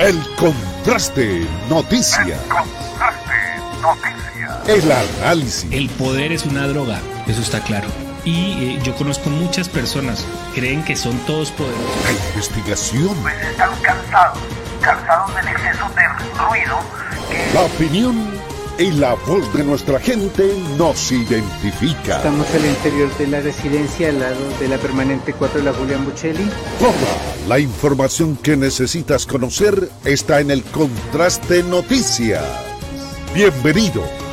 El 0.00 0.20
contraste 0.36 1.46
noticias. 1.68 2.28
El 2.28 2.48
contraste 2.48 3.34
noticias. 3.80 4.68
El 4.68 4.92
análisis. 4.92 5.66
El 5.70 5.88
poder 5.90 6.32
es 6.32 6.44
una 6.44 6.66
droga, 6.66 7.00
eso 7.28 7.40
está 7.40 7.60
claro. 7.60 7.86
Y 8.24 8.76
eh, 8.76 8.80
yo 8.82 8.94
conozco 8.96 9.30
muchas 9.30 9.68
personas, 9.68 10.24
creen 10.54 10.84
que 10.84 10.96
son 10.96 11.16
todos 11.26 11.52
poderosos. 11.52 12.04
La 12.04 12.12
investigación. 12.12 13.14
Pues 13.22 13.40
están 13.42 13.70
cansados, 13.82 14.38
cansados 14.80 15.34
del 15.36 15.48
exceso 15.48 15.88
de 15.90 16.08
ruido. 16.38 16.78
La 17.52 17.60
opinión 17.60 18.30
y 18.78 18.90
la 18.92 19.14
voz 19.26 19.52
de 19.54 19.64
nuestra 19.64 20.00
gente 20.00 20.52
nos 20.76 21.12
identifica. 21.12 22.16
Estamos 22.16 22.46
al 22.54 22.66
interior 22.66 23.16
de 23.18 23.26
la 23.28 23.40
residencia 23.40 24.08
al 24.08 24.20
lado 24.20 24.58
de 24.58 24.68
la 24.68 24.78
permanente 24.78 25.32
4 25.32 25.58
de 25.60 25.64
la 25.64 25.72
Julián 25.72 26.04
Buccelli. 26.04 26.50
Toda 26.78 27.48
la 27.48 27.58
información 27.58 28.36
que 28.36 28.56
necesitas 28.56 29.26
conocer 29.26 29.88
está 30.04 30.40
en 30.40 30.50
el 30.50 30.62
Contraste 30.64 31.62
Noticias. 31.62 32.44
Bienvenido. 33.34 34.23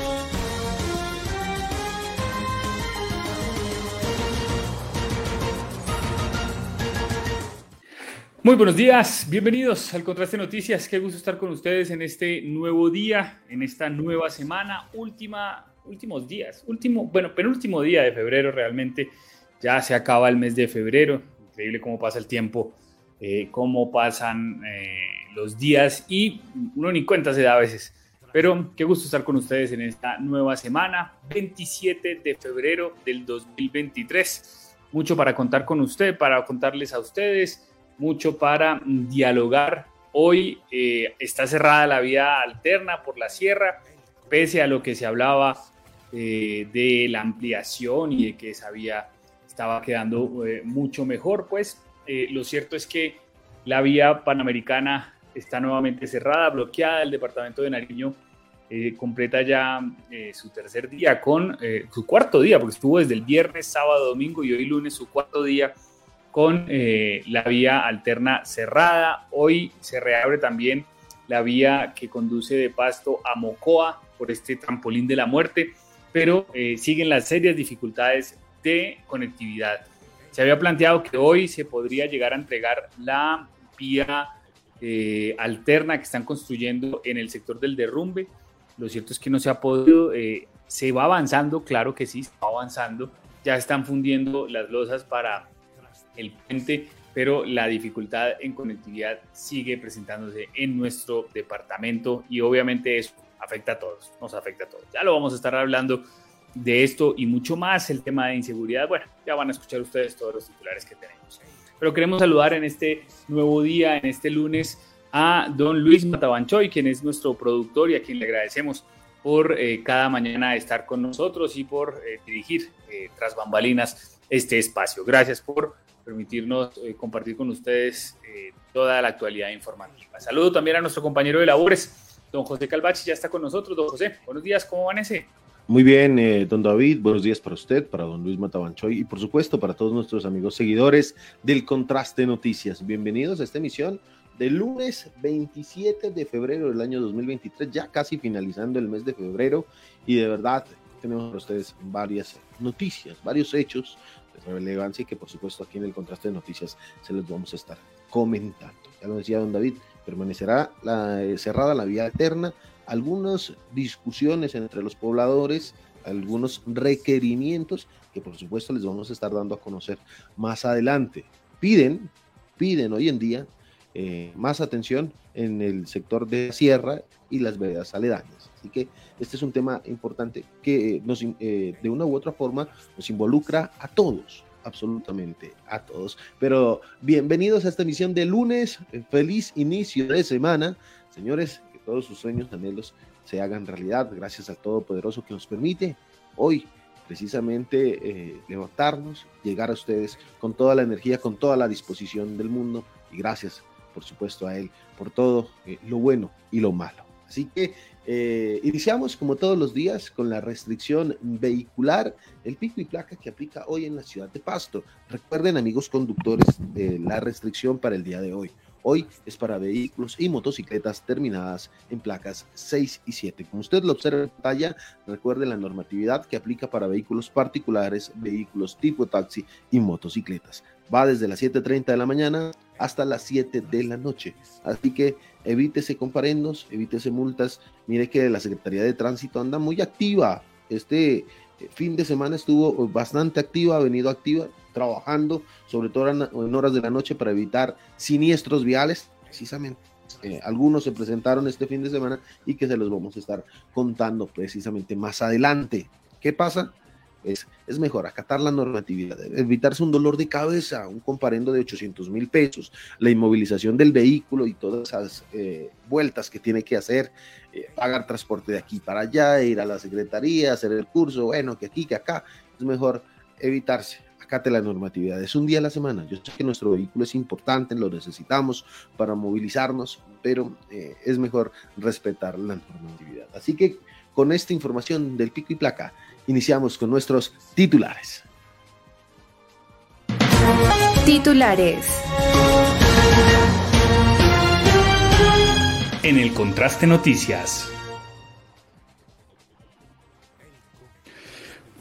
Muy 8.44 8.56
buenos 8.56 8.76
días, 8.76 9.28
bienvenidos 9.30 9.94
al 9.94 10.04
Contraste 10.04 10.36
Noticias. 10.36 10.90
Qué 10.90 10.98
gusto 10.98 11.16
estar 11.16 11.38
con 11.38 11.52
ustedes 11.52 11.92
en 11.92 12.02
este 12.02 12.42
nuevo 12.42 12.90
día, 12.90 13.40
en 13.48 13.62
esta 13.62 13.88
nueva 13.88 14.32
semana, 14.32 14.90
última, 14.94 15.72
últimos 15.86 16.28
días, 16.28 16.64
último, 16.66 17.06
bueno, 17.06 17.36
penúltimo 17.36 17.84
día 17.84 18.02
de 18.02 18.12
febrero 18.12 18.52
realmente. 18.52 19.10
Ya 19.62 19.80
se 19.80 19.94
acaba 19.94 20.28
el 20.28 20.38
mes 20.38 20.56
de 20.56 20.68
febrero. 20.68 21.22
Increíble 21.52 21.80
cómo 21.80 22.00
pasa 22.00 22.18
el 22.18 22.26
tiempo, 22.26 22.74
eh, 23.20 23.50
cómo 23.52 23.92
pasan 23.92 24.64
eh, 24.66 25.28
los 25.36 25.60
días 25.60 26.08
y 26.10 26.42
uno 26.76 26.92
ni 26.92 27.06
cuenta 27.06 27.36
se 27.36 27.44
da 27.44 27.54
a 27.54 27.60
veces. 27.60 27.94
Pero 28.34 28.74
qué 28.76 28.86
gusto 28.86 29.06
estar 29.06 29.24
con 29.24 29.36
ustedes 29.36 29.72
en 29.72 29.82
esta 29.82 30.18
nueva 30.18 30.58
semana, 30.58 31.14
27 31.30 32.22
de 32.24 32.36
febrero 32.36 32.96
del 33.06 33.24
2023. 33.24 34.78
Mucho 34.94 35.16
para 35.16 35.36
contar 35.36 35.64
con 35.64 35.80
usted, 35.80 36.18
para 36.18 36.44
contarles 36.44 36.92
a 36.92 37.00
ustedes 37.00 37.68
mucho 38.02 38.38
para 38.38 38.82
dialogar. 38.84 39.86
Hoy 40.12 40.60
eh, 40.72 41.14
está 41.20 41.46
cerrada 41.46 41.86
la 41.86 42.02
vía 42.02 42.42
alterna 42.42 43.04
por 43.04 43.18
la 43.18 43.30
sierra, 43.30 43.80
pese 44.28 44.62
a 44.62 44.68
lo 44.68 44.82
que 44.82 44.96
se 44.96 45.06
hablaba 45.06 45.56
eh, 46.12 46.68
de 46.74 47.08
la 47.10 47.22
ampliación 47.22 48.12
y 48.12 48.26
de 48.26 48.38
que 48.38 48.50
esa 48.50 48.72
vía 48.72 49.08
estaba 49.48 49.82
quedando 49.84 50.46
eh, 50.46 50.64
mucho 50.66 51.06
mejor, 51.06 51.48
pues 51.48 51.82
lo 52.32 52.44
cierto 52.44 52.76
es 52.76 52.86
que 52.88 53.20
la 53.64 53.80
vía 53.80 54.26
panamericana 54.26 55.14
está 55.34 55.62
nuevamente 55.62 56.08
cerrada, 56.08 56.50
bloqueada. 56.50 57.04
El 57.04 57.12
departamento 57.12 57.62
de 57.62 57.70
Nariño 57.70 58.14
completa 58.98 59.42
ya 59.44 59.80
su 60.34 60.50
tercer 60.50 60.90
día 60.90 61.22
con 61.22 61.58
su 61.90 62.06
cuarto 62.06 62.42
día, 62.42 62.60
porque 62.60 62.74
estuvo 62.74 63.00
desde 63.00 63.14
el 63.14 63.22
viernes, 63.22 63.68
sábado, 63.68 64.10
domingo 64.10 64.44
y 64.44 64.52
hoy 64.52 64.66
lunes 64.66 64.94
su 64.94 65.10
cuarto 65.10 65.42
día 65.42 65.74
con 66.32 66.66
eh, 66.70 67.24
la 67.28 67.44
vía 67.44 67.82
alterna 67.82 68.46
cerrada. 68.46 69.28
Hoy 69.32 69.72
se 69.82 70.00
reabre 70.00 70.38
también 70.38 70.86
la 71.28 71.42
vía 71.42 71.94
que 71.96 72.10
conduce 72.10 72.56
de 72.56 72.70
Pasto 72.70 73.20
a 73.26 73.38
Mocoa 73.38 74.02
por 74.18 74.32
este 74.32 74.56
trampolín 74.56 75.08
de 75.08 75.16
la 75.16 75.26
muerte, 75.26 75.74
pero 76.12 76.48
eh, 76.54 76.78
siguen 76.78 77.10
las 77.10 77.28
serias 77.28 77.56
dificultades 77.56 78.38
de 78.64 79.00
conectividad. 79.08 79.82
Se 80.32 80.42
había 80.42 80.58
planteado 80.58 81.04
que 81.04 81.18
hoy 81.18 81.48
se 81.48 81.66
podría 81.66 82.06
llegar 82.06 82.34
a 82.34 82.38
entregar 82.38 82.90
la 82.98 83.48
vía 83.78 84.30
eh, 84.80 85.36
alterna 85.38 85.98
que 85.98 86.04
están 86.04 86.24
construyendo 86.24 87.02
en 87.04 87.18
el 87.18 87.30
sector 87.30 87.60
del 87.60 87.76
derrumbe. 87.76 88.28
Lo 88.78 88.88
cierto 88.88 89.12
es 89.12 89.20
que 89.20 89.30
no 89.30 89.40
se 89.40 89.50
ha 89.50 89.60
podido, 89.60 90.12
se 90.68 90.92
va 90.92 91.04
avanzando, 91.04 91.64
claro 91.64 91.94
que 91.94 92.06
sí, 92.06 92.24
se 92.24 92.32
va 92.42 92.48
avanzando. 92.48 93.12
Ya 93.44 93.56
están 93.58 93.86
fundiendo 93.86 94.48
las 94.48 94.70
losas 94.70 95.04
para 95.04 95.50
el 96.16 96.32
puente, 96.32 96.88
pero 97.14 97.46
la 97.46 97.68
dificultad 97.68 98.34
en 98.40 98.54
conectividad 98.54 99.20
sigue 99.32 99.78
presentándose 99.78 100.50
en 100.54 100.78
nuestro 100.78 101.28
departamento 101.34 102.24
y 102.30 102.42
obviamente 102.42 102.98
eso 102.98 103.14
afecta 103.40 103.74
a 103.74 103.80
todos, 103.80 104.12
nos 104.22 104.34
afecta 104.34 104.66
a 104.66 104.70
todos. 104.70 104.86
Ya 104.94 105.04
lo 105.04 105.14
vamos 105.14 105.34
a 105.34 105.36
estar 105.36 105.56
hablando 105.56 106.04
de 106.54 106.84
esto 106.84 107.14
y 107.18 107.26
mucho 107.26 107.56
más, 107.56 107.90
el 107.90 108.04
tema 108.04 108.28
de 108.28 108.36
inseguridad. 108.36 108.88
Bueno, 108.88 109.06
ya 109.26 109.36
van 109.36 109.50
a 109.50 109.52
escuchar 109.52 109.82
ustedes 109.82 110.16
todos 110.16 110.36
los 110.36 110.48
titulares 110.48 110.86
que 110.86 110.96
tenemos. 110.96 111.42
Pero 111.80 111.94
queremos 111.94 112.20
saludar 112.20 112.54
en 112.54 112.64
este 112.64 113.06
nuevo 113.28 113.62
día, 113.62 113.98
en 113.98 114.06
este 114.06 114.30
lunes, 114.30 114.80
a 115.12 115.52
don 115.56 115.82
Luis 115.82 116.06
Matabanchoy, 116.06 116.70
quien 116.70 116.88
es 116.88 117.04
nuestro 117.04 117.34
productor 117.34 117.92
y 117.92 117.96
a 117.96 118.04
quien 118.04 118.20
le 118.20 118.26
agradecemos 118.26 118.86
por 119.24 119.60
eh, 119.60 119.82
cada 119.84 120.10
mañana 120.10 120.56
estar 120.56 120.86
con 120.86 121.02
nosotros 121.02 121.56
y 121.58 121.64
por 121.64 122.02
eh, 122.06 122.20
dirigir 122.26 122.70
eh, 122.90 123.10
tras 123.18 123.36
bambalinas 123.36 124.20
este 124.30 124.58
espacio. 124.58 125.04
Gracias 125.04 125.42
por 125.42 125.76
permitirnos 126.04 126.78
eh, 126.84 126.96
compartir 126.96 127.36
con 127.36 127.50
ustedes 127.50 128.18
eh, 128.28 128.52
toda 128.74 129.02
la 129.02 129.10
actualidad 129.10 129.50
informativa. 129.50 130.20
Saludo 130.20 130.52
también 130.52 130.78
a 130.78 130.82
nuestro 130.82 131.02
compañero 131.02 131.40
de 131.40 131.46
labores, 131.46 132.20
don 132.32 132.44
José 132.44 132.68
Calvachi, 132.68 133.06
ya 133.06 133.14
está 133.14 133.30
con 133.30 133.42
nosotros. 133.42 133.76
Don 133.76 133.88
José, 133.88 134.18
buenos 134.26 134.44
días, 134.44 134.66
¿cómo 134.66 134.84
amanece? 134.90 135.26
Muy 135.68 135.84
bien, 135.84 136.20
eh, 136.20 136.46
don 136.46 136.64
David, 136.64 137.00
buenos 137.02 137.24
días 137.24 137.40
para 137.40 137.54
usted, 137.54 137.88
para 137.88 138.04
don 138.04 138.24
Luis 138.24 138.38
Matabanchoy 138.38 139.00
y 139.00 139.04
por 139.04 139.20
supuesto 139.20 139.60
para 139.60 139.74
todos 139.74 139.94
nuestros 139.94 140.26
amigos 140.26 140.56
seguidores 140.56 141.16
del 141.44 141.64
Contraste 141.66 142.26
Noticias. 142.26 142.86
Bienvenidos 142.86 143.40
a 143.40 143.44
esta 143.44 143.60
emisión 143.60 144.00
del 144.38 144.56
lunes 144.56 145.12
27 145.22 146.12
de 146.12 146.26
febrero 146.26 146.70
del 146.70 146.82
año 146.82 147.00
2023, 147.00 147.70
ya 147.72 147.88
casi 147.88 148.18
finalizando 148.18 148.80
el 148.80 148.88
mes 148.88 149.06
de 149.06 149.14
febrero 149.14 149.66
y 150.06 150.16
de 150.16 150.28
verdad 150.28 150.66
tenemos 151.02 151.26
para 151.26 151.38
ustedes 151.38 151.76
varias 151.82 152.40
noticias, 152.60 153.18
varios 153.24 153.54
hechos 153.54 153.98
relevancia 154.46 155.04
y 155.04 155.06
que 155.06 155.16
por 155.16 155.30
supuesto 155.30 155.64
aquí 155.64 155.78
en 155.78 155.86
el 155.86 155.94
contraste 155.94 156.28
de 156.28 156.34
noticias 156.34 156.78
se 157.02 157.14
los 157.14 157.28
vamos 157.28 157.54
a 157.54 157.56
estar 157.56 157.78
comentando. 158.10 158.76
Ya 159.02 159.08
lo 159.08 159.16
decía 159.16 159.40
don 159.40 159.52
David, 159.52 159.76
permanecerá 160.06 160.72
eh, 161.22 161.36
cerrada 161.38 161.74
la 161.74 161.86
vía 161.86 162.06
alterna, 162.06 162.54
algunas 162.86 163.54
discusiones 163.74 164.56
entre 164.56 164.82
los 164.84 164.96
pobladores, 164.96 165.74
algunos 166.06 166.62
requerimientos 166.66 167.88
que 168.14 168.22
por 168.22 168.38
supuesto 168.38 168.74
les 168.74 168.84
vamos 168.84 169.10
a 169.10 169.14
estar 169.14 169.32
dando 169.32 169.56
a 169.56 169.60
conocer 169.60 169.98
más 170.36 170.66
adelante. 170.66 171.24
Piden, 171.60 172.10
piden 172.58 172.94
hoy 172.94 173.08
en 173.08 173.20
día 173.20 173.48
eh, 173.94 174.32
más 174.36 174.62
atención 174.62 175.14
en 175.34 175.62
el 175.62 175.88
sector 175.88 176.28
de 176.28 176.52
sierra 176.52 177.02
y 177.30 177.40
las 177.40 177.58
veredas 177.58 177.94
aledañas. 177.94 178.41
Así 178.62 178.70
que 178.70 178.88
este 179.20 179.38
es 179.38 179.42
un 179.42 179.52
tema 179.52 179.82
importante 179.86 180.46
que 180.62 181.02
nos, 181.04 181.24
eh, 181.40 181.76
de 181.82 181.90
una 181.90 182.06
u 182.06 182.16
otra 182.16 182.32
forma 182.32 182.68
nos 182.96 183.10
involucra 183.10 183.72
a 183.80 183.88
todos, 183.88 184.44
absolutamente 184.64 185.54
a 185.68 185.80
todos. 185.80 186.16
Pero 186.40 186.82
bienvenidos 187.02 187.66
a 187.66 187.70
esta 187.70 187.82
emisión 187.82 188.14
de 188.14 188.26
lunes, 188.26 188.78
feliz 189.10 189.52
inicio 189.56 190.08
de 190.08 190.24
semana. 190.24 190.78
Señores, 191.10 191.64
que 191.74 191.80
todos 191.80 192.06
sus 192.06 192.20
sueños, 192.20 192.54
anhelos 192.54 192.94
se 193.26 193.42
hagan 193.42 193.66
realidad 193.66 194.12
gracias 194.16 194.48
al 194.52 194.58
Todopoderoso 194.58 195.26
que 195.26 195.34
nos 195.34 195.48
permite 195.48 195.98
hoy 196.36 196.68
precisamente 197.08 197.98
eh, 198.08 198.42
levantarnos, 198.48 199.26
llegar 199.44 199.72
a 199.72 199.74
ustedes 199.74 200.20
con 200.40 200.54
toda 200.54 200.76
la 200.76 200.84
energía, 200.84 201.18
con 201.18 201.36
toda 201.36 201.58
la 201.58 201.68
disposición 201.68 202.38
del 202.38 202.50
mundo 202.50 202.86
y 203.12 203.18
gracias 203.18 203.64
por 203.96 204.04
supuesto 204.04 204.46
a 204.46 204.56
Él 204.56 204.70
por 205.00 205.10
todo 205.10 205.50
eh, 205.66 205.80
lo 205.88 205.98
bueno 205.98 206.30
y 206.52 206.60
lo 206.60 206.72
malo. 206.72 207.04
Así 207.28 207.46
que 207.46 207.74
eh, 208.06 208.60
iniciamos 208.64 209.16
como 209.16 209.36
todos 209.36 209.58
los 209.58 209.74
días 209.74 210.10
con 210.10 210.30
la 210.30 210.42
restricción 210.42 211.18
vehicular, 211.22 212.16
el 212.44 212.56
pico 212.56 212.82
y 212.82 212.86
placa 212.86 213.16
que 213.16 213.30
aplica 213.30 213.66
hoy 213.68 213.86
en 213.86 213.96
la 213.96 214.04
ciudad 214.04 214.30
de 214.30 214.40
Pasto. 214.40 214.84
Recuerden 215.10 215.58
amigos 215.58 215.88
conductores 215.88 216.58
de 216.74 216.98
la 216.98 217.20
restricción 217.20 217.78
para 217.78 217.96
el 217.96 218.04
día 218.04 218.22
de 218.22 218.34
hoy. 218.34 218.52
Hoy 218.84 219.06
es 219.28 219.38
para 219.38 219.60
vehículos 219.60 220.16
y 220.18 220.28
motocicletas 220.28 221.06
terminadas 221.06 221.70
en 221.92 222.00
placas 222.00 222.48
6 222.56 223.02
y 223.06 223.12
7. 223.12 223.46
Como 223.50 223.62
usted 223.62 223.84
lo 223.84 223.92
observa 223.92 224.24
en 224.24 224.30
pantalla, 224.30 224.76
recuerde 225.06 225.46
la 225.46 225.58
normatividad 225.58 226.26
que 226.26 226.36
aplica 226.36 226.68
para 226.68 226.88
vehículos 226.88 227.30
particulares, 227.30 228.12
vehículos 228.16 228.78
tipo 228.78 229.06
taxi 229.06 229.46
y 229.70 229.80
motocicletas. 229.80 230.64
Va 230.94 231.06
desde 231.06 231.28
las 231.28 231.42
7.30 231.42 231.86
de 231.86 231.98
la 231.98 232.06
mañana 232.06 232.52
hasta 232.78 233.06
las 233.06 233.22
7 233.24 233.62
de 233.62 233.84
la 233.84 233.98
noche. 233.98 234.34
Así 234.64 234.92
que 234.92 235.16
evítese 235.46 235.96
comparendos, 235.96 236.68
evítese 236.72 237.12
multas. 237.12 237.62
Mire 237.88 238.10
que 238.10 238.30
la 238.30 238.40
Secretaría 238.40 238.84
de 238.84 238.94
Tránsito 238.94 239.40
anda 239.40 239.60
muy 239.60 239.82
activa. 239.82 240.44
Este 240.70 241.18
eh, 241.18 241.26
fin 241.74 241.96
de 241.96 242.06
semana 242.06 242.36
estuvo 242.36 242.88
bastante 242.88 243.40
activa, 243.40 243.78
ha 243.78 243.80
venido 243.80 244.10
activa, 244.10 244.48
trabajando, 244.74 245.44
sobre 245.68 245.90
todo 245.90 246.10
en 246.10 246.56
horas 246.56 246.74
de 246.74 246.82
la 246.82 246.90
noche 246.90 247.16
para 247.16 247.32
evitar 247.32 247.78
siniestros 247.98 248.64
viales, 248.64 249.10
precisamente. 249.24 249.80
Eh, 250.24 250.40
algunos 250.44 250.84
se 250.84 250.92
presentaron 250.92 251.48
este 251.48 251.68
fin 251.68 251.84
de 251.84 251.90
semana 251.90 252.20
y 252.46 252.56
que 252.56 252.68
se 252.68 252.78
los 252.78 252.90
vamos 252.90 253.16
a 253.16 253.20
estar 253.20 253.44
contando 253.74 254.28
precisamente 254.28 254.96
más 254.96 255.22
adelante. 255.22 255.88
¿Qué 256.20 256.34
pasa? 256.34 256.74
Es, 257.24 257.48
es 257.68 257.80
mejor 257.80 258.08
acatar 258.08 258.40
la 258.40 258.52
normatividad, 258.52 259.18
evitarse 259.38 259.84
un 259.84 259.92
dolor 259.92 260.18
de 260.18 260.28
cabeza, 260.28 260.88
un 260.88 261.00
comparendo 261.00 261.52
de 261.52 261.62
800 261.62 262.10
mil 262.10 262.28
pesos, 262.28 262.72
la 263.00 263.10
inmovilización 263.10 263.78
del 263.78 263.92
vehículo 263.92 264.48
y 264.48 264.54
todas 264.54 264.90
esas 264.90 265.24
eh, 265.34 265.70
vueltas 265.90 266.30
que 266.30 266.40
tiene 266.40 266.64
que 266.64 266.78
hacer, 266.78 267.12
eh, 267.54 267.70
pagar 267.76 268.08
transporte 268.08 268.52
de 268.52 268.58
aquí 268.58 268.80
para 268.80 269.02
allá, 269.02 269.42
ir 269.44 269.60
a 269.60 269.66
la 269.66 269.80
secretaría, 269.80 270.54
hacer 270.54 270.72
el 270.72 270.88
curso, 270.88 271.26
bueno, 271.26 271.58
que 271.58 271.68
aquí, 271.68 271.86
que 271.86 271.96
acá, 271.96 272.24
es 272.58 272.66
mejor 272.66 273.04
evitarse. 273.40 274.00
Acate 274.22 274.50
la 274.50 274.62
normatividad, 274.62 275.22
es 275.22 275.36
un 275.36 275.46
día 275.46 275.60
a 275.60 275.62
la 275.62 275.70
semana. 275.70 276.08
Yo 276.08 276.16
sé 276.16 276.32
que 276.38 276.44
nuestro 276.46 276.72
vehículo 276.72 277.04
es 277.04 277.16
importante, 277.16 277.76
lo 277.76 277.90
necesitamos 277.90 278.64
para 278.96 279.14
movilizarnos, 279.14 280.02
pero 280.24 280.56
eh, 280.70 280.96
es 281.06 281.18
mejor 281.18 281.52
respetar 281.76 282.40
la 282.40 282.56
normatividad. 282.56 283.28
Así 283.36 283.56
que 283.56 283.78
con 284.14 284.32
esta 284.32 284.54
información 284.54 285.18
del 285.18 285.32
pico 285.32 285.54
y 285.54 285.56
placa, 285.56 285.94
iniciamos 286.28 286.78
con 286.78 286.90
nuestros 286.90 287.34
titulares. 287.56 288.24
Titulares. 291.06 292.04
En 296.04 296.18
el 296.18 296.34
Contraste 296.34 296.88
Noticias. 296.88 297.72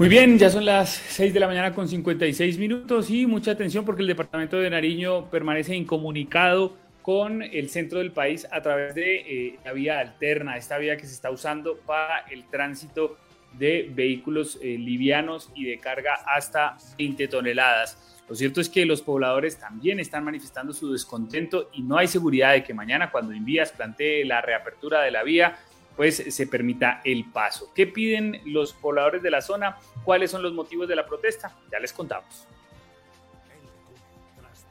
Muy 0.01 0.09
bien, 0.09 0.39
ya 0.39 0.49
son 0.49 0.65
las 0.65 0.89
6 0.89 1.35
de 1.35 1.41
la 1.41 1.47
mañana 1.47 1.75
con 1.75 1.87
56 1.87 2.57
minutos 2.57 3.11
y 3.11 3.27
mucha 3.27 3.51
atención 3.51 3.85
porque 3.85 4.01
el 4.01 4.09
departamento 4.09 4.57
de 4.57 4.71
Nariño 4.71 5.29
permanece 5.31 5.77
incomunicado 5.77 6.75
con 7.03 7.43
el 7.43 7.71
centro 7.71 7.99
del 7.99 8.13
país 8.13 8.47
a 8.51 8.61
través 8.61 8.95
de 8.95 9.17
eh, 9.17 9.59
la 9.65 9.73
vía 9.73 9.99
alterna, 9.99 10.57
esta 10.57 10.79
vía 10.79 10.97
que 10.97 11.07
se 11.07 11.15
está 11.15 11.31
usando 11.31 11.79
para 11.79 12.21
el 12.31 12.45
tránsito 12.49 13.17
de 13.53 13.91
vehículos 13.93 14.59
eh, 14.63 14.77
livianos 14.79 15.51
y 15.55 15.65
de 15.65 15.79
carga 15.79 16.15
hasta 16.27 16.77
20 16.99 17.29
toneladas. 17.29 18.23
Lo 18.29 18.37
cierto 18.37 18.61
es 18.61 18.69
que 18.69 18.87
los 18.87 19.03
pobladores 19.03 19.59
también 19.59 19.99
están 19.99 20.25
manifestando 20.25 20.73
su 20.73 20.93
descontento 20.93 21.69
y 21.73 21.83
no 21.83 21.99
hay 21.99 22.07
seguridad 22.07 22.53
de 22.53 22.63
que 22.63 22.73
mañana 22.73 23.11
cuando 23.11 23.35
Invías 23.35 23.73
plantee 23.73 24.25
la 24.25 24.41
reapertura 24.41 25.03
de 25.03 25.11
la 25.11 25.25
vía, 25.25 25.59
pues 25.97 26.23
se 26.29 26.47
permita 26.47 27.01
el 27.05 27.25
paso. 27.31 27.73
¿Qué 27.75 27.89
piden 27.89 28.41
los 28.45 28.73
pobladores 28.73 29.23
de 29.23 29.31
la 29.31 29.41
zona? 29.41 29.79
¿Cuáles 30.05 30.31
son 30.31 30.43
los 30.43 30.53
motivos 30.53 30.87
de 30.87 30.95
la 30.95 31.05
protesta? 31.05 31.57
Ya 31.73 31.81
les 31.81 31.93
contamos. 31.93 32.47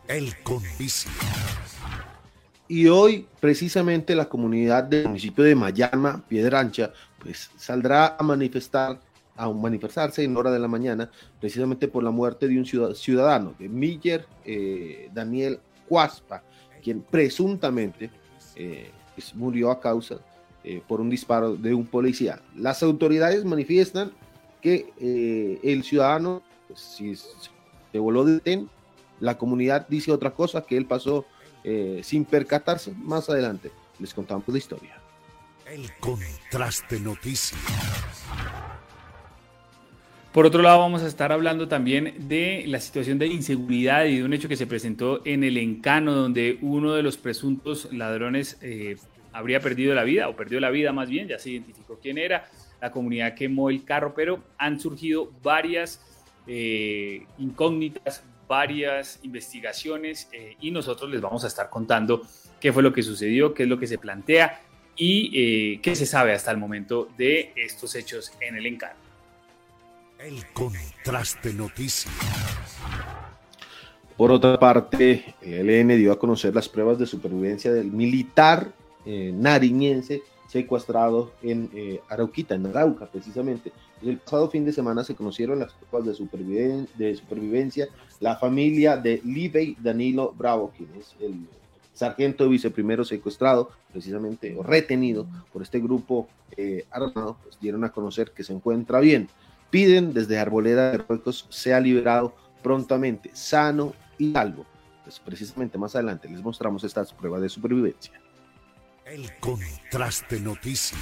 El 0.07 0.41
Convicio. 0.41 1.11
Y 2.71 2.88
hoy, 2.88 3.25
precisamente, 3.39 4.13
la 4.13 4.30
comunidad 4.30 4.83
del 4.83 5.07
municipio 5.07 5.44
de 5.44 5.56
Mayama, 5.56 6.24
Piedra 6.27 6.60
Ancha, 6.60 6.94
pues 7.18 7.50
saldrá 7.57 8.16
a 8.16 8.21
manifestar, 8.21 9.00
a 9.36 9.50
manifestarse 9.50 10.24
en 10.24 10.38
hora 10.38 10.51
de 10.51 10.60
la 10.60 10.68
mañana, 10.68 11.10
precisamente 11.39 11.88
por 11.88 12.04
la 12.04 12.12
muerte 12.12 12.48
de 12.48 12.60
un 12.60 12.68
ciudadano, 12.95 13.56
de 13.57 13.68
Miller 13.68 14.27
eh, 14.45 15.10
Daniel 15.12 15.60
Cuaspa, 15.88 16.44
quien 16.83 17.01
presuntamente 17.01 18.12
eh, 18.56 18.92
pues, 19.16 19.33
murió 19.33 19.71
a 19.71 19.80
causa 19.80 20.18
eh, 20.63 20.80
por 20.88 21.01
un 21.01 21.10
disparo 21.10 21.56
de 21.56 21.74
un 21.74 21.88
policía. 21.88 22.39
Las 22.56 22.83
autoridades 22.83 23.45
manifiestan 23.45 24.12
que 24.62 25.60
el 25.63 25.81
ciudadano, 25.81 26.44
pues, 26.68 26.81
si 26.81 27.16
se 27.16 27.98
voló 27.98 28.25
de 28.25 28.39
ten, 28.42 28.69
la 29.19 29.39
comunidad 29.39 29.88
dice 29.88 30.12
otra 30.12 30.36
cosa, 30.36 30.62
que 30.62 30.77
él 30.77 30.86
pasó 30.86 31.25
eh, 31.63 32.01
sin 32.03 32.25
percatarse. 32.25 32.94
Más 32.94 33.29
adelante 33.29 33.71
les 34.00 34.13
contamos 34.13 34.47
la 34.47 34.57
historia. 34.57 34.95
El 35.65 35.91
contraste 36.00 37.00
noticias. 37.00 37.59
Por 40.31 40.45
otro 40.45 40.61
lado, 40.61 40.79
vamos 40.79 41.01
a 41.01 41.07
estar 41.07 41.31
hablando 41.31 41.67
también 41.67 42.27
de 42.27 42.63
la 42.67 42.79
situación 42.79 43.17
de 43.17 43.27
inseguridad 43.27 44.06
y 44.06 44.17
de 44.17 44.23
un 44.23 44.33
hecho 44.33 44.47
que 44.47 44.56
se 44.56 44.67
presentó 44.67 45.21
en 45.25 45.44
el 45.44 45.57
Encano, 45.57 46.13
donde 46.13 46.59
uno 46.61 46.94
de 46.94 47.01
los 47.01 47.17
presuntos 47.17 47.91
ladrones 47.91 48.57
eh, 48.61 48.97
habría 49.33 49.59
perdido 49.59 49.95
la 49.95 50.03
vida, 50.03 50.29
o 50.29 50.35
perdió 50.35 50.59
la 50.59 50.69
vida 50.69 50.94
más 50.94 51.09
bien, 51.09 51.27
ya 51.27 51.39
se 51.39 51.50
identificó 51.50 51.97
quién 52.00 52.19
era, 52.19 52.47
la 52.79 52.91
comunidad 52.91 53.33
quemó 53.33 53.71
el 53.71 53.83
carro, 53.83 54.13
pero 54.15 54.44
han 54.59 54.79
surgido 54.79 55.31
varias 55.41 56.00
eh, 56.45 57.25
incógnitas, 57.39 58.23
varias 58.49 59.19
investigaciones 59.21 60.27
eh, 60.33 60.57
y 60.59 60.71
nosotros 60.71 61.09
les 61.09 61.21
vamos 61.21 61.43
a 61.43 61.47
estar 61.47 61.69
contando 61.69 62.23
qué 62.59 62.73
fue 62.73 62.81
lo 62.81 62.91
que 62.91 63.03
sucedió, 63.03 63.53
qué 63.53 63.63
es 63.63 63.69
lo 63.69 63.79
que 63.79 63.85
se 63.85 63.99
plantea 63.99 64.59
y 64.97 65.31
eh, 65.33 65.79
qué 65.81 65.95
se 65.95 66.07
sabe 66.07 66.33
hasta 66.33 66.49
el 66.49 66.57
momento 66.57 67.07
de 67.15 67.53
estos 67.55 67.93
hechos 67.93 68.33
en 68.41 68.55
el 68.55 68.65
encargo. 68.65 68.97
El 70.17 70.45
contraste 70.47 71.53
noticias. 71.53 72.13
Por 74.17 74.31
otra 74.31 74.59
parte, 74.59 75.35
el 75.41 75.69
ELN 75.69 75.95
dio 75.95 76.11
a 76.11 76.19
conocer 76.19 76.53
las 76.53 76.67
pruebas 76.67 76.97
de 76.97 77.05
supervivencia 77.05 77.71
del 77.71 77.91
militar 77.91 78.73
eh, 79.05 79.31
nariñense 79.33 80.23
secuestrado 80.49 81.31
en 81.43 81.69
eh, 81.75 82.01
Arauquita, 82.09 82.55
en 82.55 82.65
Arauca 82.65 83.05
precisamente. 83.05 83.71
El 84.01 84.17
pasado 84.17 84.49
fin 84.49 84.65
de 84.65 84.73
semana 84.73 85.03
se 85.03 85.15
conocieron 85.15 85.59
las 85.59 85.73
pruebas 85.73 86.07
de, 86.07 86.15
superviven 86.15 86.87
de 86.97 87.15
supervivencia. 87.15 87.87
La 88.19 88.35
familia 88.35 88.97
de 88.97 89.21
Libey 89.23 89.77
Danilo 89.79 90.33
Bravo, 90.35 90.71
quien 90.75 90.89
es 90.99 91.15
el 91.19 91.47
sargento 91.93 92.49
viceprimero 92.49 93.05
secuestrado, 93.05 93.69
precisamente 93.91 94.55
o 94.57 94.63
retenido 94.63 95.27
por 95.53 95.61
este 95.61 95.79
grupo 95.79 96.27
eh, 96.57 96.85
armado, 96.89 97.37
pues 97.43 97.59
dieron 97.59 97.83
a 97.83 97.91
conocer 97.91 98.31
que 98.31 98.43
se 98.43 98.53
encuentra 98.53 98.99
bien. 98.99 99.29
Piden 99.69 100.13
desde 100.13 100.39
Arboleda 100.39 100.91
de 100.91 100.97
Ruecos 100.97 101.45
sea 101.49 101.79
liberado 101.79 102.33
prontamente, 102.63 103.29
sano 103.33 103.93
y 104.17 104.31
salvo. 104.31 104.65
Pues 105.03 105.19
precisamente 105.19 105.77
más 105.77 105.93
adelante 105.95 106.27
les 106.27 106.41
mostramos 106.41 106.83
estas 106.83 107.13
pruebas 107.13 107.41
de 107.41 107.49
supervivencia. 107.49 108.19
El 109.11 109.31
contraste 109.39 110.39
noticias. 110.39 111.01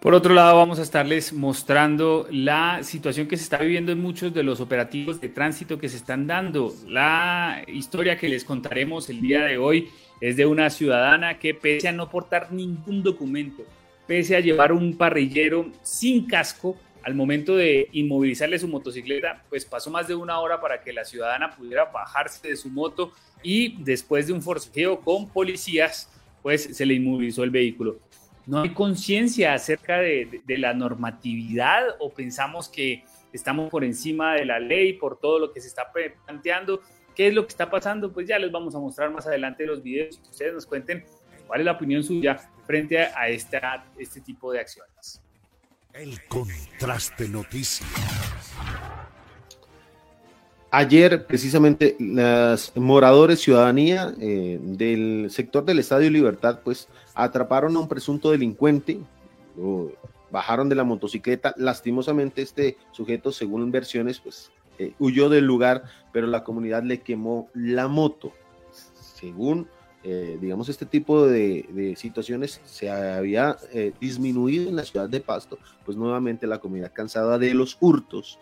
Por 0.00 0.14
otro 0.14 0.32
lado, 0.32 0.56
vamos 0.56 0.78
a 0.78 0.82
estarles 0.82 1.34
mostrando 1.34 2.26
la 2.30 2.82
situación 2.82 3.26
que 3.26 3.36
se 3.36 3.42
está 3.42 3.58
viviendo 3.58 3.92
en 3.92 4.00
muchos 4.00 4.32
de 4.32 4.42
los 4.42 4.60
operativos 4.60 5.20
de 5.20 5.28
tránsito 5.28 5.78
que 5.78 5.90
se 5.90 5.98
están 5.98 6.26
dando. 6.26 6.72
La 6.88 7.64
historia 7.66 8.16
que 8.16 8.30
les 8.30 8.44
contaremos 8.44 9.10
el 9.10 9.20
día 9.20 9.44
de 9.44 9.58
hoy 9.58 9.90
es 10.22 10.38
de 10.38 10.46
una 10.46 10.70
ciudadana 10.70 11.38
que 11.38 11.52
pese 11.52 11.88
a 11.88 11.92
no 11.92 12.08
portar 12.08 12.50
ningún 12.50 13.02
documento, 13.02 13.62
pese 14.06 14.36
a 14.36 14.40
llevar 14.40 14.72
un 14.72 14.96
parrillero 14.96 15.70
sin 15.82 16.24
casco, 16.26 16.78
al 17.04 17.14
momento 17.14 17.54
de 17.54 17.88
inmovilizarle 17.92 18.58
su 18.58 18.66
motocicleta, 18.66 19.44
pues 19.50 19.66
pasó 19.66 19.90
más 19.90 20.08
de 20.08 20.14
una 20.14 20.40
hora 20.40 20.60
para 20.60 20.80
que 20.80 20.92
la 20.92 21.04
ciudadana 21.04 21.54
pudiera 21.54 21.84
bajarse 21.84 22.48
de 22.48 22.56
su 22.56 22.70
moto 22.70 23.12
y 23.42 23.82
después 23.82 24.26
de 24.26 24.32
un 24.32 24.40
forcejeo 24.40 25.00
con 25.00 25.28
policías, 25.28 26.08
pues 26.42 26.62
se 26.62 26.86
le 26.86 26.94
inmovilizó 26.94 27.44
el 27.44 27.50
vehículo. 27.50 27.98
No 28.46 28.62
hay 28.62 28.70
conciencia 28.70 29.52
acerca 29.52 29.98
de, 29.98 30.42
la 30.48 30.72
normatividad 30.72 31.96
o 31.98 32.10
pensamos 32.10 32.68
que 32.68 33.04
estamos 33.32 33.70
por 33.70 33.84
encima 33.84 34.34
de 34.34 34.46
la 34.46 34.58
ley 34.58 34.94
por 34.94 35.18
todo 35.18 35.38
lo 35.38 35.52
que 35.52 35.60
se 35.60 35.68
está 35.68 35.92
planteando. 35.92 36.80
¿Qué 37.14 37.28
es 37.28 37.34
lo 37.34 37.42
que 37.42 37.50
está 37.50 37.70
pasando? 37.70 38.12
Pues 38.12 38.26
ya 38.26 38.38
les 38.38 38.50
vamos 38.50 38.74
a 38.74 38.78
mostrar 38.78 39.10
más 39.10 39.26
adelante 39.26 39.66
los 39.66 39.82
videos 39.82 40.18
que 40.18 40.30
ustedes 40.30 40.54
nos 40.54 40.66
cuenten 40.66 41.04
cuál 41.46 41.60
es 41.60 41.66
la 41.66 41.72
opinión 41.72 42.02
suya 42.02 42.38
frente 42.66 42.98
a 42.98 43.28
esta, 43.28 43.86
este 43.98 44.20
tipo 44.22 44.52
de 44.52 44.60
acciones. 44.60 45.22
El 45.94 46.20
contraste 46.26 47.28
noticias. 47.28 47.88
Ayer, 50.72 51.24
precisamente, 51.24 51.94
las 52.00 52.72
moradores 52.74 53.38
ciudadanía 53.38 54.12
eh, 54.20 54.58
del 54.60 55.28
sector 55.30 55.64
del 55.64 55.78
Estadio 55.78 56.10
Libertad, 56.10 56.62
pues 56.64 56.88
atraparon 57.14 57.76
a 57.76 57.78
un 57.78 57.86
presunto 57.86 58.32
delincuente, 58.32 58.98
bajaron 60.32 60.68
de 60.68 60.74
la 60.74 60.82
motocicleta. 60.82 61.54
Lastimosamente, 61.56 62.42
este 62.42 62.76
sujeto, 62.90 63.30
según 63.30 63.70
versiones, 63.70 64.18
pues 64.18 64.50
eh, 64.80 64.94
huyó 64.98 65.28
del 65.28 65.44
lugar, 65.44 65.84
pero 66.12 66.26
la 66.26 66.42
comunidad 66.42 66.82
le 66.82 67.02
quemó 67.02 67.48
la 67.54 67.86
moto. 67.86 68.32
Según, 69.14 69.68
eh, 70.04 70.38
digamos, 70.40 70.68
este 70.68 70.86
tipo 70.86 71.26
de, 71.26 71.94
situaciones 71.96 72.60
se 72.64 72.90
había 72.90 73.56
eh, 73.72 73.92
disminuido 74.00 74.68
en 74.68 74.76
la 74.76 74.84
ciudad 74.84 75.08
de 75.08 75.20
Pasto, 75.20 75.58
pues 75.84 75.96
nuevamente 75.96 76.46
la 76.46 76.58
comunidad 76.58 76.92
cansada 76.92 77.38
de 77.38 77.54
los 77.54 77.76
hurtos 77.80 78.38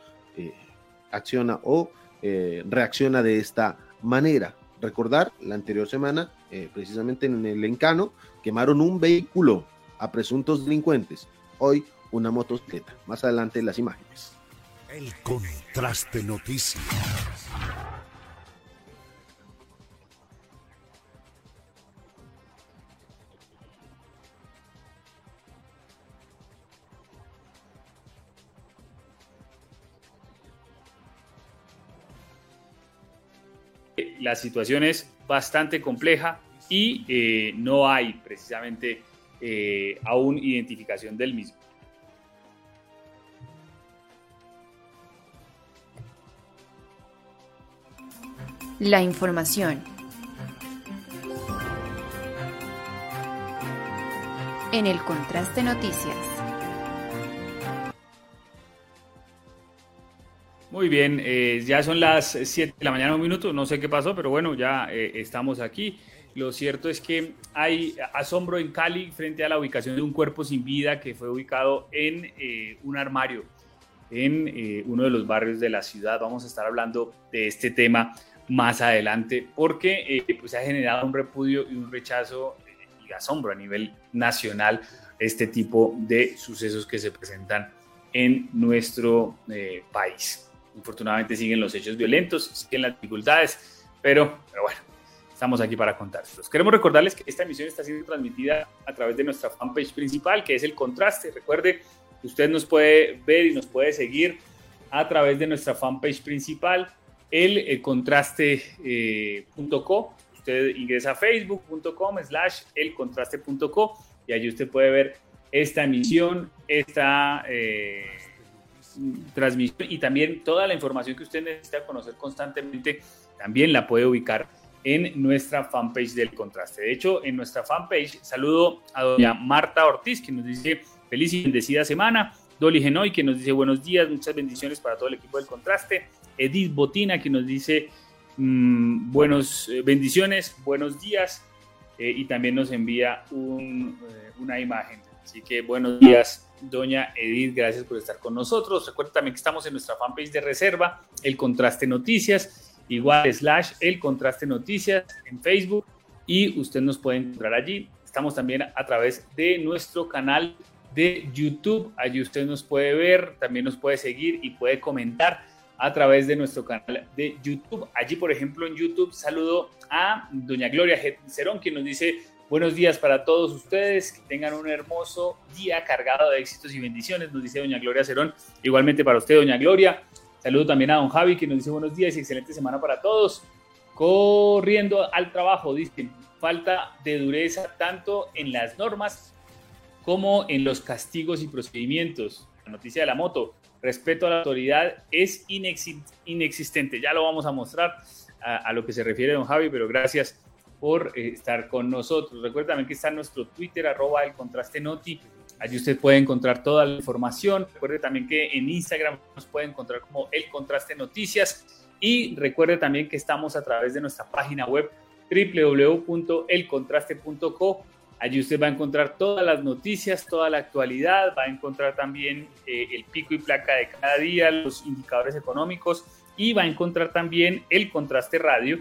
acciona 1.13 1.61
o 1.63 1.91
eh, 2.23 2.65
reacciona 2.69 3.23
de 3.23 3.39
esta 3.39 3.77
manera. 4.01 4.57
Recordar, 4.81 5.33
la 5.41 5.55
anterior 5.55 5.89
semana, 5.89 6.33
eh, 6.51 6.69
precisamente 6.73 7.27
en 7.27 7.47
el 7.47 7.65
Encano, 7.65 8.13
quemaron 8.43 8.81
un 8.81 8.99
vehículo 8.99 9.65
a 9.99 10.11
presuntos 10.11 10.65
delincuentes. 10.65 11.29
Hoy, 11.59 11.85
una 12.11 12.31
motocicleta. 12.31 12.95
Más 13.07 13.23
adelante, 13.23 13.63
las 13.63 13.79
imágenes. 13.79 14.33
El 14.91 15.13
contraste 15.23 16.23
noticias. 16.23 16.83
La 34.23 34.37
situación 34.37 34.85
es 34.85 35.13
bastante 35.27 35.81
compleja 35.81 36.39
y 36.69 37.05
eh, 37.09 37.53
no 37.57 37.89
hay 37.89 38.15
precisamente 38.25 39.03
eh, 39.41 39.99
aún 40.05 40.39
identificación 40.39 41.17
del 41.17 41.35
mismo. 41.35 41.57
La 48.79 49.03
información. 49.03 49.83
En 54.73 54.87
el 54.87 54.99
contraste 55.03 55.63
noticias. 55.63 56.42
Muy 60.83 60.89
bien, 60.89 61.23
eh, 61.25 61.63
ya 61.65 61.81
son 61.85 62.01
las 62.01 62.37
7 62.43 62.75
de 62.77 62.85
la 62.85 62.91
mañana, 62.91 63.15
un 63.15 63.21
minuto, 63.21 63.53
no 63.53 63.67
sé 63.67 63.79
qué 63.79 63.89
pasó, 63.89 64.17
pero 64.17 64.31
bueno, 64.31 64.55
ya 64.55 64.89
eh, 64.91 65.13
estamos 65.15 65.61
aquí. 65.61 66.01
Lo 66.35 66.51
cierto 66.51 66.89
es 66.89 67.01
que 67.01 67.35
hay 67.55 67.95
asombro 68.13 68.59
en 68.59 68.73
Cali 68.73 69.13
frente 69.13 69.45
a 69.45 69.49
la 69.49 69.61
ubicación 69.61 69.95
de 69.95 70.03
un 70.03 70.13
cuerpo 70.13 70.43
sin 70.43 70.65
vida 70.65 70.99
que 70.99 71.15
fue 71.15 71.31
ubicado 71.31 71.87
en 71.93 72.33
eh, 72.37 72.79
un 72.83 72.97
armario 72.97 73.45
en 74.11 74.83
uno 74.89 75.05
de 75.05 75.11
los 75.11 75.25
barrios 75.25 75.61
de 75.61 75.69
la 75.69 75.83
ciudad. 75.83 76.19
Vamos 76.19 76.43
a 76.43 76.49
estar 76.49 76.67
hablando 76.67 77.15
de 77.31 77.47
este 77.47 77.71
tema 77.71 78.17
más 78.49 78.81
adelante, 78.81 79.47
porque 79.55 80.05
eh, 80.27 80.37
pues, 80.41 80.53
ha 80.55 80.63
generado 80.63 81.07
un 81.07 81.15
repudio 81.15 81.65
y 81.71 81.77
un 81.77 81.93
rechazo 81.93 82.57
y 83.09 83.13
asombro 83.13 83.53
a 83.53 83.55
nivel 83.55 83.95
nacional 84.13 84.81
este 85.21 85.47
tipo 85.47 85.95
de 85.97 86.37
sucesos 86.37 86.89
que 86.89 86.99
se 86.99 87.13
presentan 87.13 87.71
en 88.13 88.49
nuestro 88.53 89.37
país. 89.93 90.49
Infortunadamente 90.77 91.37
siguen 91.37 91.61
los 91.61 91.75
hechos 91.75 91.97
violentos, 91.97 92.45
siguen 92.45 92.83
las 92.83 92.93
dificultades, 92.93 93.87
pero, 94.01 94.39
pero 94.51 94.63
bueno, 94.63 94.81
estamos 95.33 95.61
aquí 95.61 95.77
para 95.77 95.97
contárselos. 95.97 96.49
Queremos 96.49 96.73
recordarles 96.73 97.15
que 97.15 97.25
esta 97.27 97.43
emisión 97.43 97.69
está 97.69 97.85
siendo 97.85 98.05
transmitida 98.05 98.69
a 98.87 98.95
través 98.95 99.17
de 99.17 99.25
nuestra 99.25 99.51
fanpage 99.51 99.93
principal, 99.93 100.45
que 100.45 100.55
es 100.55 100.63
El 100.63 100.75
Contraste. 100.75 101.31
Recuerde 101.31 101.83
usted 102.23 102.49
nos 102.49 102.65
puede 102.65 103.21
ver 103.27 103.47
y 103.47 103.55
nos 103.55 103.67
puede 103.67 103.93
seguir 103.93 104.39
a 104.91 105.09
través 105.09 105.39
de 105.39 105.47
nuestra 105.47 105.75
fanpage 105.75 106.23
principal 106.23 106.93
el, 107.31 107.81
contraste.co. 107.81 108.75
Eh, 108.85 109.47
usted 110.35 110.77
ingresa 110.77 111.13
a 111.13 111.15
facebook.com 111.15 112.17
slash 112.23 112.63
elcontraste.co 112.75 113.99
y 114.27 114.33
allí 114.33 114.49
usted 114.49 114.69
puede 114.69 114.91
ver 114.91 115.17
esta 115.51 115.85
emisión, 115.85 116.51
esta 116.69 117.45
eh, 117.49 118.07
transmisión 119.35 119.91
y 119.91 119.99
también 119.99 120.43
toda 120.45 120.67
la 120.67 120.75
información 120.75 121.17
que 121.17 121.25
usted 121.25 121.43
necesita 121.43 121.85
conocer 121.87 122.15
constantemente, 122.15 123.01
también 123.39 123.73
la 123.73 123.87
puede 123.87 124.07
ubicar 124.07 124.49
en 124.85 125.21
nuestra 125.23 125.65
fanpage 125.65 126.15
del 126.15 126.35
contraste. 126.35 126.83
De 126.83 126.93
hecho, 126.93 127.25
en 127.25 127.37
nuestra 127.37 127.63
fanpage 127.63 128.19
saludo 128.23 128.83
a 128.95 129.03
doña 129.03 129.35
Marta 129.35 129.87
Ortiz, 129.87 130.21
que 130.21 130.33
nos 130.33 130.45
dice 130.45 130.83
feliz 131.09 131.33
y 131.33 131.43
bendecida 131.43 131.85
semana. 131.85 132.35
Dolly 132.59 132.81
Genoy, 132.81 133.11
que 133.11 133.23
nos 133.23 133.39
dice 133.39 133.53
buenos 133.53 133.83
días, 133.83 134.09
muchas 134.09 134.35
bendiciones 134.35 134.81
para 134.81 134.97
todo 134.97 135.09
el 135.09 135.15
equipo 135.15 135.39
del 135.39 135.47
contraste. 135.47 136.07
Edith 136.39 136.73
Botina, 136.75 137.21
que 137.21 137.31
nos 137.31 137.47
dice 137.47 137.89
mm, 138.37 139.11
buenos, 139.11 139.69
eh, 139.69 139.83
bendiciones, 139.83 140.57
buenos 140.65 141.01
días, 141.01 141.45
eh, 141.99 142.13
y 142.17 142.25
también 142.25 142.55
nos 142.55 142.71
envía 142.71 143.25
un, 143.31 143.99
eh, 144.09 144.31
una 144.39 144.59
imagen. 144.59 145.01
Así 145.23 145.43
que 145.43 145.63
buenos 145.63 146.01
días, 146.01 146.49
doña 146.63 147.13
Edith, 147.17 147.55
gracias 147.55 147.85
por 147.85 147.97
estar 147.97 148.19
con 148.19 148.35
nosotros. 148.35 148.87
Recuerda 148.87 149.13
también 149.13 149.35
que 149.35 149.39
estamos 149.39 149.67
en 149.67 149.73
nuestra 149.73 149.97
fanpage 149.97 150.31
de 150.31 150.41
reserva, 150.41 151.03
El 151.23 151.37
Contraste 151.37 151.87
Noticias, 151.87 152.75
igual 152.89 153.33
slash 153.33 153.73
El 153.81 153.99
Contraste 153.99 154.47
Noticias 154.47 155.05
en 155.25 155.43
Facebook, 155.43 155.85
y 156.27 156.59
usted 156.59 156.81
nos 156.81 156.99
puede 156.99 157.19
encontrar 157.19 157.55
allí. 157.55 157.89
Estamos 158.05 158.35
también 158.35 158.63
a 158.63 158.87
través 158.87 159.27
de 159.37 159.59
nuestro 159.59 160.09
canal 160.09 160.55
de 160.95 161.29
YouTube. 161.33 161.93
Allí 161.97 162.21
usted 162.21 162.47
nos 162.47 162.63
puede 162.63 162.95
ver, 162.95 163.37
también 163.39 163.65
nos 163.65 163.77
puede 163.77 163.97
seguir 163.97 164.39
y 164.43 164.51
puede 164.51 164.79
comentar 164.79 165.45
a 165.79 165.93
través 165.93 166.27
de 166.27 166.37
nuestro 166.37 166.65
canal 166.65 167.09
de 167.17 167.37
YouTube. 167.43 167.89
Allí, 167.95 168.15
por 168.17 168.31
ejemplo, 168.31 168.67
en 168.67 168.77
YouTube 168.77 169.13
saludo 169.13 169.71
a 169.91 170.29
doña 170.31 170.69
Gloria 170.69 170.99
Cerón, 171.27 171.59
quien 171.59 171.75
nos 171.75 171.85
dice 171.85 172.19
buenos 172.53 172.75
días 172.75 172.99
para 172.99 173.25
todos 173.25 173.51
ustedes, 173.51 174.13
que 174.13 174.21
tengan 174.29 174.53
un 174.53 174.69
hermoso 174.69 175.39
día 175.57 175.85
cargado 175.85 176.31
de 176.31 176.39
éxitos 176.39 176.75
y 176.75 176.81
bendiciones, 176.81 177.33
nos 177.33 177.43
dice 177.43 177.61
doña 177.61 177.79
Gloria 177.79 178.05
Cerón. 178.05 178.35
Igualmente 178.63 179.03
para 179.03 179.17
usted, 179.17 179.37
doña 179.37 179.57
Gloria. 179.57 180.03
Saludo 180.39 180.67
también 180.67 180.91
a 180.91 180.97
don 180.97 181.09
Javi, 181.09 181.39
que 181.39 181.47
nos 181.47 181.57
dice 181.57 181.71
buenos 181.71 181.97
días 181.97 182.15
y 182.15 182.19
excelente 182.19 182.53
semana 182.53 182.79
para 182.79 183.01
todos. 183.01 183.43
Corriendo 183.95 185.11
al 185.15 185.33
trabajo, 185.33 185.73
dice, 185.73 186.11
falta 186.41 186.95
de 187.03 187.21
dureza 187.21 187.75
tanto 187.79 188.29
en 188.35 188.53
las 188.53 188.77
normas 188.77 189.33
como 190.05 190.45
en 190.47 190.63
los 190.63 190.83
castigos 190.83 191.43
y 191.43 191.49
procedimientos. 191.49 192.47
La 192.67 192.73
noticia 192.73 193.01
de 193.01 193.07
la 193.07 193.15
moto, 193.15 193.55
respeto 193.81 194.27
a 194.27 194.31
la 194.31 194.37
autoridad 194.41 195.05
es 195.11 195.47
inexistente. 195.49 197.01
Ya 197.01 197.15
lo 197.15 197.25
vamos 197.25 197.47
a 197.47 197.53
mostrar 197.53 197.97
a, 198.43 198.73
lo 198.75 198.85
que 198.85 198.93
se 198.93 199.03
refiere 199.03 199.33
don 199.33 199.47
Javi, 199.47 199.71
pero 199.71 199.89
gracias 199.89 200.39
por 200.83 201.13
eh, 201.15 201.29
estar 201.29 201.69
con 201.69 201.89
nosotros. 201.89 202.43
Recuerda 202.43 202.71
también 202.71 202.89
que 202.89 202.95
está 202.95 203.09
nuestro 203.09 203.47
Twitter, 203.47 203.87
arroba 203.87 204.25
el 204.25 204.33
contraste 204.33 204.81
noti. 204.81 205.21
Allí 205.61 205.77
usted 205.77 205.97
puede 205.97 206.19
encontrar 206.19 206.65
toda 206.65 206.85
la 206.85 206.97
información. 206.97 207.69
Recuerde 207.73 208.01
también 208.01 208.27
que 208.27 208.51
en 208.53 208.69
Instagram 208.69 209.17
nos 209.37 209.47
puede 209.47 209.67
encontrar 209.67 210.01
como 210.01 210.29
el 210.33 210.51
contraste 210.51 210.97
noticias. 210.97 211.87
Y 212.01 212.35
recuerde 212.35 212.79
también 212.79 213.09
que 213.09 213.15
estamos 213.15 213.55
a 213.55 213.63
través 213.63 213.95
de 213.95 214.01
nuestra 214.01 214.29
página 214.29 214.67
web 214.67 214.91
www.elcontraste.co 215.31 217.85
Allí 218.19 218.41
usted 218.41 218.61
va 218.61 218.67
a 218.67 218.71
encontrar 218.71 219.17
todas 219.17 219.47
las 219.47 219.63
noticias, 219.63 220.27
toda 220.27 220.51
la 220.51 220.59
actualidad, 220.59 221.33
va 221.39 221.45
a 221.45 221.47
encontrar 221.47 221.95
también 221.95 222.49
eh, 222.67 222.89
el 222.93 223.05
pico 223.05 223.35
y 223.35 223.39
placa 223.39 223.75
de 223.75 223.89
cada 223.89 224.19
día, 224.19 224.51
los 224.51 224.85
indicadores 224.85 225.37
económicos 225.37 226.05
y 226.37 226.53
va 226.53 226.63
a 226.63 226.67
encontrar 226.67 227.13
también 227.13 227.65
el 227.69 227.91
contraste 227.91 228.39
radio, 228.39 228.81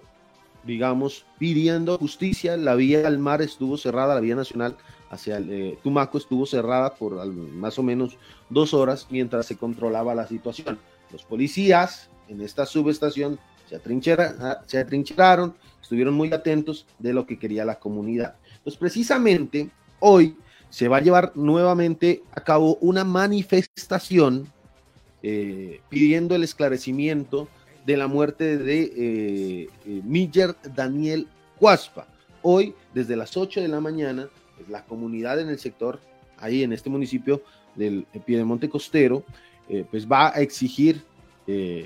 digamos, 0.65 1.25
pidiendo 1.39 1.99
justicia. 1.99 2.57
La 2.57 2.75
vía 2.75 3.07
al 3.07 3.19
mar 3.19 3.43
estuvo 3.43 3.77
cerrada, 3.77 4.15
la 4.15 4.21
vía 4.21 4.37
nacional 4.37 4.77
hacia 5.11 5.39
el 5.39 5.77
Tumaco 5.83 6.19
estuvo 6.19 6.47
cerrada 6.47 6.95
por 6.95 7.27
más 7.27 7.79
o 7.79 7.83
menos 7.83 8.17
dos 8.49 8.75
horas 8.75 9.09
mientras 9.11 9.47
se 9.47 9.57
controlaba 9.57 10.15
la 10.15 10.27
situación. 10.27 10.79
Los 11.11 11.25
policías 11.25 12.09
en 12.29 12.41
esta 12.41 12.65
subestación 12.65 13.39
se, 13.69 13.77
atrinchera, 13.77 14.63
se 14.67 14.79
atrincheraron, 14.79 15.55
estuvieron 15.83 16.15
muy 16.15 16.33
atentos 16.33 16.87
de 16.99 17.13
lo 17.13 17.27
que 17.27 17.39
quería 17.39 17.65
la 17.65 17.81
comunidad. 17.81 18.37
Pues 18.63 18.77
precisamente 18.77 19.71
hoy 19.99 20.37
se 20.71 20.89
va 20.89 20.99
a 20.99 21.01
llevar 21.03 21.33
nuevamente 21.35 22.23
a 22.33 22.41
cabo 22.41 22.79
una 22.81 23.05
manifestación 23.05 24.49
eh, 25.23 25.81
pidiendo 25.91 26.35
el 26.35 26.45
esclarecimiento 26.45 27.49
de 27.85 27.97
la 27.97 28.07
muerte 28.07 28.57
de 28.57 28.83
eh, 28.83 29.69
eh, 29.85 30.01
Miller 30.05 30.57
Daniel 30.75 31.27
Cuaspa. 31.59 32.07
Hoy, 32.43 32.75
desde 32.95 33.17
las 33.17 33.37
8 33.37 33.61
de 33.61 33.69
la 33.69 33.81
mañana, 33.81 34.29
pues, 34.57 34.69
la 34.71 34.85
comunidad 34.85 35.41
en 35.41 35.49
el 35.49 35.59
sector, 35.59 36.01
ahí 36.39 36.63
en 36.63 36.73
este 36.73 36.89
municipio 36.89 37.43
del 37.75 38.07
Piedemonte 38.25 38.69
Costero, 38.69 39.25
pues 39.91 40.11
va 40.11 40.35
a 40.35 40.41
exigir 40.41 41.05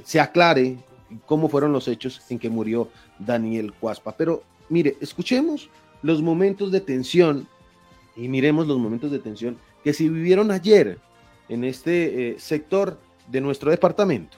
se 0.05 0.18
aclare 0.18 0.79
cómo 1.27 1.49
fueron 1.51 1.73
los 1.73 1.87
hechos 1.87 2.20
en 2.31 2.38
que 2.38 2.49
murió 2.49 2.88
Daniel 3.18 3.75
Cuaspa. 3.75 4.16
Pero 4.16 4.42
mire, 4.70 4.97
escuchemos 5.01 5.68
los 6.03 6.23
momentos 6.23 6.73
de 6.73 6.81
tensión 6.81 7.47
y 8.16 8.29
miremos 8.29 8.66
los 8.66 8.79
momentos 8.79 9.11
de 9.11 9.18
tensión 9.18 9.59
que 9.83 9.92
se 9.92 10.09
vivieron 10.09 10.50
ayer 10.50 10.98
en 11.48 11.64
este 11.64 12.31
eh, 12.31 12.37
sector 12.38 12.98
de 13.29 13.40
nuestro 13.40 13.70
departamento. 13.70 14.37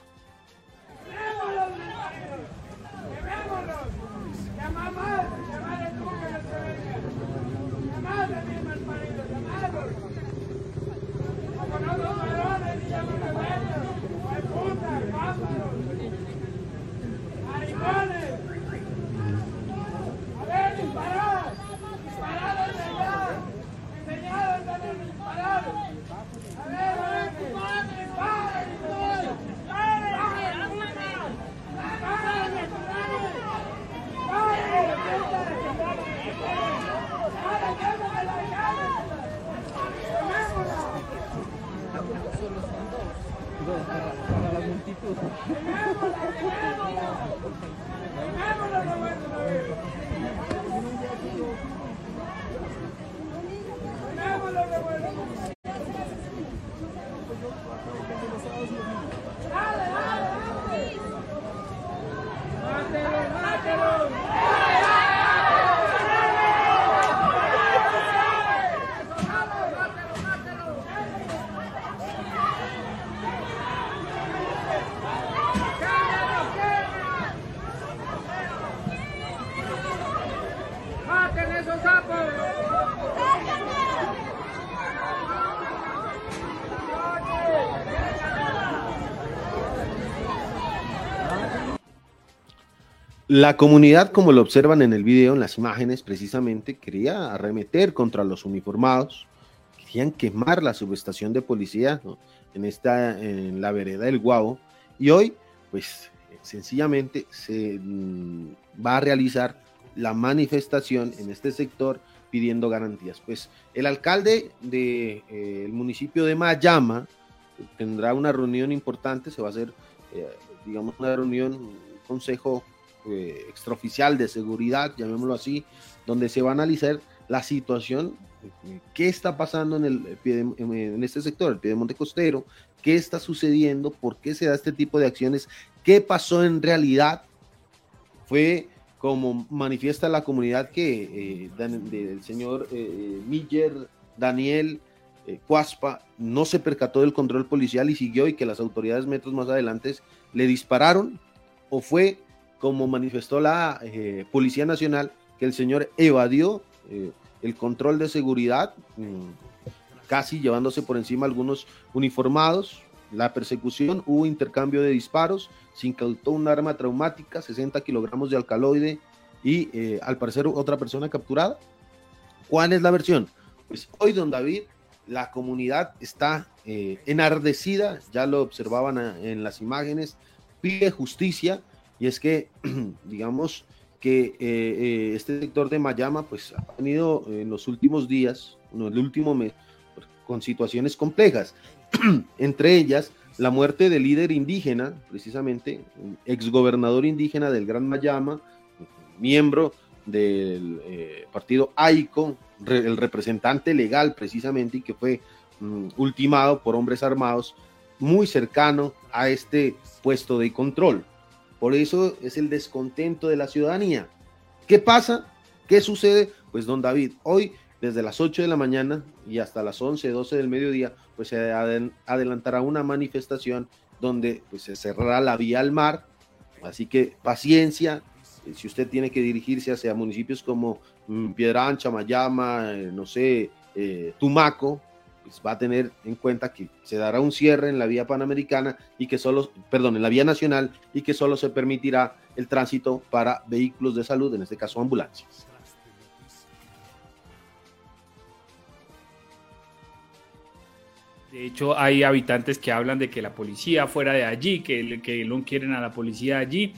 La 93.29 93.57
comunidad, 93.57 94.13
como 94.13 94.31
lo 94.31 94.39
observan 94.41 94.81
en 94.81 94.93
el 94.93 95.03
video, 95.03 95.33
en 95.33 95.41
las 95.41 95.57
imágenes, 95.57 96.01
precisamente 96.01 96.77
quería 96.77 97.33
arremeter 97.33 97.93
contra 97.93 98.23
los 98.23 98.45
uniformados, 98.45 99.27
querían 99.77 100.11
quemar 100.11 100.63
la 100.63 100.73
subestación 100.73 101.33
de 101.33 101.41
policía 101.41 101.99
en, 102.53 102.63
esta, 102.63 103.19
en 103.21 103.59
la 103.59 103.73
vereda 103.73 104.05
del 104.05 104.19
Guavo, 104.19 104.59
y 104.97 105.09
hoy, 105.09 105.33
pues 105.71 106.09
sencillamente 106.41 107.25
se 107.29 107.77
mm, 107.77 108.55
va 108.85 108.95
a 108.95 109.01
realizar 109.01 109.61
la 109.97 110.13
manifestación 110.13 111.11
en 111.19 111.29
este 111.29 111.51
sector 111.51 111.99
pidiendo 112.31 112.69
garantías. 112.69 113.21
Pues 113.25 113.49
el 113.73 113.87
alcalde 113.87 114.51
del 114.61 114.71
de, 114.71 115.23
eh, 115.29 115.67
municipio 115.69 116.23
de 116.23 116.35
Mayama 116.35 117.05
tendrá 117.77 118.13
una 118.13 118.31
reunión 118.31 118.71
importante, 118.71 119.31
se 119.31 119.41
va 119.41 119.49
a 119.49 119.51
hacer, 119.51 119.73
eh, 120.13 120.29
digamos, 120.65 120.95
una 120.97 121.13
reunión, 121.13 121.55
un 121.55 121.77
consejo 122.07 122.63
eh, 123.09 123.45
extraoficial 123.49 124.17
de 124.17 124.27
seguridad, 124.27 124.93
llamémoslo 124.97 125.33
así, 125.33 125.65
donde 126.05 126.29
se 126.29 126.41
va 126.41 126.51
a 126.51 126.53
analizar 126.53 126.99
la 127.27 127.43
situación, 127.43 128.15
qué 128.93 129.09
está 129.09 129.35
pasando 129.35 129.75
en, 129.75 129.85
el, 129.85 130.17
en 130.25 131.03
este 131.03 131.21
sector, 131.21 131.51
el 131.51 131.59
Piedemonte 131.59 131.95
Costero, 131.95 132.45
qué 132.81 132.95
está 132.95 133.19
sucediendo, 133.19 133.91
por 133.91 134.17
qué 134.17 134.33
se 134.33 134.45
da 134.45 134.55
este 134.55 134.71
tipo 134.71 134.99
de 134.99 135.07
acciones, 135.07 135.49
qué 135.83 136.01
pasó 136.01 136.43
en 136.43 136.61
realidad. 136.61 137.23
Fue 138.25 138.67
como 138.97 139.45
manifiesta 139.49 140.09
la 140.09 140.23
comunidad 140.23 140.71
que 140.71 141.03
eh, 141.03 141.49
del 141.57 142.23
señor 142.23 142.67
eh, 142.71 143.21
Miller 143.27 143.87
Daniel 144.17 144.81
eh, 145.27 145.39
Cuaspa 145.45 146.01
no 146.17 146.45
se 146.45 146.59
percató 146.59 147.01
del 147.01 147.13
control 147.13 147.45
policial 147.45 147.89
y 147.89 147.95
siguió 147.95 148.27
y 148.27 148.33
que 148.33 148.45
las 148.45 148.59
autoridades 148.59 149.05
metros 149.05 149.33
más 149.33 149.49
adelante 149.49 149.95
le 150.33 150.47
dispararon 150.47 151.19
o 151.69 151.81
fue 151.81 152.19
como 152.59 152.87
manifestó 152.87 153.39
la 153.39 153.79
eh, 153.81 154.25
Policía 154.31 154.65
Nacional, 154.65 155.11
que 155.39 155.45
el 155.45 155.53
señor 155.53 155.91
evadió 155.97 156.61
eh, 156.89 157.11
el 157.41 157.55
control 157.55 157.99
de 157.99 158.09
seguridad, 158.09 158.73
mm, 158.95 159.29
casi 160.07 160.39
llevándose 160.39 160.81
por 160.81 160.97
encima 160.97 161.25
algunos 161.25 161.67
uniformados. 161.93 162.81
La 163.11 163.33
persecución, 163.33 164.03
hubo 164.05 164.25
intercambio 164.25 164.81
de 164.81 164.89
disparos, 164.89 165.49
se 165.75 165.87
incautó 165.87 166.31
un 166.31 166.47
arma 166.47 166.75
traumática, 166.75 167.41
60 167.41 167.79
kilogramos 167.81 168.29
de 168.29 168.37
alcaloide 168.37 168.99
y 169.43 169.69
eh, 169.71 169.99
al 170.01 170.17
parecer 170.17 170.47
otra 170.47 170.77
persona 170.77 171.07
capturada. 171.07 171.57
¿Cuál 172.49 172.73
es 172.73 172.81
la 172.81 172.91
versión? 172.91 173.27
Pues 173.67 173.87
hoy, 173.99 174.13
don 174.13 174.31
David, 174.31 174.63
la 175.05 175.31
comunidad 175.31 175.93
está 176.01 176.47
enardecida, 176.65 177.99
ya 178.11 178.25
lo 178.25 178.41
observaban 178.41 178.97
en 178.97 179.41
las 179.41 179.61
imágenes, 179.61 180.17
pide 180.59 180.91
justicia, 180.91 181.61
y 181.99 182.07
es 182.07 182.19
que, 182.19 182.49
digamos, 183.05 183.65
que 183.99 184.25
eh, 184.25 184.35
eh, 184.39 185.13
este 185.15 185.39
sector 185.39 185.69
de 185.69 185.79
Mayama, 185.79 186.23
pues 186.23 186.53
ha 186.53 186.63
tenido 186.75 187.25
en 187.27 187.49
los 187.49 187.67
últimos 187.67 188.07
días, 188.07 188.57
en 188.73 188.81
el 188.83 188.97
último 188.97 189.33
mes, 189.33 189.53
con 190.25 190.41
situaciones 190.41 190.95
complejas. 190.95 191.55
Entre 192.37 192.75
ellas, 192.75 193.11
la 193.37 193.49
muerte 193.49 193.89
del 193.89 194.03
líder 194.03 194.31
indígena, 194.31 194.93
precisamente, 195.09 195.81
exgobernador 196.25 197.05
indígena 197.05 197.49
del 197.49 197.65
Gran 197.65 197.87
Mayama, 197.87 198.41
miembro 199.19 199.73
del 200.05 200.81
eh, 200.85 201.25
partido 201.31 201.71
AICO, 201.75 202.35
el 202.65 202.97
representante 202.97 203.73
legal 203.73 204.15
precisamente, 204.15 204.77
y 204.77 204.81
que 204.81 204.93
fue 204.93 205.21
mm, 205.59 205.89
ultimado 205.97 206.61
por 206.61 206.75
hombres 206.75 207.03
armados 207.03 207.55
muy 207.99 208.27
cercano 208.27 208.93
a 209.11 209.29
este 209.29 209.75
puesto 210.03 210.39
de 210.39 210.53
control. 210.53 211.03
Por 211.59 211.73
eso 211.73 212.17
es 212.21 212.37
el 212.37 212.49
descontento 212.49 213.27
de 213.27 213.37
la 213.37 213.47
ciudadanía. 213.47 214.07
¿Qué 214.67 214.79
pasa? 214.79 215.27
¿Qué 215.67 215.81
sucede? 215.81 216.31
Pues 216.51 216.65
don 216.65 216.81
David, 216.81 217.13
hoy 217.23 217.53
desde 217.81 218.01
las 218.01 218.19
8 218.19 218.41
de 218.41 218.47
la 218.47 218.57
mañana 218.57 219.03
y 219.27 219.39
hasta 219.39 219.63
las 219.63 219.81
11, 219.81 220.09
12 220.09 220.37
del 220.37 220.47
mediodía, 220.47 220.95
pues 221.15 221.29
se 221.29 221.51
adelantará 221.51 222.61
una 222.61 222.83
manifestación 222.83 223.67
donde 223.99 224.43
pues, 224.49 224.63
se 224.63 224.75
cerrará 224.75 225.21
la 225.21 225.37
vía 225.37 225.59
al 225.59 225.71
mar. 225.71 226.05
Así 226.63 226.87
que 226.87 227.15
paciencia, 227.21 228.01
eh, 228.45 228.53
si 228.55 228.67
usted 228.67 228.87
tiene 228.87 229.11
que 229.11 229.21
dirigirse 229.21 229.71
hacia 229.71 229.93
municipios 229.93 230.41
como 230.43 230.79
mm, 231.07 231.33
Piedra 231.33 231.67
Ancha, 231.67 231.91
Mayama, 231.91 232.73
eh, 232.73 232.91
no 232.91 233.05
sé, 233.05 233.51
eh, 233.75 234.13
Tumaco, 234.19 234.81
pues, 235.27 235.41
va 235.45 235.51
a 235.51 235.57
tener 235.57 235.91
en 236.05 236.15
cuenta 236.15 236.53
que 236.53 236.69
se 236.83 236.95
dará 236.95 237.19
un 237.19 237.33
cierre 237.33 237.69
en 237.69 237.79
la 237.79 237.85
vía 237.85 238.07
panamericana 238.07 238.77
y 238.97 239.07
que 239.07 239.17
solo, 239.17 239.51
perdón, 239.69 239.97
en 239.97 240.01
la 240.01 240.09
vía 240.09 240.23
nacional 240.23 240.71
y 240.93 241.01
que 241.01 241.13
solo 241.13 241.35
se 241.35 241.49
permitirá 241.49 242.15
el 242.37 242.47
tránsito 242.47 243.01
para 243.09 243.43
vehículos 243.47 243.95
de 243.95 244.05
salud, 244.05 244.33
en 244.33 244.43
este 244.43 244.55
caso 244.55 244.79
ambulancias. 244.79 245.47
De 251.31 251.45
hecho, 251.45 251.77
hay 251.77 252.03
habitantes 252.03 252.57
que 252.57 252.71
hablan 252.71 252.99
de 252.99 253.09
que 253.09 253.21
la 253.21 253.35
policía 253.35 253.85
fuera 253.85 254.13
de 254.13 254.23
allí, 254.23 254.61
que, 254.61 255.01
que 255.01 255.25
no 255.25 255.43
quieren 255.43 255.73
a 255.73 255.81
la 255.81 255.91
policía 255.91 256.39
allí. 256.39 256.73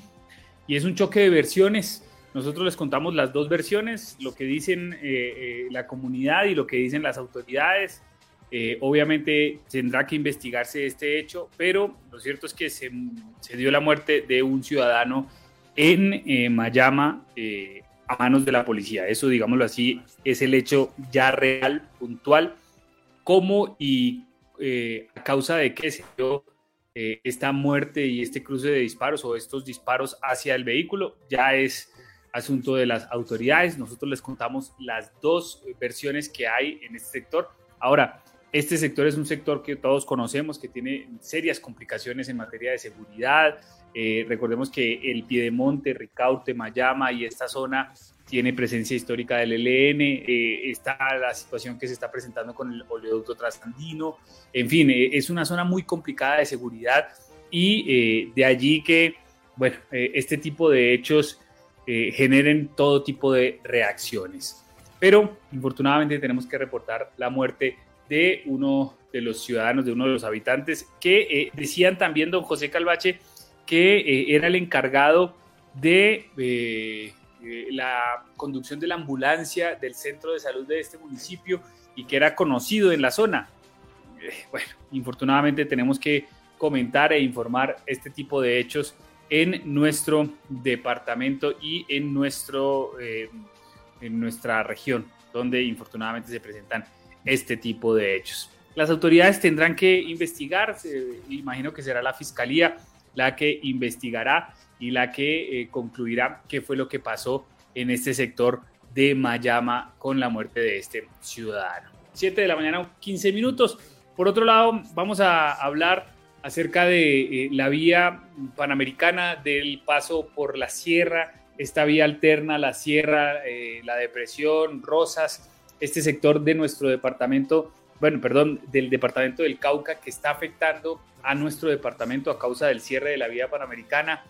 Y 0.66 0.76
es 0.76 0.86
un 0.86 0.96
choque 0.96 1.20
de 1.20 1.30
versiones. 1.30 2.04
Nosotros 2.34 2.66
les 2.66 2.76
contamos 2.76 3.14
las 3.14 3.32
dos 3.32 3.48
versiones, 3.48 4.18
lo 4.20 4.34
que 4.34 4.46
dicen 4.46 4.94
eh, 4.94 4.98
eh, 5.04 5.68
la 5.72 5.88
comunidad 5.88 6.46
y 6.46 6.56
lo 6.56 6.66
que 6.66 6.78
dicen 6.78 7.04
las 7.04 7.18
autoridades. 7.18 8.02
Eh, 8.52 8.78
obviamente 8.82 9.60
tendrá 9.70 10.08
que 10.08 10.16
investigarse 10.16 10.86
este 10.86 11.20
hecho, 11.20 11.50
pero 11.56 11.96
lo 12.12 12.20
cierto 12.20 12.48
es 12.48 12.54
que 12.54 12.70
se, 12.70 12.90
dio 13.56 13.70
la 13.70 13.80
muerte 13.80 14.22
de 14.28 14.42
un 14.42 14.64
ciudadano 14.64 15.30
en 15.76 16.24
eh, 16.26 16.50
Mayama 16.50 17.28
eh, 17.36 17.84
a 18.08 18.18
manos 18.18 18.46
de 18.46 18.52
la 18.52 18.66
policía. 18.66 19.08
Eso, 19.08 19.28
digámoslo 19.28 19.66
así, 19.66 20.02
es 20.24 20.42
el 20.42 20.56
hecho 20.56 20.94
ya 21.12 21.32
real, 21.32 21.88
puntual. 22.00 22.56
¿Cómo 23.24 23.76
y 23.80 24.26
a 25.16 25.24
causa 25.24 25.56
de 25.56 25.74
qué 25.74 25.92
se 25.92 26.04
dio 26.18 26.44
esta 26.96 27.54
muerte 27.54 28.06
y 28.06 28.22
este 28.22 28.44
cruce 28.44 28.70
de 28.70 28.80
disparos 28.80 29.24
o 29.24 29.36
estos 29.36 29.64
disparos 29.64 30.18
hacia 30.24 30.56
el 30.56 30.64
vehículo? 30.64 31.16
Ya 31.30 31.54
es 31.54 31.94
asunto 32.34 32.76
de 32.76 32.88
las 32.88 33.08
autoridades. 33.12 33.78
Nosotros 33.78 34.10
les 34.10 34.22
contamos 34.24 34.74
las 34.80 35.12
dos 35.22 35.64
versiones 35.80 36.28
que 36.28 36.48
hay 36.48 36.80
en 36.82 36.96
este 36.96 37.20
sector. 37.20 37.50
Ahora, 37.80 38.24
este 38.52 38.78
sector 38.78 39.06
es 39.06 39.16
un 39.16 39.26
sector 39.26 39.62
que 39.62 39.76
todos 39.76 40.06
conocemos, 40.06 40.58
que 40.58 40.68
tiene 40.68 41.08
serias 41.20 41.60
complicaciones 41.60 42.30
en 42.30 42.38
materia 42.38 42.72
de 42.72 42.80
seguridad. 42.80 43.60
Eh, 43.94 44.26
recordemos 44.28 44.72
que 44.72 45.12
el 45.12 45.24
Piedemonte, 45.24 45.94
Ricaurte, 45.94 46.54
Mayama 46.54 47.12
y 47.12 47.26
esta 47.26 47.48
zona 47.48 47.94
tiene 48.26 48.54
presencia 48.54 48.96
histórica 48.96 49.38
del 49.38 49.54
ELN, 49.54 50.02
eh, 50.02 50.70
está 50.70 50.98
la 51.20 51.34
situación 51.34 51.80
que 51.80 51.88
se 51.88 51.94
está 51.94 52.12
presentando 52.12 52.54
con 52.54 52.72
el 52.72 52.84
oleoducto 52.88 53.36
trasandino, 53.36 54.18
en 54.54 54.70
fin, 54.70 54.90
eh, 54.92 55.10
es 55.14 55.32
una 55.32 55.46
zona 55.46 55.64
muy 55.64 55.84
complicada 55.84 56.38
de 56.38 56.46
seguridad 56.46 57.10
y 57.52 58.32
de 58.36 58.46
allí 58.46 58.84
que, 58.84 59.16
bueno, 59.56 59.78
este 59.92 60.38
tipo 60.38 60.70
de 60.70 60.94
hechos 60.94 61.42
generen 61.88 62.70
todo 62.76 63.02
tipo 63.02 63.34
de 63.34 63.60
reacciones. 63.64 64.64
Pero 65.00 65.40
infortunadamente 65.52 66.20
tenemos 66.20 66.46
que 66.46 66.60
reportar 66.60 67.12
la 67.18 67.32
muerte 67.32 67.78
de 68.10 68.42
uno 68.46 68.98
de 69.14 69.22
los 69.22 69.44
ciudadanos, 69.44 69.86
de 69.86 69.92
uno 69.92 70.06
de 70.06 70.14
los 70.14 70.24
habitantes, 70.24 70.90
que 71.00 71.22
eh, 71.22 71.52
decían 71.54 71.98
también, 71.98 72.32
don 72.32 72.44
José 72.44 72.70
Calvache, 72.70 73.20
que 73.66 73.98
eh, 73.98 74.36
era 74.36 74.48
el 74.48 74.56
encargado 74.56 75.36
de 75.76 76.30
eh, 76.38 77.14
la 77.72 78.26
conducción 78.36 78.80
de 78.80 78.88
la 78.88 78.96
ambulancia 78.96 79.76
del 79.76 79.96
centro 79.96 80.34
de 80.34 80.40
salud 80.40 80.68
de 80.68 80.80
este 80.80 80.98
municipio 80.98 81.62
y 81.96 82.04
que 82.06 82.16
era 82.16 82.36
conocido 82.36 82.92
en 82.92 83.02
la 83.02 83.12
zona. 83.12 83.50
bueno, 84.52 84.68
infortunadamente 84.92 85.66
tenemos 85.66 86.00
que 86.00 86.26
comentar 86.58 87.14
e 87.14 87.20
informar 87.20 87.78
este 87.86 88.10
tipo 88.10 88.42
de 88.42 88.60
hechos 88.60 88.96
en 89.30 89.62
nuestro 89.74 90.28
departamento 90.50 91.54
y 91.62 91.86
en, 91.88 92.14
nuestro, 92.14 93.00
en 93.00 94.20
nuestra 94.20 94.64
región, 94.64 95.06
donde 95.32 95.62
infortunadamente 95.62 96.30
se 96.30 96.40
presentan 96.40 96.84
este 97.26 97.58
tipo 97.58 97.96
de 97.96 98.16
hechos. 98.16 98.50
Las 98.76 98.90
autoridades 98.90 99.40
tendrán 99.40 99.76
que 99.76 100.00
investigar, 100.00 100.78
imagino 101.30 101.74
que 101.74 101.82
será 101.82 102.02
la 102.02 102.14
fiscalía 102.14 102.78
la 103.16 103.36
que 103.36 103.60
investigará 103.64 104.54
y 104.80 104.92
la 104.92 105.12
que 105.12 105.62
eh, 105.62 105.68
concluirá 105.70 106.44
qué 106.48 106.62
fue 106.62 106.78
lo 106.78 106.88
que 106.88 107.00
pasó 107.00 107.46
en 107.76 107.90
este 107.90 108.14
sector 108.14 108.62
de 108.94 109.14
Mayama 109.16 109.94
con 109.98 110.20
la 110.20 110.30
muerte 110.30 110.62
de 110.62 110.78
este 110.78 111.08
ciudadano. 111.22 111.90
7 112.14 112.42
de 112.42 112.48
la 112.48 112.56
mañana, 112.56 112.90
15 113.00 113.34
minutos. 113.34 113.78
Por 114.16 114.28
otro 114.28 114.46
lado, 114.46 114.82
vamos 114.94 115.20
a 115.20 115.54
hablar 115.54 116.14
acerca 116.42 116.86
de 116.86 117.46
eh, 117.46 117.50
la 117.52 117.70
vía 117.70 118.22
panamericana 118.56 119.36
del 119.36 119.82
paso 119.86 120.28
por 120.28 120.58
la 120.58 120.70
sierra, 120.70 121.34
esta 121.58 121.84
vía 121.84 122.06
alterna, 122.06 122.58
la 122.58 122.74
sierra, 122.74 123.46
eh, 123.46 123.82
la 123.84 123.98
depresión, 123.98 124.82
Rosas, 124.82 125.50
este 125.80 126.02
sector 126.02 126.42
de 126.42 126.56
nuestro 126.56 126.90
departamento, 126.90 127.74
bueno, 128.00 128.20
perdón, 128.22 128.62
del 128.72 128.90
departamento 128.90 129.44
del 129.44 129.60
Cauca 129.60 130.00
que 130.00 130.10
está 130.10 130.32
afectando 130.32 131.02
a 131.24 131.36
nuestro 131.36 131.70
departamento 131.70 132.32
a 132.32 132.40
causa 132.40 132.68
del 132.68 132.82
cierre 132.82 133.12
de 133.12 133.18
la 133.18 133.28
vía 133.28 133.50
panamericana, 133.50 134.24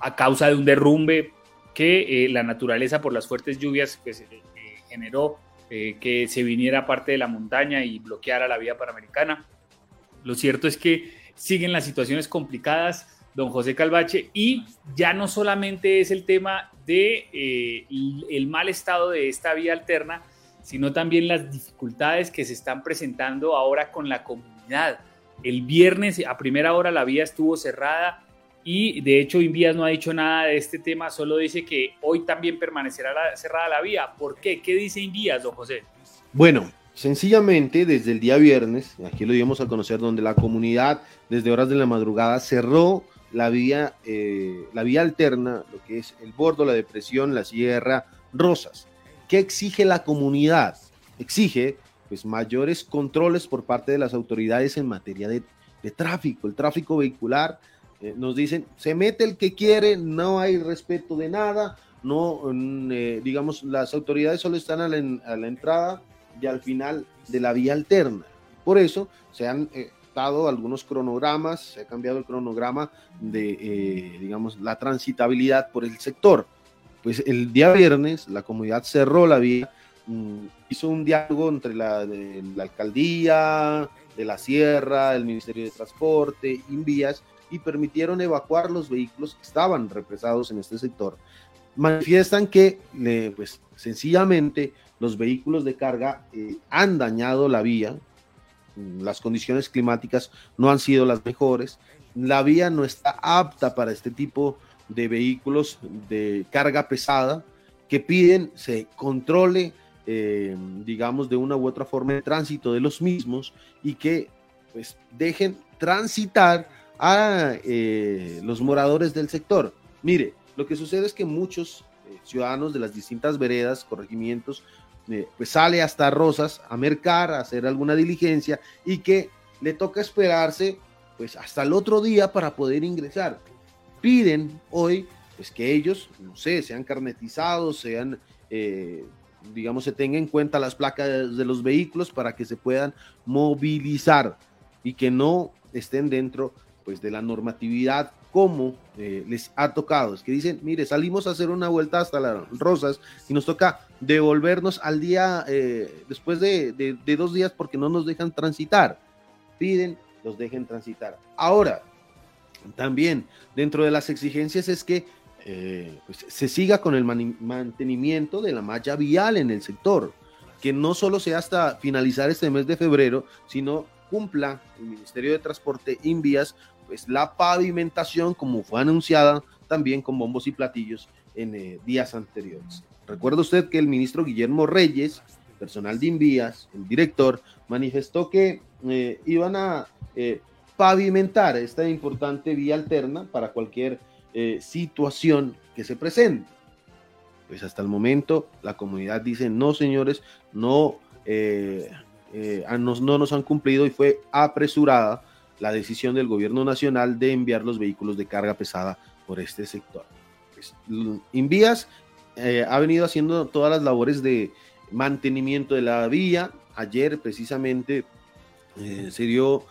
a 0.00 0.14
causa 0.16 0.48
de 0.48 0.54
un 0.54 0.64
derrumbe 0.64 1.32
que 1.74 2.24
eh, 2.24 2.28
la 2.28 2.42
naturaleza 2.42 3.00
por 3.00 3.12
las 3.12 3.26
fuertes 3.26 3.58
lluvias 3.58 3.98
pues, 4.02 4.24
generó 4.88 5.38
que 5.70 6.26
se 6.28 6.42
viniera 6.42 6.84
parte 6.84 7.12
de 7.12 7.18
la 7.18 7.28
montaña 7.28 7.82
y 7.82 7.98
bloqueara 7.98 8.46
la 8.46 8.58
vía 8.58 8.76
panamericana. 8.76 9.46
Lo 10.22 10.34
cierto 10.34 10.68
es 10.68 10.76
que 10.76 11.14
siguen 11.34 11.72
las 11.72 11.84
situaciones 11.84 12.28
complicadas, 12.28 13.08
don 13.34 13.50
José 13.50 13.74
Calvache, 13.74 14.30
y 14.34 14.64
ya 14.94 15.12
no 15.12 15.28
solamente 15.28 16.00
es 16.00 16.10
el 16.10 16.24
tema 16.24 16.70
de 16.86 17.28
eh, 17.32 17.86
el 18.30 18.46
mal 18.46 18.68
estado 18.68 19.10
de 19.10 19.28
esta 19.28 19.54
vía 19.54 19.72
alterna, 19.72 20.22
sino 20.62 20.92
también 20.92 21.28
las 21.28 21.50
dificultades 21.50 22.30
que 22.30 22.44
se 22.44 22.52
están 22.52 22.82
presentando 22.82 23.56
ahora 23.56 23.90
con 23.90 24.08
la 24.08 24.24
comunidad. 24.24 25.00
El 25.42 25.62
viernes 25.62 26.22
a 26.26 26.36
primera 26.38 26.74
hora 26.74 26.90
la 26.90 27.04
vía 27.04 27.24
estuvo 27.24 27.56
cerrada 27.56 28.24
y 28.64 29.00
de 29.00 29.20
hecho 29.20 29.40
Invías 29.40 29.74
no 29.74 29.84
ha 29.84 29.88
dicho 29.88 30.14
nada 30.14 30.46
de 30.46 30.56
este 30.56 30.78
tema, 30.78 31.10
solo 31.10 31.36
dice 31.36 31.64
que 31.64 31.96
hoy 32.00 32.20
también 32.20 32.58
permanecerá 32.58 33.36
cerrada 33.36 33.68
la 33.68 33.82
vía. 33.82 34.12
¿Por 34.16 34.36
qué? 34.36 34.62
¿Qué 34.62 34.74
dice 34.74 35.00
Invías, 35.00 35.42
don 35.42 35.54
José? 35.54 35.82
Bueno, 36.32 36.70
Sencillamente, 36.94 37.86
desde 37.86 38.12
el 38.12 38.20
día 38.20 38.36
viernes, 38.36 38.96
aquí 39.04 39.24
lo 39.24 39.32
íbamos 39.32 39.62
a 39.62 39.66
conocer, 39.66 39.98
donde 39.98 40.20
la 40.20 40.34
comunidad 40.34 41.00
desde 41.30 41.50
horas 41.50 41.70
de 41.70 41.74
la 41.74 41.86
madrugada 41.86 42.38
cerró 42.38 43.02
la 43.32 43.48
vía, 43.48 43.94
eh, 44.04 44.68
la 44.74 44.82
vía 44.82 45.00
alterna, 45.00 45.64
lo 45.72 45.82
que 45.84 45.98
es 45.98 46.14
el 46.22 46.32
bordo, 46.32 46.66
la 46.66 46.74
depresión, 46.74 47.34
la 47.34 47.44
sierra, 47.44 48.06
Rosas. 48.34 48.88
¿Qué 49.32 49.38
exige 49.38 49.86
la 49.86 50.04
comunidad? 50.04 50.76
Exige 51.18 51.78
pues 52.10 52.26
mayores 52.26 52.84
controles 52.84 53.46
por 53.46 53.64
parte 53.64 53.90
de 53.90 53.96
las 53.96 54.12
autoridades 54.12 54.76
en 54.76 54.86
materia 54.86 55.26
de, 55.26 55.42
tráfico, 55.96 56.46
el 56.48 56.54
tráfico 56.54 56.98
vehicular. 56.98 57.58
Eh, 58.02 58.12
nos 58.14 58.36
dicen, 58.36 58.66
se 58.76 58.94
mete 58.94 59.24
el 59.24 59.38
que 59.38 59.54
quiere, 59.54 59.96
no 59.96 60.38
hay 60.38 60.58
respeto 60.58 61.16
de 61.16 61.30
nada, 61.30 61.78
no, 62.02 62.42
mm, 62.44 62.92
eh, 62.92 63.20
digamos, 63.24 63.62
las 63.62 63.94
autoridades 63.94 64.42
solo 64.42 64.58
están 64.58 64.82
a 64.82 64.88
la 64.90 65.46
entrada 65.46 66.02
y 66.38 66.46
al 66.46 66.60
final 66.60 67.06
de 67.26 67.40
la 67.40 67.54
vía 67.54 67.72
alterna. 67.72 68.26
Por 68.66 68.76
eso 68.76 69.08
se 69.32 69.48
han 69.48 69.70
eh, 69.72 69.92
dado 70.14 70.46
algunos 70.46 70.84
cronogramas, 70.84 71.62
se 71.62 71.80
ha 71.80 71.86
cambiado 71.86 72.18
el 72.18 72.26
cronograma 72.26 72.90
de, 73.18 74.18
digamos, 74.20 74.60
la 74.60 74.78
transitabilidad 74.78 75.70
por 75.70 75.86
el 75.86 75.98
sector. 76.00 76.46
Pues 77.02 77.22
el 77.26 77.52
día 77.52 77.72
viernes 77.72 78.28
la 78.28 78.42
comunidad 78.42 78.84
cerró 78.84 79.26
la 79.26 79.38
vía, 79.38 79.70
mm, 80.06 80.46
hizo 80.68 80.88
un 80.88 81.04
diálogo 81.04 81.48
entre 81.48 81.74
la, 81.74 82.06
alcaldía, 82.58 83.88
de 84.16 84.24
la 84.24 84.38
sierra, 84.38 85.14
el 85.14 85.24
Ministerio 85.24 85.64
de 85.64 85.70
Transporte, 85.70 86.60
Invías, 86.68 87.22
y 87.50 87.58
permitieron 87.58 88.20
evacuar 88.20 88.70
los 88.70 88.88
vehículos 88.88 89.34
que 89.34 89.42
estaban 89.42 89.88
represados 89.88 90.50
en 90.50 90.58
este 90.58 90.78
sector. 90.78 91.16
Manifiestan 91.76 92.46
que, 92.46 92.78
pues, 93.34 93.60
sencillamente 93.76 94.72
los 95.00 95.16
vehículos 95.16 95.64
de 95.64 95.74
carga 95.74 96.26
eh, 96.32 96.56
han 96.70 96.98
dañado 96.98 97.48
la 97.48 97.62
vía, 97.62 97.96
las 98.76 99.20
condiciones 99.20 99.68
climáticas 99.68 100.30
no 100.56 100.70
han 100.70 100.78
sido 100.78 101.04
las 101.04 101.24
mejores, 101.24 101.78
la 102.14 102.42
vía 102.42 102.70
no 102.70 102.84
está 102.84 103.16
apta 103.22 103.74
para 103.74 103.92
este 103.92 104.10
tipo 104.10 104.52
de 104.52 104.71
vehículos 104.94 105.78
de 106.08 106.44
carga 106.50 106.88
pesada 106.88 107.44
que 107.88 108.00
piden 108.00 108.50
se 108.54 108.86
controle, 108.96 109.72
eh, 110.06 110.56
digamos, 110.84 111.28
de 111.28 111.36
una 111.36 111.56
u 111.56 111.66
otra 111.66 111.84
forma 111.84 112.14
el 112.14 112.22
tránsito 112.22 112.72
de 112.72 112.80
los 112.80 113.02
mismos 113.02 113.52
y 113.82 113.94
que 113.94 114.28
pues 114.72 114.96
dejen 115.10 115.56
transitar 115.78 116.68
a 116.98 117.54
eh, 117.64 118.40
los 118.42 118.60
moradores 118.60 119.12
del 119.12 119.28
sector. 119.28 119.74
Mire, 120.02 120.34
lo 120.56 120.66
que 120.66 120.76
sucede 120.76 121.06
es 121.06 121.12
que 121.12 121.24
muchos 121.24 121.84
ciudadanos 122.24 122.72
de 122.72 122.80
las 122.80 122.94
distintas 122.94 123.38
veredas, 123.38 123.84
corregimientos, 123.84 124.62
eh, 125.08 125.26
pues 125.36 125.48
sale 125.48 125.82
hasta 125.82 126.10
Rosas 126.10 126.60
a 126.68 126.76
mercar, 126.76 127.32
a 127.32 127.40
hacer 127.40 127.66
alguna 127.66 127.94
diligencia 127.94 128.60
y 128.84 128.98
que 128.98 129.30
le 129.60 129.72
toca 129.72 130.00
esperarse 130.00 130.78
pues 131.18 131.36
hasta 131.36 131.62
el 131.62 131.72
otro 131.72 132.00
día 132.00 132.32
para 132.32 132.54
poder 132.54 132.84
ingresar. 132.84 133.40
Piden 134.02 134.60
hoy 134.70 135.06
pues 135.36 135.50
que 135.50 135.72
ellos, 135.72 136.10
no 136.20 136.36
sé, 136.36 136.62
sean 136.62 136.84
carnetizados, 136.84 137.78
sean, 137.78 138.18
eh, 138.50 139.04
digamos, 139.54 139.84
se 139.84 139.92
tengan 139.92 140.24
en 140.24 140.26
cuenta 140.26 140.58
las 140.58 140.74
placas 140.74 141.36
de 141.36 141.44
los 141.46 141.62
vehículos 141.62 142.10
para 142.10 142.36
que 142.36 142.44
se 142.44 142.56
puedan 142.56 142.92
movilizar 143.24 144.36
y 144.84 144.92
que 144.92 145.10
no 145.10 145.52
estén 145.72 146.10
dentro 146.10 146.52
pues 146.84 147.00
de 147.00 147.10
la 147.10 147.22
normatividad 147.22 148.12
como 148.32 148.74
eh, 148.98 149.24
les 149.28 149.52
ha 149.56 149.74
tocado. 149.74 150.14
Es 150.14 150.22
que 150.22 150.32
dicen, 150.32 150.60
mire, 150.62 150.86
salimos 150.86 151.26
a 151.26 151.30
hacer 151.30 151.50
una 151.50 151.68
vuelta 151.68 152.00
hasta 152.00 152.18
las 152.18 152.48
Rosas 152.58 153.00
y 153.28 153.34
nos 153.34 153.44
toca 153.44 153.80
devolvernos 154.00 154.80
al 154.82 155.00
día, 155.00 155.44
eh, 155.46 156.04
después 156.08 156.40
de, 156.40 156.96
dos 157.16 157.34
días 157.34 157.52
porque 157.52 157.78
no 157.78 157.88
nos 157.88 158.06
dejan 158.06 158.32
transitar. 158.32 158.98
Piden, 159.58 159.98
los 160.24 160.38
dejen 160.38 160.66
transitar. 160.66 161.18
Ahora, 161.36 161.82
también 162.76 163.26
dentro 163.56 163.84
de 163.84 163.90
las 163.90 164.10
exigencias 164.10 164.68
es 164.68 164.84
que 164.84 165.06
eh, 165.44 165.98
pues, 166.06 166.24
se 166.28 166.48
siga 166.48 166.80
con 166.80 166.94
el 166.94 167.04
mantenimiento 167.04 168.40
de 168.40 168.52
la 168.52 168.62
malla 168.62 168.96
vial 168.96 169.36
en 169.36 169.50
el 169.50 169.62
sector, 169.62 170.12
que 170.60 170.72
no 170.72 170.94
solo 170.94 171.18
sea 171.18 171.38
hasta 171.38 171.76
finalizar 171.76 172.30
este 172.30 172.50
mes 172.50 172.66
de 172.66 172.76
febrero, 172.76 173.26
sino 173.48 173.86
cumpla 174.10 174.60
el 174.78 174.84
Ministerio 174.84 175.32
de 175.32 175.38
Transporte 175.38 175.98
Invías 176.02 176.54
pues 176.86 177.08
la 177.08 177.36
pavimentación 177.36 178.34
como 178.34 178.62
fue 178.62 178.80
anunciada 178.80 179.42
también 179.66 180.02
con 180.02 180.18
bombos 180.18 180.46
y 180.46 180.52
platillos 180.52 181.08
en 181.34 181.54
eh, 181.54 181.78
días 181.86 182.14
anteriores. 182.14 182.84
Recuerda 183.06 183.40
usted 183.40 183.68
que 183.70 183.78
el 183.78 183.88
ministro 183.88 184.24
Guillermo 184.24 184.66
Reyes, 184.66 185.22
personal 185.58 185.98
de 185.98 186.06
Invías, 186.06 186.68
el 186.74 186.86
director, 186.86 187.40
manifestó 187.68 188.28
que 188.28 188.60
eh, 188.86 189.20
iban 189.24 189.56
a 189.56 189.86
pavimentar 190.82 191.56
esta 191.56 191.88
importante 191.88 192.56
vía 192.56 192.74
alterna 192.74 193.28
para 193.30 193.52
cualquier 193.52 194.00
situación 194.58 195.54
que 195.76 195.84
se 195.84 195.94
presente. 195.94 196.48
Pues 197.46 197.62
hasta 197.62 197.82
el 197.82 197.88
momento 197.88 198.48
la 198.62 198.76
comunidad 198.76 199.20
dice, 199.20 199.48
no 199.48 199.74
señores, 199.74 200.22
no 200.52 200.98
eh, 202.32 202.64
no 202.78 203.18
nos 203.18 203.32
han 203.32 203.42
cumplido 203.42 203.86
y 203.86 203.90
fue 203.90 204.20
apresurada 204.32 205.22
la 205.60 205.70
decisión 205.70 206.14
del 206.14 206.26
gobierno 206.26 206.64
nacional 206.64 207.18
de 207.18 207.32
enviar 207.32 207.62
los 207.62 207.78
vehículos 207.78 208.16
de 208.16 208.26
carga 208.26 208.54
pesada 208.54 208.98
por 209.26 209.38
este 209.38 209.66
sector. 209.66 210.04
Pues, 210.54 210.74
Invías 211.32 211.88
eh, 212.36 212.64
ha 212.68 212.78
venido 212.80 213.04
haciendo 213.04 213.46
todas 213.46 213.70
las 213.70 213.82
labores 213.82 214.22
de 214.22 214.50
mantenimiento 214.90 215.74
de 215.74 215.82
la 215.82 216.08
vía. 216.08 216.50
Ayer 216.74 217.18
precisamente 217.18 218.04
eh, 218.80 219.08
se 219.10 219.24
dio 219.24 219.64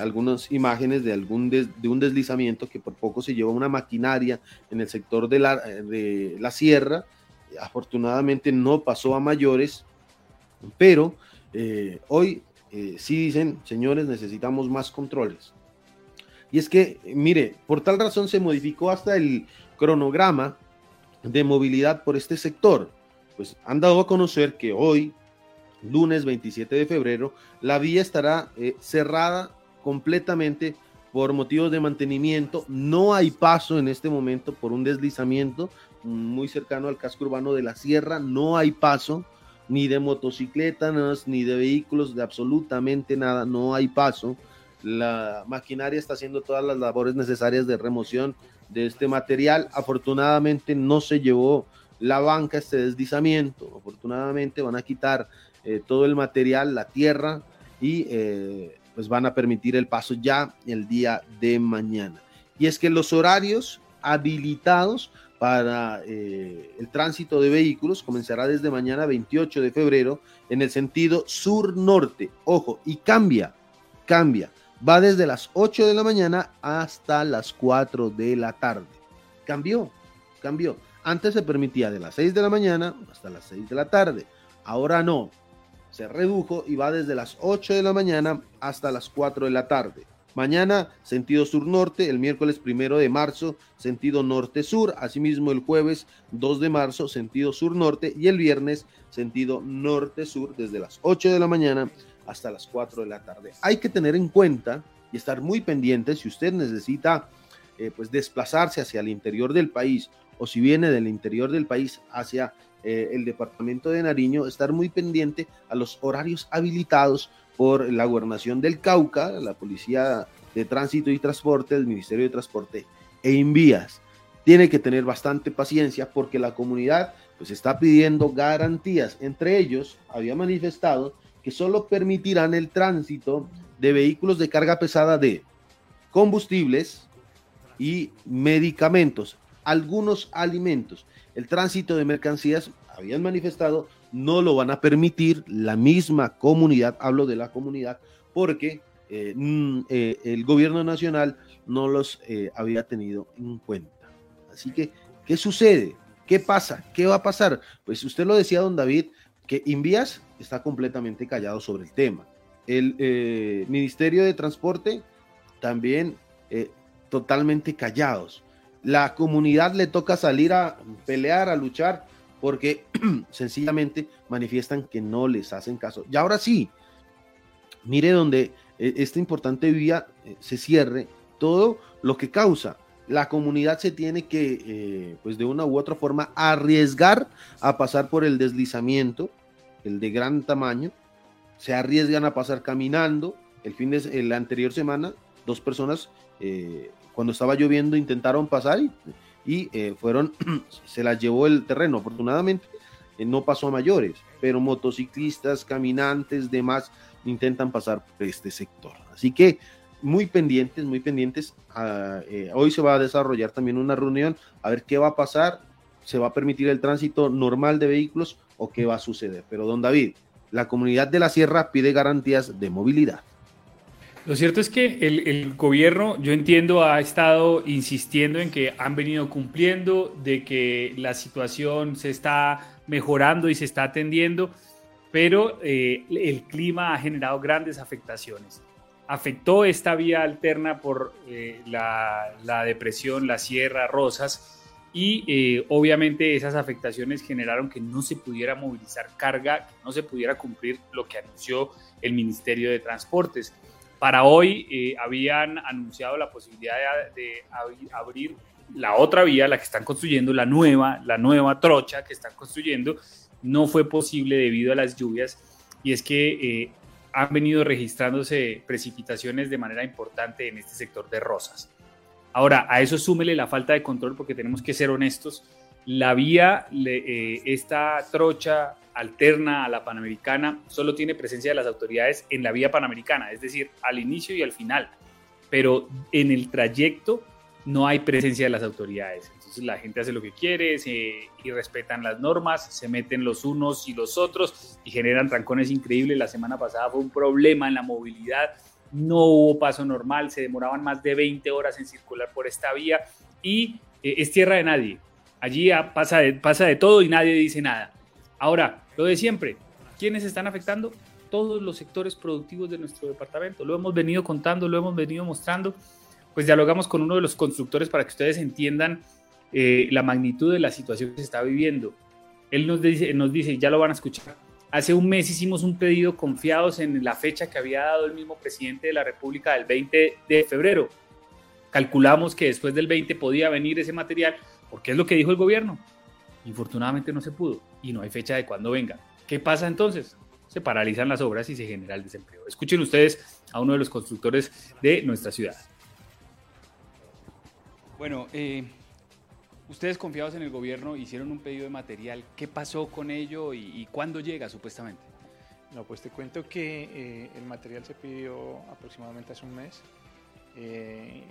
algunas 0.00 0.50
imágenes 0.50 1.04
de, 1.04 1.12
algún 1.12 1.50
de 1.50 1.88
un 1.88 2.00
deslizamiento 2.00 2.68
que 2.68 2.80
por 2.80 2.94
poco 2.94 3.22
se 3.22 3.34
llevó 3.34 3.52
una 3.52 3.68
maquinaria 3.68 4.40
en 4.70 4.80
el 4.80 4.88
sector 4.88 5.28
de 5.28 5.38
la, 5.38 5.56
de 5.56 6.36
la 6.40 6.50
sierra. 6.50 7.04
Afortunadamente 7.60 8.50
no 8.50 8.82
pasó 8.82 9.14
a 9.14 9.20
mayores, 9.20 9.84
pero 10.76 11.14
eh, 11.52 12.00
hoy 12.08 12.42
eh, 12.70 12.96
sí 12.98 13.16
dicen, 13.16 13.60
señores, 13.64 14.06
necesitamos 14.06 14.68
más 14.68 14.90
controles. 14.90 15.52
Y 16.50 16.58
es 16.58 16.68
que, 16.68 16.98
mire, 17.04 17.56
por 17.66 17.80
tal 17.80 17.98
razón 17.98 18.28
se 18.28 18.40
modificó 18.40 18.90
hasta 18.90 19.16
el 19.16 19.46
cronograma 19.76 20.56
de 21.22 21.44
movilidad 21.44 22.04
por 22.04 22.16
este 22.16 22.36
sector. 22.36 22.90
Pues 23.36 23.56
han 23.64 23.80
dado 23.80 24.00
a 24.00 24.06
conocer 24.06 24.56
que 24.56 24.72
hoy, 24.72 25.12
lunes 25.82 26.24
27 26.24 26.74
de 26.74 26.86
febrero, 26.86 27.34
la 27.60 27.78
vía 27.78 28.02
estará 28.02 28.50
eh, 28.56 28.76
cerrada 28.80 29.50
completamente 29.88 30.76
por 31.14 31.32
motivos 31.32 31.70
de 31.70 31.80
mantenimiento. 31.80 32.66
No 32.68 33.14
hay 33.14 33.30
paso 33.30 33.78
en 33.78 33.88
este 33.88 34.10
momento 34.10 34.52
por 34.52 34.70
un 34.70 34.84
deslizamiento 34.84 35.70
muy 36.02 36.46
cercano 36.46 36.88
al 36.88 36.98
casco 36.98 37.24
urbano 37.24 37.54
de 37.54 37.62
la 37.62 37.74
sierra. 37.74 38.18
No 38.18 38.58
hay 38.58 38.72
paso 38.72 39.24
ni 39.66 39.88
de 39.88 39.98
motocicletas, 39.98 41.26
ni 41.26 41.42
de 41.42 41.56
vehículos, 41.56 42.14
de 42.14 42.22
absolutamente 42.22 43.16
nada. 43.16 43.46
No 43.46 43.74
hay 43.74 43.88
paso. 43.88 44.36
La 44.82 45.44
maquinaria 45.46 45.98
está 45.98 46.12
haciendo 46.12 46.42
todas 46.42 46.62
las 46.62 46.76
labores 46.76 47.14
necesarias 47.14 47.66
de 47.66 47.78
remoción 47.78 48.34
de 48.68 48.84
este 48.84 49.08
material. 49.08 49.70
Afortunadamente 49.72 50.74
no 50.74 51.00
se 51.00 51.20
llevó 51.20 51.64
la 51.98 52.20
banca 52.20 52.58
este 52.58 52.76
deslizamiento. 52.76 53.72
Afortunadamente 53.78 54.60
van 54.60 54.76
a 54.76 54.82
quitar 54.82 55.30
eh, 55.64 55.80
todo 55.86 56.04
el 56.04 56.14
material, 56.14 56.74
la 56.74 56.84
tierra 56.84 57.40
y 57.80 58.06
eh, 58.10 58.77
pues 58.98 59.08
van 59.08 59.26
a 59.26 59.32
permitir 59.32 59.76
el 59.76 59.86
paso 59.86 60.14
ya 60.14 60.56
el 60.66 60.88
día 60.88 61.22
de 61.40 61.60
mañana. 61.60 62.20
Y 62.58 62.66
es 62.66 62.80
que 62.80 62.90
los 62.90 63.12
horarios 63.12 63.80
habilitados 64.02 65.12
para 65.38 66.02
eh, 66.04 66.74
el 66.80 66.88
tránsito 66.88 67.40
de 67.40 67.48
vehículos 67.48 68.02
comenzará 68.02 68.48
desde 68.48 68.72
mañana 68.72 69.06
28 69.06 69.60
de 69.60 69.70
febrero 69.70 70.20
en 70.50 70.62
el 70.62 70.70
sentido 70.70 71.22
sur-norte. 71.28 72.32
Ojo, 72.44 72.80
y 72.84 72.96
cambia, 72.96 73.54
cambia. 74.04 74.50
Va 74.86 75.00
desde 75.00 75.28
las 75.28 75.50
8 75.52 75.86
de 75.86 75.94
la 75.94 76.02
mañana 76.02 76.50
hasta 76.60 77.22
las 77.22 77.52
4 77.52 78.10
de 78.10 78.34
la 78.34 78.52
tarde. 78.52 78.88
Cambió, 79.46 79.92
cambió. 80.42 80.76
Antes 81.04 81.34
se 81.34 81.42
permitía 81.42 81.92
de 81.92 82.00
las 82.00 82.16
6 82.16 82.34
de 82.34 82.42
la 82.42 82.50
mañana 82.50 82.96
hasta 83.12 83.30
las 83.30 83.44
6 83.44 83.68
de 83.68 83.76
la 83.76 83.84
tarde. 83.84 84.26
Ahora 84.64 85.04
no. 85.04 85.30
Se 85.90 86.08
redujo 86.08 86.64
y 86.66 86.76
va 86.76 86.92
desde 86.92 87.14
las 87.14 87.36
8 87.40 87.74
de 87.74 87.82
la 87.82 87.92
mañana 87.92 88.42
hasta 88.60 88.92
las 88.92 89.08
4 89.08 89.46
de 89.46 89.52
la 89.52 89.68
tarde. 89.68 90.06
Mañana, 90.34 90.90
sentido 91.02 91.44
sur-norte, 91.44 92.08
el 92.08 92.18
miércoles 92.18 92.60
primero 92.60 92.98
de 92.98 93.08
marzo, 93.08 93.56
sentido 93.76 94.22
norte-sur, 94.22 94.94
asimismo 94.98 95.50
el 95.50 95.60
jueves 95.60 96.06
2 96.30 96.60
de 96.60 96.68
marzo, 96.68 97.08
sentido 97.08 97.52
sur-norte, 97.52 98.12
y 98.16 98.28
el 98.28 98.38
viernes, 98.38 98.86
sentido 99.10 99.60
norte-sur, 99.60 100.54
desde 100.56 100.78
las 100.78 101.00
8 101.02 101.32
de 101.32 101.40
la 101.40 101.48
mañana 101.48 101.90
hasta 102.26 102.50
las 102.50 102.66
4 102.68 103.02
de 103.02 103.08
la 103.08 103.24
tarde. 103.24 103.52
Hay 103.62 103.78
que 103.78 103.88
tener 103.88 104.14
en 104.14 104.28
cuenta 104.28 104.84
y 105.10 105.16
estar 105.16 105.40
muy 105.40 105.60
pendiente 105.60 106.14
si 106.14 106.28
usted 106.28 106.52
necesita 106.52 107.28
eh, 107.78 107.90
pues 107.94 108.10
desplazarse 108.10 108.80
hacia 108.80 109.00
el 109.00 109.08
interior 109.08 109.52
del 109.52 109.70
país 109.70 110.10
o 110.38 110.46
si 110.46 110.60
viene 110.60 110.90
del 110.90 111.08
interior 111.08 111.50
del 111.50 111.66
país 111.66 112.00
hacia 112.12 112.52
eh, 112.84 113.10
el 113.12 113.24
departamento 113.24 113.90
de 113.90 114.02
Nariño, 114.02 114.46
estar 114.46 114.72
muy 114.72 114.88
pendiente 114.88 115.46
a 115.68 115.74
los 115.74 115.98
horarios 116.00 116.48
habilitados 116.50 117.30
por 117.56 117.92
la 117.92 118.04
gobernación 118.04 118.60
del 118.60 118.80
Cauca, 118.80 119.30
la 119.32 119.54
Policía 119.54 120.28
de 120.54 120.64
Tránsito 120.64 121.10
y 121.10 121.18
Transporte, 121.18 121.74
el 121.74 121.86
Ministerio 121.86 122.24
de 122.24 122.30
Transporte 122.30 122.86
e 123.22 123.32
Invías. 123.32 124.00
Tiene 124.44 124.68
que 124.68 124.78
tener 124.78 125.04
bastante 125.04 125.50
paciencia 125.50 126.10
porque 126.10 126.38
la 126.38 126.54
comunidad 126.54 127.14
pues 127.36 127.50
está 127.50 127.78
pidiendo 127.78 128.30
garantías. 128.30 129.16
Entre 129.20 129.58
ellos 129.58 129.98
había 130.08 130.34
manifestado 130.34 131.14
que 131.42 131.50
solo 131.50 131.86
permitirán 131.86 132.54
el 132.54 132.68
tránsito 132.68 133.48
de 133.78 133.92
vehículos 133.92 134.38
de 134.38 134.48
carga 134.48 134.78
pesada 134.78 135.18
de 135.18 135.42
combustibles 136.10 137.08
y 137.78 138.10
medicamentos, 138.24 139.36
algunos 139.64 140.28
alimentos. 140.32 141.06
El 141.38 141.46
tránsito 141.46 141.96
de 141.96 142.04
mercancías, 142.04 142.72
habían 142.96 143.22
manifestado, 143.22 143.86
no 144.10 144.42
lo 144.42 144.56
van 144.56 144.72
a 144.72 144.80
permitir 144.80 145.44
la 145.46 145.76
misma 145.76 146.36
comunidad, 146.36 146.98
hablo 147.00 147.26
de 147.26 147.36
la 147.36 147.52
comunidad, 147.52 148.00
porque 148.34 148.80
eh, 149.08 149.34
mm, 149.36 149.82
eh, 149.88 150.18
el 150.24 150.44
gobierno 150.44 150.82
nacional 150.82 151.36
no 151.64 151.86
los 151.86 152.20
eh, 152.26 152.50
había 152.56 152.88
tenido 152.88 153.28
en 153.36 153.58
cuenta. 153.58 154.10
Así 154.52 154.72
que, 154.72 154.90
¿qué 155.24 155.36
sucede? 155.36 155.94
¿Qué 156.26 156.40
pasa? 156.40 156.82
¿Qué 156.92 157.06
va 157.06 157.14
a 157.14 157.22
pasar? 157.22 157.60
Pues 157.84 158.02
usted 158.02 158.26
lo 158.26 158.34
decía, 158.34 158.58
don 158.58 158.74
David, 158.74 159.06
que 159.46 159.62
Invías 159.64 160.20
está 160.40 160.60
completamente 160.64 161.28
callado 161.28 161.60
sobre 161.60 161.84
el 161.84 161.92
tema. 161.92 162.26
El 162.66 163.64
Ministerio 163.68 164.24
de 164.24 164.34
Transporte 164.34 165.02
también 165.60 166.16
totalmente 167.08 167.76
callados. 167.76 168.42
La 168.88 169.14
comunidad 169.14 169.74
le 169.74 169.86
toca 169.86 170.16
salir 170.16 170.54
a 170.54 170.78
pelear, 171.04 171.50
a 171.50 171.56
luchar, 171.56 172.06
porque 172.40 172.86
sencillamente 173.30 174.08
manifiestan 174.30 174.84
que 174.84 175.02
no 175.02 175.28
les 175.28 175.52
hacen 175.52 175.76
caso. 175.76 176.06
Y 176.10 176.16
ahora 176.16 176.38
sí, 176.38 176.70
mire 177.84 178.12
donde 178.12 178.50
eh, 178.78 178.94
esta 178.96 179.18
importante 179.18 179.72
vía 179.72 180.06
eh, 180.24 180.36
se 180.40 180.56
cierre, 180.56 181.06
todo 181.38 181.78
lo 182.00 182.16
que 182.16 182.30
causa. 182.30 182.78
La 183.08 183.28
comunidad 183.28 183.78
se 183.78 183.90
tiene 183.90 184.24
que, 184.24 184.62
eh, 184.66 185.16
pues 185.22 185.36
de 185.36 185.44
una 185.44 185.66
u 185.66 185.78
otra 185.78 185.94
forma, 185.94 186.32
arriesgar 186.34 187.28
a 187.60 187.76
pasar 187.76 188.08
por 188.08 188.24
el 188.24 188.38
deslizamiento, 188.38 189.28
el 189.84 190.00
de 190.00 190.10
gran 190.12 190.44
tamaño. 190.44 190.92
Se 191.58 191.74
arriesgan 191.74 192.24
a 192.24 192.32
pasar 192.32 192.62
caminando. 192.62 193.36
El 193.64 193.74
fin 193.74 193.90
de 193.90 194.22
la 194.22 194.38
anterior 194.38 194.72
semana, 194.72 195.12
dos 195.44 195.60
personas 195.60 196.08
cuando 197.18 197.32
estaba 197.32 197.56
lloviendo 197.56 197.96
intentaron 197.96 198.46
pasar 198.46 198.78
y, 199.44 199.68
eh, 199.72 199.96
fueron, 199.98 200.34
se 200.84 201.02
las 201.02 201.18
llevó 201.18 201.48
el 201.48 201.66
terreno. 201.66 201.98
Afortunadamente 201.98 202.68
eh, 203.18 203.24
no 203.24 203.44
pasó 203.44 203.66
a 203.66 203.70
mayores, 203.72 204.14
pero 204.40 204.60
motociclistas, 204.60 205.64
caminantes, 205.64 206.48
demás 206.48 206.92
intentan 207.24 207.72
pasar 207.72 208.04
por 208.04 208.24
este 208.24 208.52
sector. 208.52 208.92
Así 209.12 209.32
que 209.32 209.58
muy 210.00 210.26
pendientes, 210.26 210.84
muy 210.84 211.00
pendientes. 211.00 211.56
Ah, 211.70 212.20
eh, 212.28 212.52
hoy 212.54 212.70
se 212.70 212.82
va 212.82 212.94
a 212.94 212.98
desarrollar 213.00 213.50
también 213.50 213.78
una 213.78 213.96
reunión 213.96 214.36
a 214.62 214.70
ver 214.70 214.84
qué 214.84 214.96
va 214.96 215.08
a 215.08 215.16
pasar. 215.16 215.62
¿Se 216.04 216.18
va 216.18 216.28
a 216.28 216.32
permitir 216.32 216.68
el 216.68 216.80
tránsito 216.80 217.28
normal 217.30 217.80
de 217.80 217.88
vehículos 217.88 218.38
o 218.58 218.70
qué 218.70 218.86
va 218.86 218.94
a 218.94 219.00
suceder? 219.00 219.42
Pero 219.50 219.66
don 219.66 219.82
David, 219.82 220.14
la 220.52 220.68
comunidad 220.68 221.08
de 221.08 221.18
la 221.18 221.30
sierra 221.30 221.72
pide 221.72 221.92
garantías 221.92 222.60
de 222.60 222.70
movilidad. 222.70 223.24
Lo 224.26 224.36
cierto 224.36 224.60
es 224.60 224.68
que 224.68 224.98
el, 225.00 225.54
gobierno, 225.54 226.20
yo 226.20 226.32
entiendo, 226.32 226.84
ha 226.84 227.00
estado 227.00 227.62
insistiendo 227.66 228.40
en 228.40 228.50
que 228.50 228.74
han 228.76 228.94
venido 228.94 229.30
cumpliendo, 229.30 230.14
de 230.22 230.44
que 230.44 230.92
la 230.96 231.14
situación 231.14 231.96
se 231.96 232.10
está 232.10 232.78
mejorando 232.86 233.48
y 233.48 233.54
se 233.54 233.64
está 233.64 233.84
atendiendo, 233.84 234.50
pero 235.10 235.58
eh, 235.62 236.04
el 236.10 236.42
clima 236.42 236.94
ha 236.94 236.98
generado 236.98 237.40
grandes 237.40 237.78
afectaciones. 237.78 238.62
Afectó 239.06 239.64
esta 239.64 239.94
vía 239.94 240.22
alterna 240.22 240.80
por 240.80 241.14
eh, 241.26 241.62
la, 241.66 242.64
depresión, 242.66 243.26
la 243.26 243.38
Sierra, 243.38 243.86
Rosas, 243.86 244.56
y 244.92 245.24
eh, 245.26 245.64
obviamente 245.68 246.34
esas 246.34 246.54
afectaciones 246.54 247.22
generaron 247.22 247.68
que 247.68 247.80
no 247.80 248.02
se 248.02 248.16
pudiera 248.16 248.54
movilizar 248.54 249.06
carga, 249.16 249.66
que 249.68 249.74
no 249.84 249.92
se 249.92 250.02
pudiera 250.02 250.36
cumplir 250.36 250.80
lo 250.92 251.06
que 251.06 251.18
anunció 251.18 251.70
el 252.02 252.12
Ministerio 252.12 252.70
de 252.70 252.80
Transportes. 252.80 253.54
Para 253.98 254.22
hoy 254.24 254.66
eh, 254.70 254.96
habían 254.98 255.58
anunciado 255.58 256.16
la 256.16 256.30
posibilidad 256.30 256.76
de, 257.14 257.44
abrir 257.92 258.36
la 258.74 258.96
otra 258.96 259.24
vía, 259.24 259.48
la 259.48 259.56
que 259.56 259.64
están 259.64 259.84
construyendo, 259.84 260.32
la 260.32 260.46
nueva, 260.46 261.00
la 261.04 261.18
nueva 261.18 261.58
trocha 261.58 262.04
que 262.04 262.12
están 262.12 262.34
construyendo. 262.34 262.96
No 263.42 263.66
fue 263.66 263.88
posible 263.88 264.36
debido 264.36 264.72
a 264.72 264.76
las 264.76 264.96
lluvias 264.96 265.38
y 265.82 265.92
es 265.92 266.02
que 266.02 266.28
eh, 266.62 266.70
han 267.12 267.32
venido 267.32 267.64
registrándose 267.64 268.62
precipitaciones 268.66 269.50
de 269.50 269.58
manera 269.58 269.82
importante 269.82 270.48
en 270.48 270.58
este 270.58 270.74
sector 270.74 271.08
de 271.10 271.18
Rosas. 271.18 271.70
Ahora, 272.32 272.66
a 272.68 272.80
eso 272.80 272.98
súmele 272.98 273.34
la 273.34 273.46
falta 273.46 273.72
de 273.72 273.82
control 273.82 274.14
porque 274.14 274.34
tenemos 274.34 274.62
que 274.62 274.74
ser 274.74 274.90
honestos. 274.90 275.44
La 275.86 276.14
vía, 276.14 276.68
eh, 276.72 277.42
esta 277.46 277.98
trocha 278.12 278.74
alterna 278.98 279.64
a 279.64 279.68
la 279.68 279.84
panamericana, 279.84 280.58
solo 280.66 280.94
tiene 280.96 281.14
presencia 281.14 281.52
de 281.52 281.54
las 281.54 281.68
autoridades 281.68 282.26
en 282.30 282.42
la 282.42 282.50
vía 282.50 282.72
panamericana, 282.72 283.30
es 283.30 283.40
decir, 283.40 283.70
al 283.82 284.00
inicio 284.00 284.34
y 284.34 284.42
al 284.42 284.50
final, 284.50 284.90
pero 285.50 285.88
en 286.10 286.32
el 286.32 286.50
trayecto 286.50 287.22
no 287.64 287.86
hay 287.86 288.00
presencia 288.00 288.46
de 288.46 288.50
las 288.50 288.64
autoridades. 288.64 289.30
Entonces 289.34 289.62
la 289.62 289.78
gente 289.78 290.00
hace 290.00 290.12
lo 290.12 290.20
que 290.20 290.32
quiere 290.32 290.74
y 291.44 291.50
respetan 291.52 292.02
las 292.02 292.18
normas, 292.18 292.74
se 292.74 292.88
meten 292.88 293.22
los 293.22 293.44
unos 293.44 293.88
y 293.88 293.94
los 293.94 294.18
otros 294.18 294.80
y 294.84 294.90
generan 294.90 295.28
trancones 295.28 295.70
increíbles. 295.70 296.18
La 296.18 296.26
semana 296.26 296.58
pasada 296.58 296.90
fue 296.90 297.00
un 297.00 297.10
problema 297.10 297.68
en 297.68 297.74
la 297.74 297.82
movilidad, 297.82 298.54
no 298.90 299.24
hubo 299.26 299.58
paso 299.60 299.84
normal, 299.84 300.32
se 300.32 300.40
demoraban 300.40 300.82
más 300.82 301.04
de 301.04 301.14
20 301.14 301.48
horas 301.52 301.78
en 301.78 301.86
circular 301.86 302.32
por 302.34 302.48
esta 302.48 302.72
vía 302.72 303.00
y 303.42 303.76
eh, 304.02 304.14
es 304.18 304.32
tierra 304.32 304.56
de 304.56 304.64
nadie. 304.64 304.98
Allí 305.40 305.70
pasa 305.94 306.18
pasa 306.42 306.64
de 306.64 306.74
todo 306.74 307.00
y 307.00 307.08
nadie 307.08 307.34
dice 307.34 307.62
nada. 307.62 307.92
Ahora, 308.40 308.82
lo 308.98 309.04
de 309.04 309.16
siempre, 309.16 309.56
¿quiénes 309.96 310.24
están 310.24 310.48
afectando? 310.48 310.92
Todos 311.30 311.62
los 311.62 311.76
sectores 311.76 312.16
productivos 312.16 312.68
de 312.68 312.78
nuestro 312.78 313.06
departamento. 313.06 313.64
Lo 313.64 313.76
hemos 313.76 313.94
venido 313.94 314.24
contando, 314.24 314.68
lo 314.68 314.76
hemos 314.76 314.96
venido 314.96 315.24
mostrando. 315.24 315.72
Pues 316.34 316.46
dialogamos 316.46 316.88
con 316.88 317.02
uno 317.02 317.14
de 317.14 317.20
los 317.20 317.36
constructores 317.36 317.88
para 317.88 318.02
que 318.02 318.08
ustedes 318.08 318.38
entiendan 318.38 319.00
eh, 319.52 319.86
la 319.92 320.02
magnitud 320.02 320.52
de 320.52 320.58
la 320.58 320.72
situación 320.72 321.10
que 321.10 321.18
se 321.18 321.22
está 321.22 321.42
viviendo. 321.42 321.94
Él 322.50 322.66
nos 322.66 322.82
dice, 322.82 323.14
nos 323.14 323.32
dice, 323.32 323.56
ya 323.56 323.70
lo 323.70 323.78
van 323.78 323.90
a 323.90 323.94
escuchar. 323.94 324.34
Hace 324.72 324.92
un 324.94 325.08
mes 325.08 325.30
hicimos 325.30 325.62
un 325.62 325.78
pedido 325.78 326.16
confiados 326.16 326.80
en 326.80 327.04
la 327.04 327.14
fecha 327.14 327.48
que 327.48 327.56
había 327.56 327.84
dado 327.84 328.04
el 328.04 328.14
mismo 328.14 328.34
presidente 328.34 328.88
de 328.88 328.94
la 328.94 329.04
República 329.04 329.54
del 329.54 329.64
20 329.64 330.18
de 330.28 330.44
febrero. 330.44 330.88
calculamos 331.70 332.34
que 332.34 332.46
después 332.46 332.74
del 332.74 332.88
20 332.88 333.14
podía 333.14 333.48
venir 333.48 333.78
ese 333.78 333.92
material, 333.92 334.34
porque 334.70 334.90
es 334.90 334.96
lo 334.96 335.06
que 335.06 335.14
dijo 335.14 335.30
el 335.30 335.36
gobierno. 335.36 335.78
Infortunadamente 336.48 337.12
no 337.12 337.20
se 337.20 337.30
pudo 337.30 337.60
y 337.82 337.92
no 337.92 338.00
hay 338.00 338.08
fecha 338.08 338.36
de 338.36 338.46
cuándo 338.46 338.70
venga. 338.70 338.98
¿Qué 339.26 339.38
pasa 339.38 339.66
entonces? 339.66 340.16
Se 340.46 340.62
paralizan 340.62 341.08
las 341.08 341.20
obras 341.20 341.48
y 341.50 341.56
se 341.56 341.66
genera 341.66 341.94
el 341.94 342.02
desempleo. 342.02 342.40
Escuchen 342.48 342.80
ustedes 342.80 343.42
a 343.52 343.60
uno 343.60 343.74
de 343.74 343.78
los 343.78 343.90
constructores 343.90 344.72
de 344.80 345.02
nuestra 345.02 345.30
ciudad. 345.30 345.56
Bueno, 347.98 348.28
eh, 348.32 348.64
ustedes 349.68 349.98
confiados 349.98 350.34
en 350.36 350.42
el 350.42 350.50
gobierno 350.50 350.96
hicieron 350.96 351.30
un 351.30 351.40
pedido 351.40 351.64
de 351.64 351.70
material. 351.70 352.24
¿Qué 352.34 352.48
pasó 352.48 352.86
con 352.86 353.10
ello 353.10 353.52
y, 353.52 353.82
y 353.82 353.86
cuándo 353.86 354.20
llega 354.20 354.48
supuestamente? 354.48 355.02
No, 355.74 355.84
pues 355.84 356.00
te 356.00 356.08
cuento 356.08 356.48
que 356.48 356.84
eh, 356.84 357.30
el 357.36 357.44
material 357.44 357.84
se 357.84 357.92
pidió 357.92 358.58
aproximadamente 358.70 359.34
hace 359.34 359.44
un 359.44 359.54
mes. 359.54 359.82
Eh, 360.56 361.22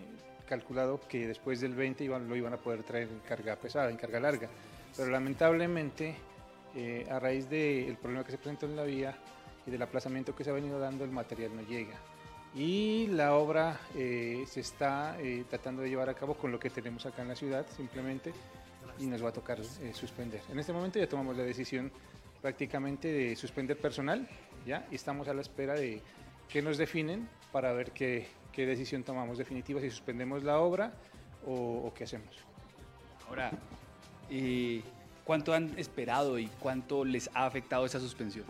calculado 0.47 1.01
que 1.09 1.27
después 1.27 1.59
del 1.59 1.73
20 1.73 2.03
iban, 2.03 2.29
lo 2.29 2.35
iban 2.35 2.53
a 2.53 2.57
poder 2.57 2.83
traer 2.83 3.09
en 3.09 3.19
carga 3.27 3.55
pesada, 3.55 3.89
en 3.89 3.97
carga 3.97 4.19
larga. 4.19 4.49
Pero 4.97 5.11
lamentablemente, 5.11 6.15
eh, 6.75 7.07
a 7.09 7.19
raíz 7.19 7.47
del 7.47 7.95
problema 7.97 8.23
que 8.25 8.31
se 8.31 8.37
presentó 8.39 8.65
en 8.65 8.75
la 8.75 8.83
vía 8.83 9.15
y 9.65 9.69
del 9.69 9.81
aplazamiento 9.83 10.35
que 10.35 10.43
se 10.43 10.49
ha 10.49 10.53
venido 10.53 10.79
dando, 10.79 11.03
el 11.03 11.11
material 11.11 11.55
no 11.55 11.61
llega. 11.61 11.95
Y 12.55 13.05
la 13.07 13.35
obra 13.35 13.79
eh, 13.95 14.43
se 14.47 14.61
está 14.61 15.15
eh, 15.19 15.45
tratando 15.47 15.83
de 15.83 15.89
llevar 15.89 16.09
a 16.09 16.15
cabo 16.15 16.33
con 16.33 16.51
lo 16.51 16.59
que 16.59 16.71
tenemos 16.71 17.05
acá 17.05 17.21
en 17.21 17.27
la 17.27 17.35
ciudad, 17.35 17.67
simplemente, 17.75 18.33
y 18.99 19.05
nos 19.05 19.23
va 19.23 19.29
a 19.29 19.33
tocar 19.33 19.63
suspender. 19.93 20.41
En 20.49 20.57
este 20.57 20.73
momento 20.73 20.97
ya 20.97 21.07
tomamos 21.07 21.37
la 21.37 21.43
decisión 21.43 21.91
prácticamente 22.41 23.11
de 23.11 23.35
suspender 23.35 23.77
personal, 23.77 24.27
¿ya? 24.65 24.87
Y 24.89 24.95
estamos 24.95 25.27
a 25.27 25.33
la 25.35 25.41
espera 25.41 25.75
de 25.75 26.01
que 26.49 26.63
nos 26.63 26.79
definen 26.79 27.29
para 27.51 27.71
ver 27.73 27.91
qué, 27.91 28.27
qué 28.51 28.65
decisión 28.65 29.03
tomamos 29.03 29.37
definitiva, 29.37 29.79
si 29.79 29.91
suspendemos 29.91 30.43
la 30.43 30.59
obra 30.59 30.93
o, 31.45 31.83
o 31.85 31.93
qué 31.93 32.05
hacemos. 32.05 32.35
Ahora, 33.27 33.51
eh, 34.29 34.81
¿cuánto 35.23 35.53
han 35.53 35.77
esperado 35.77 36.39
y 36.39 36.47
cuánto 36.59 37.03
les 37.03 37.29
ha 37.33 37.45
afectado 37.45 37.85
esa 37.85 37.99
suspensión? 37.99 38.45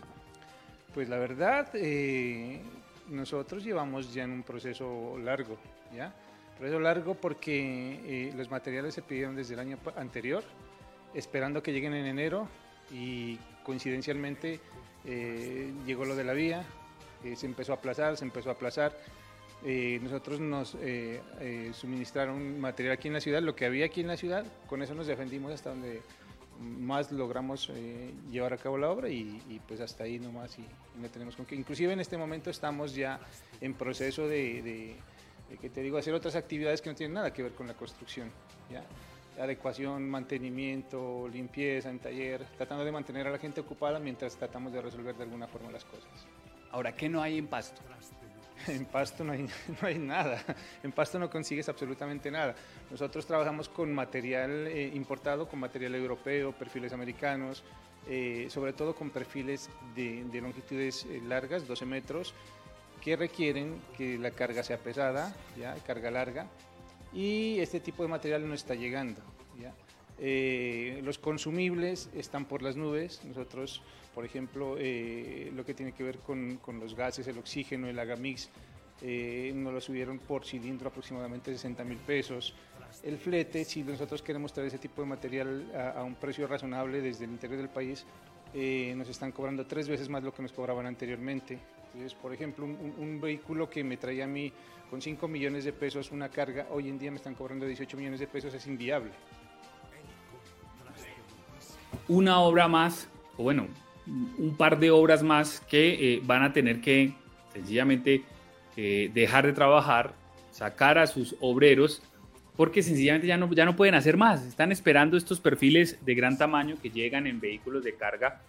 Pues 0.94 1.10
la 1.10 1.18
verdad, 1.18 1.70
eh, 1.74 2.62
nosotros 3.10 3.64
llevamos 3.64 4.14
ya 4.14 4.24
en 4.24 4.32
un 4.32 4.44
proceso 4.44 5.18
largo, 5.18 5.58
¿ya? 5.94 6.14
Proceso 6.58 6.80
largo 6.80 7.14
porque 7.16 8.00
eh, 8.06 8.34
los 8.36 8.50
materiales 8.50 8.96
se 8.96 9.02
pidieron 9.02 9.36
desde 9.36 9.54
el 9.54 9.60
año 9.60 9.78
anterior, 9.96 10.44
esperando 11.14 11.62
que 11.62 11.72
lleguen 11.72 11.94
en 11.94 12.06
enero 12.06 12.48
y 12.92 13.38
coincidencialmente 13.64 14.60
eh, 15.06 15.72
llegó 15.86 16.06
lo 16.06 16.16
de 16.16 16.24
la 16.24 16.34
vía, 16.34 16.64
se 17.36 17.46
empezó 17.46 17.74
a 17.74 17.76
aplazar, 17.76 18.18
se 18.18 18.26
empezó 18.26 18.50
a 18.50 18.54
aplazar. 18.54 18.98
Eh, 19.70 20.00
nosotros 20.02 20.40
nos 20.40 20.76
eh, 20.76 21.22
eh, 21.42 21.72
suministraron 21.74 22.58
material 22.58 22.94
aquí 22.94 23.10
en 23.10 23.16
la 23.16 23.20
ciudad, 23.20 23.42
lo 23.42 23.54
que 23.54 23.66
había 23.66 23.88
aquí 23.88 24.00
en 24.00 24.08
la 24.08 24.16
ciudad, 24.16 24.46
con 24.66 24.82
eso 24.82 24.96
nos 24.96 25.08
defendimos 25.08 25.52
hasta 25.52 25.72
donde 25.72 26.02
más 26.58 27.12
logramos 27.12 27.70
llevar 28.32 28.54
a 28.54 28.58
cabo 28.58 28.78
la 28.78 28.90
obra 28.90 29.10
y, 29.10 29.62
pues 29.68 29.82
hasta 29.82 30.06
ahí 30.06 30.20
nomás 30.20 30.58
y, 30.58 30.66
no 31.02 31.10
tenemos 31.10 31.36
con 31.36 31.46
qué. 31.46 31.56
Inclusive 31.56 31.92
en 31.92 32.00
este 32.00 32.18
momento 32.18 32.50
estamos 32.50 32.96
ya 32.96 33.20
en 33.60 33.74
proceso 33.74 34.26
de, 34.26 34.96
que 35.60 35.70
te 35.70 35.82
digo, 35.82 35.98
hacer 35.98 36.14
otras 36.14 36.38
actividades 36.38 36.82
que 36.82 36.90
no 36.90 36.96
tienen 36.96 37.16
nada 37.16 37.34
que 37.34 37.44
ver 37.44 37.52
con 37.52 37.68
la 37.68 37.74
construcción, 37.74 38.32
¿ya? 38.72 38.86
adecuación, 39.38 40.10
mantenimiento, 40.10 41.28
limpieza 41.28 41.90
en 41.90 42.00
taller, 42.00 42.46
tratando 42.56 42.86
de 42.86 42.92
mantener 42.94 43.28
a 43.28 43.32
la 43.32 43.38
gente 43.38 43.60
ocupada 43.60 44.00
mientras 44.00 44.38
tratamos 44.38 44.72
de 44.72 44.82
resolver 44.82 45.14
de 45.18 45.24
alguna 45.24 45.48
forma 45.48 45.70
las 45.72 45.84
cosas. 45.84 46.26
Ahora, 46.72 46.96
¿qué 46.96 47.10
no 47.10 47.22
hay 47.22 47.38
en 47.38 47.48
Pasto? 47.48 47.82
En 48.78 48.86
Pasto 48.86 49.24
no 49.24 49.34
hay, 49.34 49.44
no 49.44 49.88
hay 49.88 49.98
nada, 49.98 50.44
en 50.84 50.92
Pasto 50.92 51.20
no 51.20 51.30
consigues 51.30 51.70
absolutamente 51.70 52.30
nada. 52.32 52.56
Nosotros 52.92 53.26
trabajamos 53.26 53.70
con 53.70 53.94
material 53.94 54.68
eh, 54.68 54.92
importado, 54.94 55.48
con 55.48 55.60
material 55.60 55.96
europeo, 55.96 56.52
perfiles 56.52 56.94
americanos, 56.94 57.64
eh, 58.08 58.48
sobre 58.50 58.74
todo 58.74 58.96
con 58.96 59.10
perfiles 59.10 59.70
de, 59.96 60.24
de 60.26 60.42
longitudes 60.42 61.06
eh, 61.06 61.22
largas, 61.26 61.68
12 61.68 61.86
metros, 61.86 62.34
que 63.02 63.16
requieren 63.16 63.80
que 63.98 64.18
la 64.18 64.32
carga 64.32 64.64
sea 64.64 64.78
pesada, 64.78 65.36
¿ya? 65.58 65.76
carga 65.86 66.12
larga, 66.12 66.48
y 67.14 67.60
este 67.60 67.80
tipo 67.80 68.04
de 68.04 68.10
material 68.10 68.48
no 68.48 68.54
está 68.54 68.76
llegando. 68.76 69.22
¿ya? 69.62 69.74
Eh, 70.20 71.00
los 71.04 71.20
consumibles 71.20 72.10
están 72.16 72.46
por 72.46 72.62
las 72.62 72.76
nubes. 72.76 73.24
Nosotros, 73.24 73.82
por 74.18 74.26
ejemplo, 74.26 74.78
eh, 74.80 75.52
lo 75.56 75.64
que 75.64 75.76
tiene 75.76 75.92
que 75.92 76.02
ver 76.02 76.18
con, 76.18 76.58
con, 76.58 76.80
los 76.80 76.96
gases, 76.96 77.28
el 77.28 77.38
oxígeno, 77.38 77.88
el 77.88 78.00
agamix, 78.00 78.50
eh, 79.04 79.52
nos 79.54 79.72
lo 79.72 79.80
subieron 79.80 80.18
por 80.18 80.44
cilindro 80.44 80.90
aproximadamente 80.90 81.52
60 81.52 81.84
mil 81.84 82.00
pesos. 82.00 82.56
El 83.04 83.20
flete, 83.20 83.64
si 83.64 83.84
nosotros 83.84 84.24
queremos 84.24 84.52
traer 84.52 84.70
ese 84.70 84.80
tipo 84.80 85.04
de 85.04 85.08
material 85.08 85.72
a, 85.72 86.00
a 86.00 86.04
un 86.04 86.16
precio 86.16 86.48
razonable 86.48 87.00
desde 87.00 87.26
el 87.26 87.30
interior 87.30 87.60
del 87.60 87.70
país, 87.70 88.08
eh, 88.56 88.96
nos 88.98 89.08
están 89.08 89.32
cobrando 89.32 89.68
tres 89.68 89.88
veces 89.88 90.10
más 90.10 90.24
lo 90.24 90.34
que 90.34 90.42
nos 90.42 90.52
cobraban 90.52 90.88
anteriormente. 90.88 91.60
Entonces, 91.94 92.16
por 92.16 92.34
ejemplo, 92.34 92.66
un, 92.66 93.22
vehículo 93.22 93.70
que 93.70 93.84
me 93.84 93.98
traía 93.98 94.24
a 94.24 94.28
mí 94.28 94.52
con 94.90 95.00
5 95.00 95.28
millones 95.28 95.64
de 95.64 95.74
pesos 95.74 96.12
una 96.12 96.30
carga, 96.30 96.66
hoy 96.72 96.90
en 96.90 96.98
día 96.98 97.12
me 97.12 97.18
están 97.18 97.36
cobrando 97.36 97.68
18 97.68 97.96
millones 97.96 98.20
de 98.20 98.26
pesos, 98.26 98.52
es 98.52 98.66
inviable. 98.66 99.12
Una 102.08 102.40
obra 102.40 102.68
más, 102.68 103.08
o 103.38 103.44
bueno, 103.44 103.68
un 104.38 104.56
par 104.56 104.80
de 104.80 104.92
obras 104.92 105.24
más 105.24 105.60
que 105.70 106.16
eh, 106.16 106.22
van 106.24 106.44
a 106.44 106.54
tener 106.54 106.82
que 106.82 107.14
sencillamente 107.54 108.24
eh, 108.76 109.12
dejar 109.14 109.46
de 109.46 109.54
trabajar, 109.54 110.14
sacar 110.52 110.98
a 110.98 111.08
sus 111.08 111.36
obreros, 111.40 112.02
porque 112.56 112.82
sencillamente 112.82 113.28
ya 113.28 113.38
no, 113.38 113.52
ya 113.54 113.66
no 113.66 113.76
pueden 113.76 113.96
hacer 113.96 114.18
más. 114.18 114.46
Están 114.46 114.72
esperando 114.72 115.18
estos 115.18 115.40
perfiles 115.40 116.04
de 116.06 116.16
gran 116.16 116.38
tamaño 116.38 116.76
que 116.82 116.90
llegan 116.90 117.28
en 117.28 117.40
vehículos 117.40 117.84
de 117.84 117.96
carga. 117.96 118.42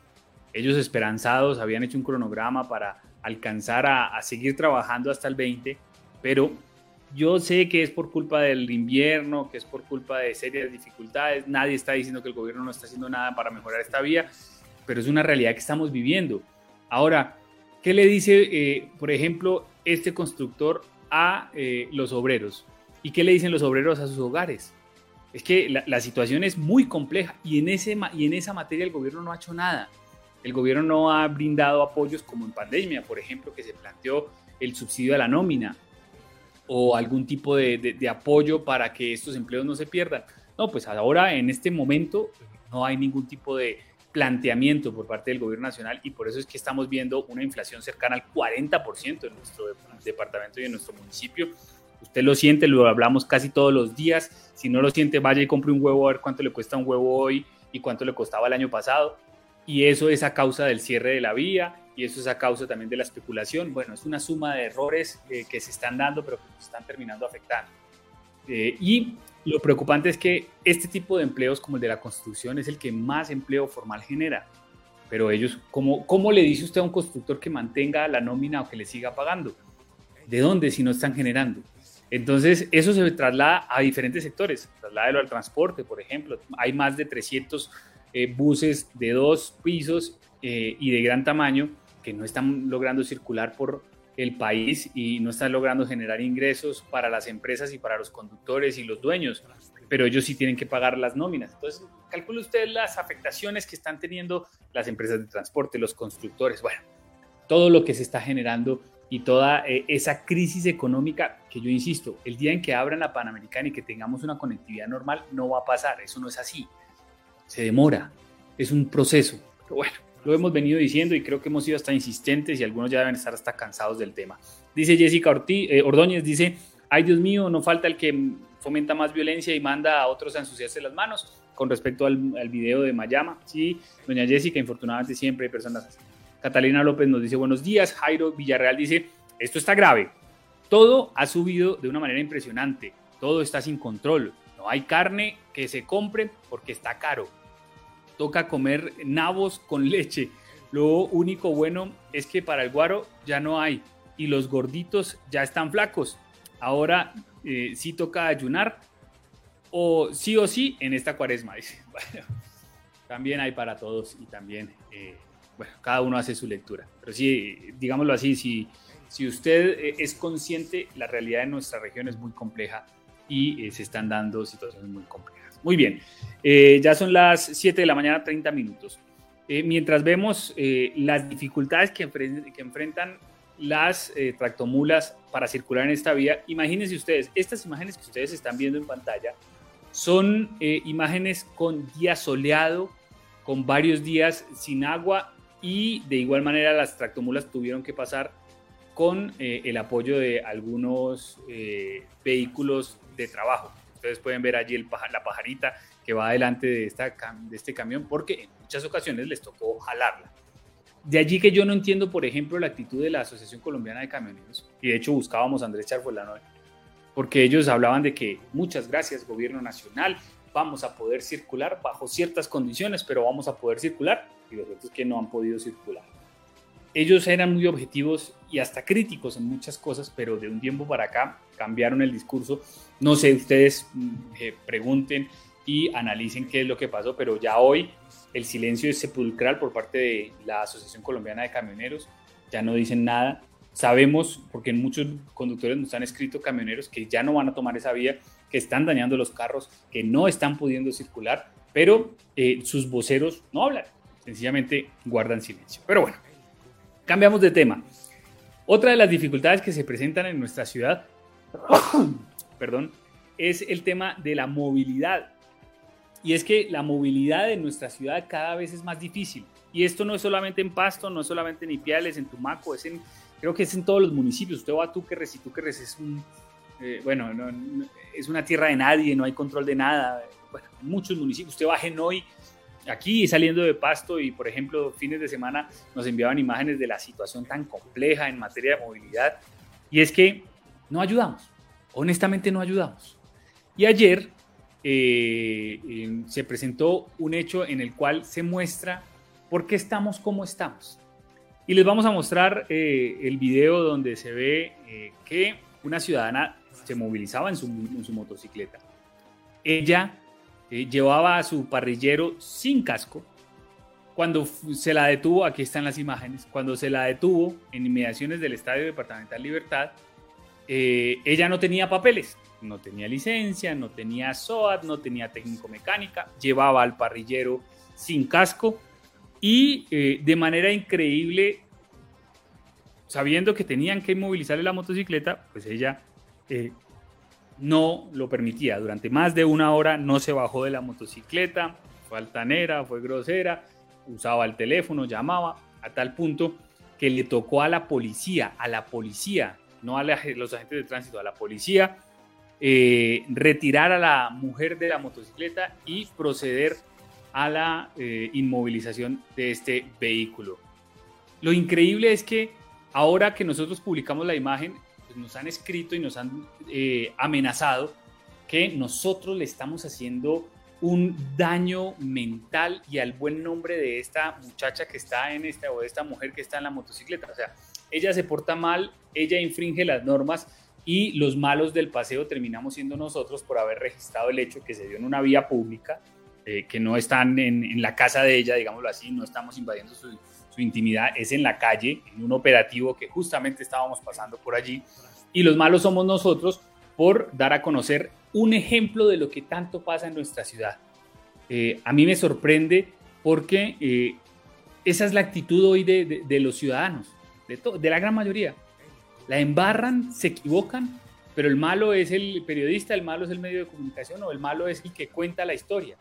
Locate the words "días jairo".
137.62-138.32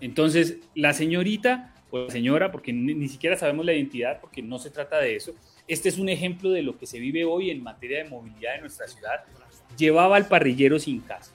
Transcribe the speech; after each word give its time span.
Entonces, 0.00 0.58
la 0.74 0.92
señorita 0.92 1.74
o 1.90 1.98
la 1.98 2.10
señora, 2.10 2.52
porque 2.52 2.72
ni, 2.72 2.94
ni 2.94 3.08
siquiera 3.08 3.36
sabemos 3.36 3.64
la 3.64 3.72
identidad, 3.72 4.20
porque 4.20 4.42
no 4.42 4.58
se 4.58 4.70
trata 4.70 4.98
de 4.98 5.16
eso, 5.16 5.34
este 5.66 5.88
es 5.88 5.98
un 5.98 6.08
ejemplo 6.08 6.50
de 6.50 6.62
lo 6.62 6.78
que 6.78 6.86
se 6.86 6.98
vive 6.98 7.24
hoy 7.24 7.50
en 7.50 7.62
materia 7.62 8.02
de 8.02 8.10
movilidad 8.10 8.56
en 8.56 8.62
nuestra 8.62 8.86
ciudad. 8.86 9.24
Llevaba 9.76 10.16
al 10.16 10.28
parrillero 10.28 10.78
sin 10.78 11.00
casa, 11.00 11.32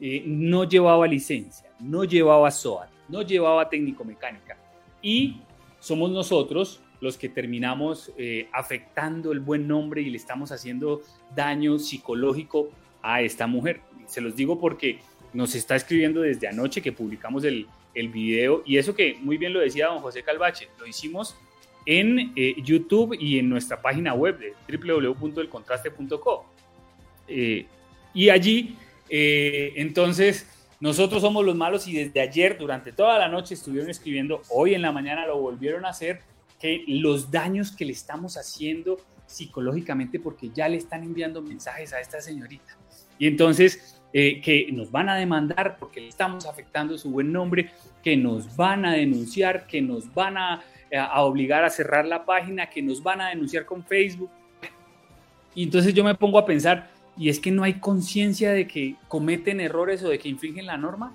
eh, 0.00 0.22
no 0.26 0.64
llevaba 0.64 1.06
licencia, 1.06 1.70
no 1.78 2.04
llevaba 2.04 2.50
SOAT, 2.50 2.88
no 3.08 3.22
llevaba 3.22 3.68
técnico 3.68 4.04
mecánica. 4.04 4.56
Y 5.02 5.36
somos 5.78 6.10
nosotros 6.10 6.80
los 7.00 7.16
que 7.16 7.28
terminamos 7.28 8.12
eh, 8.16 8.48
afectando 8.52 9.32
el 9.32 9.40
buen 9.40 9.66
nombre 9.66 10.02
y 10.02 10.10
le 10.10 10.16
estamos 10.16 10.52
haciendo 10.52 11.02
daño 11.34 11.78
psicológico 11.78 12.70
a 13.02 13.22
esta 13.22 13.46
mujer. 13.46 13.80
Se 14.06 14.20
los 14.20 14.36
digo 14.36 14.58
porque 14.58 15.00
nos 15.32 15.54
está 15.54 15.76
escribiendo 15.76 16.22
desde 16.22 16.48
anoche 16.48 16.82
que 16.82 16.92
publicamos 16.92 17.44
el, 17.44 17.66
el 17.94 18.08
video 18.08 18.62
y 18.66 18.78
eso 18.78 18.94
que 18.94 19.16
muy 19.20 19.36
bien 19.38 19.52
lo 19.52 19.60
decía 19.60 19.86
don 19.86 20.00
José 20.00 20.22
Calvache, 20.22 20.68
lo 20.78 20.86
hicimos 20.86 21.36
en 21.90 22.32
eh, 22.36 22.54
YouTube 22.62 23.16
y 23.18 23.40
en 23.40 23.48
nuestra 23.48 23.82
página 23.82 24.14
web 24.14 24.38
de 24.38 24.54
www.elcontraste.co. 24.68 26.46
Eh, 27.26 27.66
y 28.14 28.28
allí, 28.28 28.76
eh, 29.08 29.72
entonces, 29.74 30.46
nosotros 30.78 31.20
somos 31.20 31.44
los 31.44 31.56
malos 31.56 31.88
y 31.88 31.94
desde 31.94 32.20
ayer, 32.20 32.56
durante 32.56 32.92
toda 32.92 33.18
la 33.18 33.26
noche, 33.26 33.54
estuvieron 33.54 33.90
escribiendo, 33.90 34.40
hoy 34.50 34.74
en 34.74 34.82
la 34.82 34.92
mañana 34.92 35.26
lo 35.26 35.40
volvieron 35.40 35.84
a 35.84 35.88
hacer, 35.88 36.20
que 36.60 36.84
los 36.86 37.32
daños 37.32 37.72
que 37.72 37.84
le 37.84 37.92
estamos 37.92 38.36
haciendo 38.36 38.98
psicológicamente 39.26 40.20
porque 40.20 40.50
ya 40.50 40.68
le 40.68 40.76
están 40.76 41.02
enviando 41.02 41.42
mensajes 41.42 41.92
a 41.92 42.00
esta 42.00 42.20
señorita. 42.20 42.78
Y 43.18 43.26
entonces, 43.26 44.00
que 44.12 44.68
nos 44.72 44.92
van 44.92 45.08
a 45.08 45.16
demandar 45.16 45.76
porque 45.78 46.00
le 46.00 46.08
estamos 46.08 46.46
afectando 46.46 46.96
su 46.98 47.10
buen 47.10 47.32
nombre, 47.32 47.72
que 48.02 48.16
nos 48.16 48.56
van 48.56 48.84
a 48.84 48.92
denunciar, 48.92 49.66
que 49.66 49.82
nos 49.82 50.12
van 50.14 50.36
a 50.36 50.62
a 50.96 51.22
obligar 51.22 51.64
a 51.64 51.70
cerrar 51.70 52.06
la 52.06 52.24
página, 52.24 52.68
que 52.68 52.82
nos 52.82 53.02
van 53.02 53.20
a 53.20 53.28
denunciar 53.28 53.64
con 53.64 53.84
Facebook. 53.84 54.30
Y 55.54 55.64
entonces 55.64 55.94
yo 55.94 56.04
me 56.04 56.14
pongo 56.14 56.38
a 56.38 56.46
pensar, 56.46 56.90
¿y 57.16 57.28
es 57.28 57.38
que 57.38 57.50
no 57.50 57.62
hay 57.62 57.74
conciencia 57.74 58.52
de 58.52 58.66
que 58.66 58.96
cometen 59.08 59.60
errores 59.60 60.02
o 60.02 60.08
de 60.08 60.18
que 60.18 60.28
infringen 60.28 60.66
la 60.66 60.76
norma? 60.76 61.12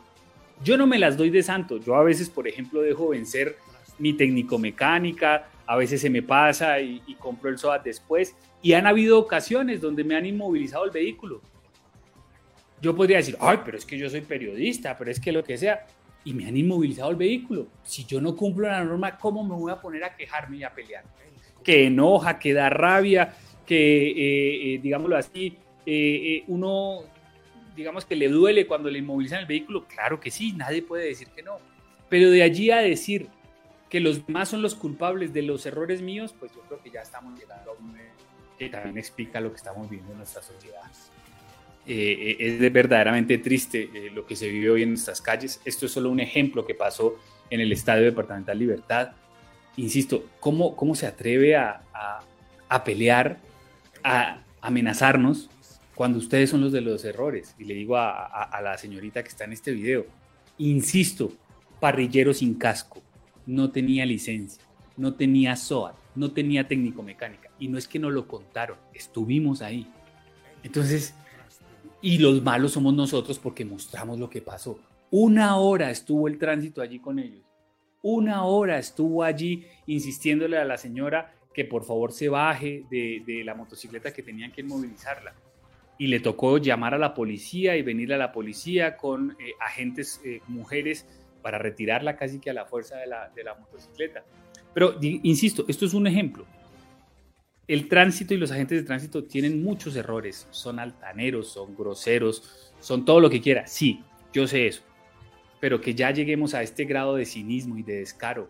Yo 0.63 0.78
no 0.78 0.88
me 0.88 0.99
las 0.99 1.17
doy 1.17 1.30
de 1.30 1.43
santo. 1.43 1.78
Yo 1.78 1.95
a 1.95 2.03
veces, 2.03 2.30
por 2.30 2.47
ejemplo, 2.47 2.82
dejo 2.82 3.09
vencer 3.09 3.57
mi 3.97 4.13
técnico 4.13 4.57
mecánica, 4.57 5.47
a 5.65 5.76
veces 5.76 6.01
se 6.01 6.09
me 6.09 6.21
pasa 6.21 6.80
y, 6.80 7.01
y 7.07 7.15
compro 7.15 7.49
el 7.49 7.57
SOAT 7.57 7.84
después. 7.84 8.36
Y 8.61 8.73
han 8.73 8.88
habido 8.88 9.19
ocasiones 9.19 9.82
donde 9.82 10.03
me 10.03 10.15
han 10.15 10.26
inmovilizado 10.26 10.86
el 10.86 10.91
vehículo. 10.91 11.41
Yo 12.82 12.95
podría 12.95 13.17
decir, 13.17 13.38
ay, 13.39 13.59
pero 13.63 13.78
es 13.78 13.86
que 13.86 13.97
yo 13.97 14.09
soy 14.09 14.21
periodista, 14.21 14.97
pero 14.97 15.11
es 15.11 15.19
que 15.19 15.32
lo 15.32 15.43
que 15.43 15.57
sea 15.57 15.86
y 16.26 16.34
me 16.34 16.47
han 16.47 16.57
inmovilizado 16.57 17.11
el 17.11 17.15
vehículo. 17.15 17.67
Si 17.84 18.03
yo 18.03 18.19
no 18.19 18.36
cumplo 18.36 18.67
la 18.67 18.84
norma, 18.84 19.17
¿cómo 19.17 19.43
me 19.43 19.55
voy 19.55 19.71
a 19.71 19.80
poner 19.80 20.03
a 20.03 20.15
quejarme 20.15 20.57
y 20.57 20.63
a 20.63 20.73
pelear? 20.73 21.05
Que 21.63 21.86
enoja, 21.86 22.38
que 22.39 22.53
da 22.53 22.69
rabia, 22.69 23.34
que, 23.65 24.09
eh, 24.09 24.73
eh, 24.73 24.80
digámoslo 24.82 25.15
así, 25.15 25.57
eh, 25.86 26.43
uno, 26.47 27.03
digamos 27.76 28.05
que 28.05 28.15
le 28.15 28.28
duele 28.28 28.65
cuando 28.65 28.89
le 28.89 28.99
inmovilizan 28.99 29.39
el 29.39 29.45
vehículo. 29.45 29.86
Claro 29.86 30.19
que 30.19 30.32
sí, 30.32 30.51
nadie 30.51 30.82
puede 30.82 31.05
decir 31.05 31.28
que 31.30 31.43
no. 31.43 31.59
Pero 32.09 32.32
de 32.32 32.41
allí 32.41 32.71
a 32.71 32.78
decir 32.78 33.28
que 33.89 33.99
los 33.99 34.26
demás 34.26 34.49
son 34.49 34.63
los 34.63 34.73
culpables 34.73 35.32
de 35.32 35.43
los 35.43 35.65
errores 35.65 36.01
míos, 36.01 36.34
pues 36.38 36.51
yo 36.53 36.61
creo 36.61 36.82
que 36.82 36.89
ya 36.89 37.01
estamos 37.01 37.39
llegando 37.39 37.71
a 37.71 37.73
un 37.76 37.95
que 38.57 38.69
también 38.69 38.97
explica 38.97 39.39
lo 39.39 39.51
que 39.51 39.57
estamos 39.57 39.89
viendo 39.89 40.11
en 40.11 40.17
nuestra 40.17 40.41
sociedad. 40.41 40.82
Eh, 41.88 42.38
es 42.40 42.74
verdaderamente 42.74 43.38
triste 43.38 43.90
eh, 43.94 44.12
lo 44.12 44.26
que 44.26 44.36
se 44.36 44.50
vive 44.50 44.72
hoy 44.72 44.84
en 44.84 44.90
nuestras 44.90 45.22
calles. 45.22 45.62
Esto 45.66 45.86
es 45.86 45.92
solo 45.92 46.10
un 46.10 46.20
ejemplo 46.20 46.66
que 46.66 46.74
pasó 46.74 47.18
en 47.50 47.62
el 47.62 47.72
Estadio 47.72 48.04
Departamental 48.04 48.58
Libertad. 48.58 49.12
Insisto, 49.78 50.26
¿cómo, 50.40 50.76
cómo 50.76 50.96
se 50.96 51.06
atreve 51.06 51.56
a, 51.56 51.82
a, 52.70 52.84
pelear, 52.84 53.40
a 54.04 54.42
amenazarnos 54.62 55.50
cuando 55.94 56.18
ustedes 56.18 56.50
son 56.50 56.62
los 56.62 56.72
de 56.72 56.82
los 56.82 57.06
errores? 57.06 57.56
Y 57.60 57.66
le 57.66 57.76
digo 57.76 57.98
a, 57.98 58.26
a 58.26 58.62
la 58.62 58.78
señorita 58.78 59.22
que 59.22 59.30
está 59.30 59.44
en 59.44 59.54
este 59.54 59.72
video, 59.72 60.08
insisto, 60.58 61.34
parrillero 61.80 62.34
sin 62.34 62.56
casco, 62.56 63.04
no 63.46 63.70
tenía 63.72 64.06
licencia, 64.06 64.64
no 64.98 65.14
tenía 65.14 65.56
SOAT, 65.56 65.96
no 66.16 66.32
tenía 66.32 66.68
técnico 66.68 67.04
mecánica. 67.04 67.52
Y 67.60 67.68
no 67.68 67.78
es 67.78 67.88
que 67.88 68.00
no 68.00 68.10
lo 68.10 68.28
contaron, 68.28 68.78
estuvimos 68.94 69.62
ahí. 69.62 69.88
Entonces, 70.64 71.14
y 72.02 72.18
los 72.18 72.41
malos 72.43 72.74
somos 72.74 72.93
nosotros 72.93 73.39
porque 73.39 73.66
mostramos 73.66 74.20
lo 74.20 74.30
que 74.30 74.41
pasó. 74.41 74.80
Una 75.12 75.58
hora 75.58 75.91
estuvo 75.91 76.28
el 76.28 76.38
tránsito 76.38 76.82
allí 76.82 77.00
con 77.00 77.20
ellos. 77.20 77.43
Una 78.02 78.43
hora 78.43 78.78
estuvo 78.78 79.24
allí 79.24 79.66
insistiéndole 79.88 80.58
a 80.58 80.66
la 80.66 80.78
señora 80.78 81.34
que 81.54 81.66
por 81.66 81.84
favor 81.84 82.12
se 82.12 82.30
baje 82.30 82.84
de, 82.89 83.41
la 83.46 83.56
motocicleta 83.56 84.14
que 84.14 84.22
tenían 84.22 84.52
que 84.52 84.64
movilizarla. 84.64 85.34
Y 85.98 86.08
le 86.08 86.20
tocó 86.20 86.58
llamar 86.58 86.93
a 86.93 86.98
la 86.98 87.14
policía 87.14 87.78
y 87.78 87.82
venir 87.82 88.14
a 88.14 88.18
la 88.18 88.32
policía 88.32 88.98
con 88.98 89.32
eh, 89.32 89.54
agentes 89.62 90.22
eh, 90.26 90.41
mujeres 90.48 91.08
para 91.41 91.58
retirarla 91.58 92.18
casi 92.18 92.39
que 92.39 92.50
a 92.50 92.54
la 92.54 92.66
fuerza 92.66 92.98
de 92.98 93.08
la, 93.08 93.30
de 93.30 93.43
la 93.43 93.56
motocicleta. 93.56 94.26
Pero 94.74 94.96
insisto, 95.02 95.64
esto 95.70 95.86
es 95.86 95.93
un 95.93 96.08
ejemplo 96.08 96.46
el 97.68 97.88
tránsito 97.88 98.34
y 98.34 98.38
los 98.38 98.51
agentes 98.51 98.80
de 98.80 98.86
tránsito 98.86 99.24
tienen 99.24 99.63
muchos 99.63 99.95
errores. 99.95 100.47
Son 100.51 100.80
altaneros, 100.80 101.47
son 101.47 101.76
groseros, 101.76 102.74
son 102.80 103.05
todo 103.05 103.20
lo 103.20 103.30
que 103.30 103.41
quiera. 103.41 103.66
Sí, 103.68 104.03
yo 104.34 104.47
sé 104.47 104.68
eso. 104.68 104.84
Pero 105.59 105.82
que 105.82 105.95
ya 105.95 106.11
lleguemos 106.11 106.53
a 106.53 106.61
este 106.61 106.86
grado 106.86 107.16
de 107.16 107.26
cinismo 107.26 107.78
y 107.78 107.84
de 107.84 107.99
descaro, 107.99 108.49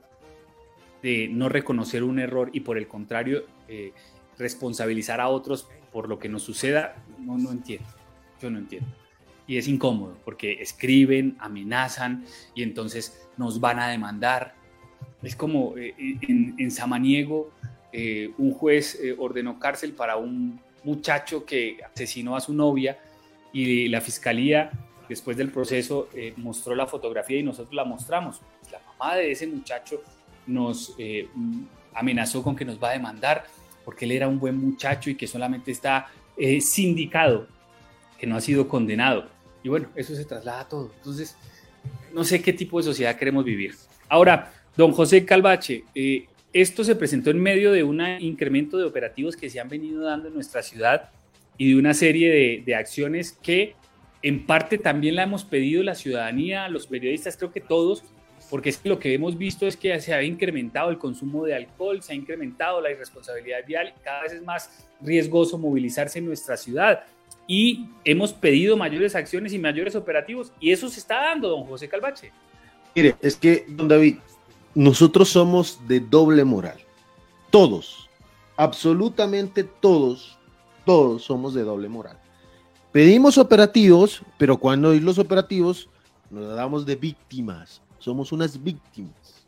de 1.01 1.29
no 1.29 1.47
reconocer 1.47 2.03
un 2.03 2.19
error 2.19 2.49
y 2.51 2.61
por 2.61 2.77
el 2.77 2.87
contrario 2.87 3.45
eh, 3.67 3.93
responsabilizar 4.37 5.21
a 5.21 5.29
otros 5.29 5.69
por 5.93 6.09
lo 6.09 6.19
que 6.19 6.27
nos 6.27 6.43
suceda, 6.43 6.95
no, 7.19 7.37
no 7.37 7.51
entiendo. 7.51 7.87
Yo 8.41 8.49
no 8.49 8.59
entiendo. 8.59 8.89
Y 9.47 9.57
es 9.57 9.67
incómodo 9.67 10.17
porque 10.25 10.61
escriben, 10.61 11.37
amenazan 11.39 12.25
y 12.53 12.63
entonces 12.63 13.29
nos 13.37 13.61
van 13.61 13.79
a 13.79 13.87
demandar. 13.87 14.55
Es 15.21 15.37
como 15.37 15.77
eh, 15.77 15.93
en, 15.97 16.55
en 16.57 16.71
Samaniego 16.71 17.51
eh, 17.97 18.29
un 18.39 18.51
juez 18.51 18.99
eh, 19.01 19.15
ordenó 19.17 19.57
cárcel 19.57 19.93
para 19.93 20.17
un 20.17 20.59
muchacho 20.83 21.45
que 21.45 21.77
asesinó 21.93 22.35
a 22.35 22.41
su 22.41 22.53
novia 22.53 22.99
y 23.53 23.87
la 23.87 24.01
fiscalía 24.01 24.69
después 25.07 25.37
del 25.37 25.49
proceso 25.49 26.09
eh, 26.13 26.33
mostró 26.35 26.75
la 26.75 26.87
fotografía 26.87 27.39
y 27.39 27.43
nosotros 27.43 27.73
la 27.73 27.85
mostramos. 27.85 28.41
La 28.69 28.81
mamá 28.85 29.15
de 29.15 29.31
ese 29.31 29.47
muchacho 29.47 30.01
nos 30.45 30.93
amenazó 31.93 32.43
con 32.43 32.53
que 32.53 32.65
nos 32.65 32.83
va 32.83 32.89
a 32.89 32.93
demandar 32.93 33.45
porque 33.85 34.03
él 34.03 34.11
era 34.11 34.27
un 34.27 34.39
buen 34.39 34.57
muchacho 34.57 35.09
y 35.09 35.15
que 35.15 35.25
solamente 35.25 35.71
está 35.71 36.09
sindicado, 36.59 37.47
que 38.19 38.27
no 38.27 38.35
ha 38.35 38.41
sido 38.41 38.67
condenado. 38.67 39.29
Y 39.63 39.69
bueno, 39.69 39.87
eso 39.95 40.13
se 40.13 40.25
traslada 40.25 40.59
a 40.59 40.67
todo. 40.67 40.91
Entonces, 40.97 41.37
no 42.13 42.25
sé 42.25 42.41
qué 42.41 42.51
tipo 42.51 42.77
de 42.77 42.83
sociedad 42.83 43.15
queremos 43.15 43.45
vivir. 43.45 43.73
Ahora, 44.09 44.51
don 44.75 44.91
José 44.91 45.23
Calvache, 45.23 45.85
esto 46.55 46.85
se 46.85 46.95
presentó 46.95 47.31
en 47.31 47.41
medio 47.41 47.73
de 47.73 47.83
un 47.83 48.01
incremento 48.21 48.77
de 48.77 48.85
operativos 48.85 49.35
que 49.35 49.49
se 49.49 49.59
han 49.59 49.67
venido 49.67 50.01
dando 50.05 50.29
en 50.29 50.33
nuestra 50.33 50.63
ciudad 50.63 51.09
y 51.57 51.71
de 51.71 51.77
una 51.77 51.93
serie 51.93 52.63
de, 52.65 52.75
acciones 52.75 53.33
que 53.33 53.75
en 54.21 54.45
parte 54.45 54.77
también 54.77 55.15
la 55.15 55.23
hemos 55.23 55.43
pedido 55.43 55.83
la 55.83 55.95
ciudadanía, 55.95 56.69
los 56.69 56.87
periodistas, 56.87 57.35
creo 57.35 57.51
que 57.51 57.59
todos, 57.59 58.05
porque 58.49 58.69
es 58.69 58.77
que 58.77 58.87
lo 58.87 58.99
que 58.99 59.13
hemos 59.13 59.37
visto 59.37 59.67
es 59.67 59.75
que 59.75 59.99
se 59.99 60.13
ha 60.13 60.23
incrementado 60.23 60.89
el 60.91 60.97
consumo 60.97 61.43
de 61.43 61.55
alcohol, 61.55 62.01
se 62.01 62.13
ha 62.13 62.15
incrementado 62.15 62.79
la 62.79 62.89
irresponsabilidad 62.89 63.65
vial 63.67 63.93
cada 64.01 64.21
vez 64.21 64.31
es 64.31 64.41
más 64.41 64.87
riesgoso 65.01 65.57
movilizarse 65.57 66.19
en 66.19 66.25
nuestra 66.25 66.55
ciudad. 66.55 67.03
Y 67.47 67.89
hemos 68.05 68.31
pedido 68.31 68.77
mayores 68.77 69.13
acciones 69.13 69.51
y 69.51 69.59
mayores 69.59 69.93
operativos 69.93 70.53
y 70.61 70.71
eso 70.71 70.87
se 70.87 71.01
está 71.01 71.15
dando, 71.15 71.49
don 71.49 71.65
José 71.65 71.89
Calvache. 71.89 72.31
Mire, 72.95 73.15
es 73.21 73.35
que, 73.35 73.65
don 73.67 73.89
David, 73.89 74.19
nosotros 74.75 75.29
somos 75.29 75.79
de 75.87 76.01
doble 76.01 76.43
moral. 76.43 76.77
Todos, 77.49 78.09
absolutamente 78.57 79.63
todos, 79.63 80.37
todos 80.85 81.23
somos 81.23 81.53
de 81.53 81.63
doble 81.63 81.87
moral. 81.87 82.19
Pedimos 82.91 83.37
operativos, 83.37 84.21
pero 84.37 84.57
cuando 84.57 84.91
hay 84.91 84.99
los 84.99 85.17
operativos 85.17 85.89
nos 86.29 86.55
damos 86.55 86.85
de 86.85 86.95
víctimas. 86.95 87.81
Somos 87.99 88.31
unas 88.31 88.61
víctimas. 88.61 89.45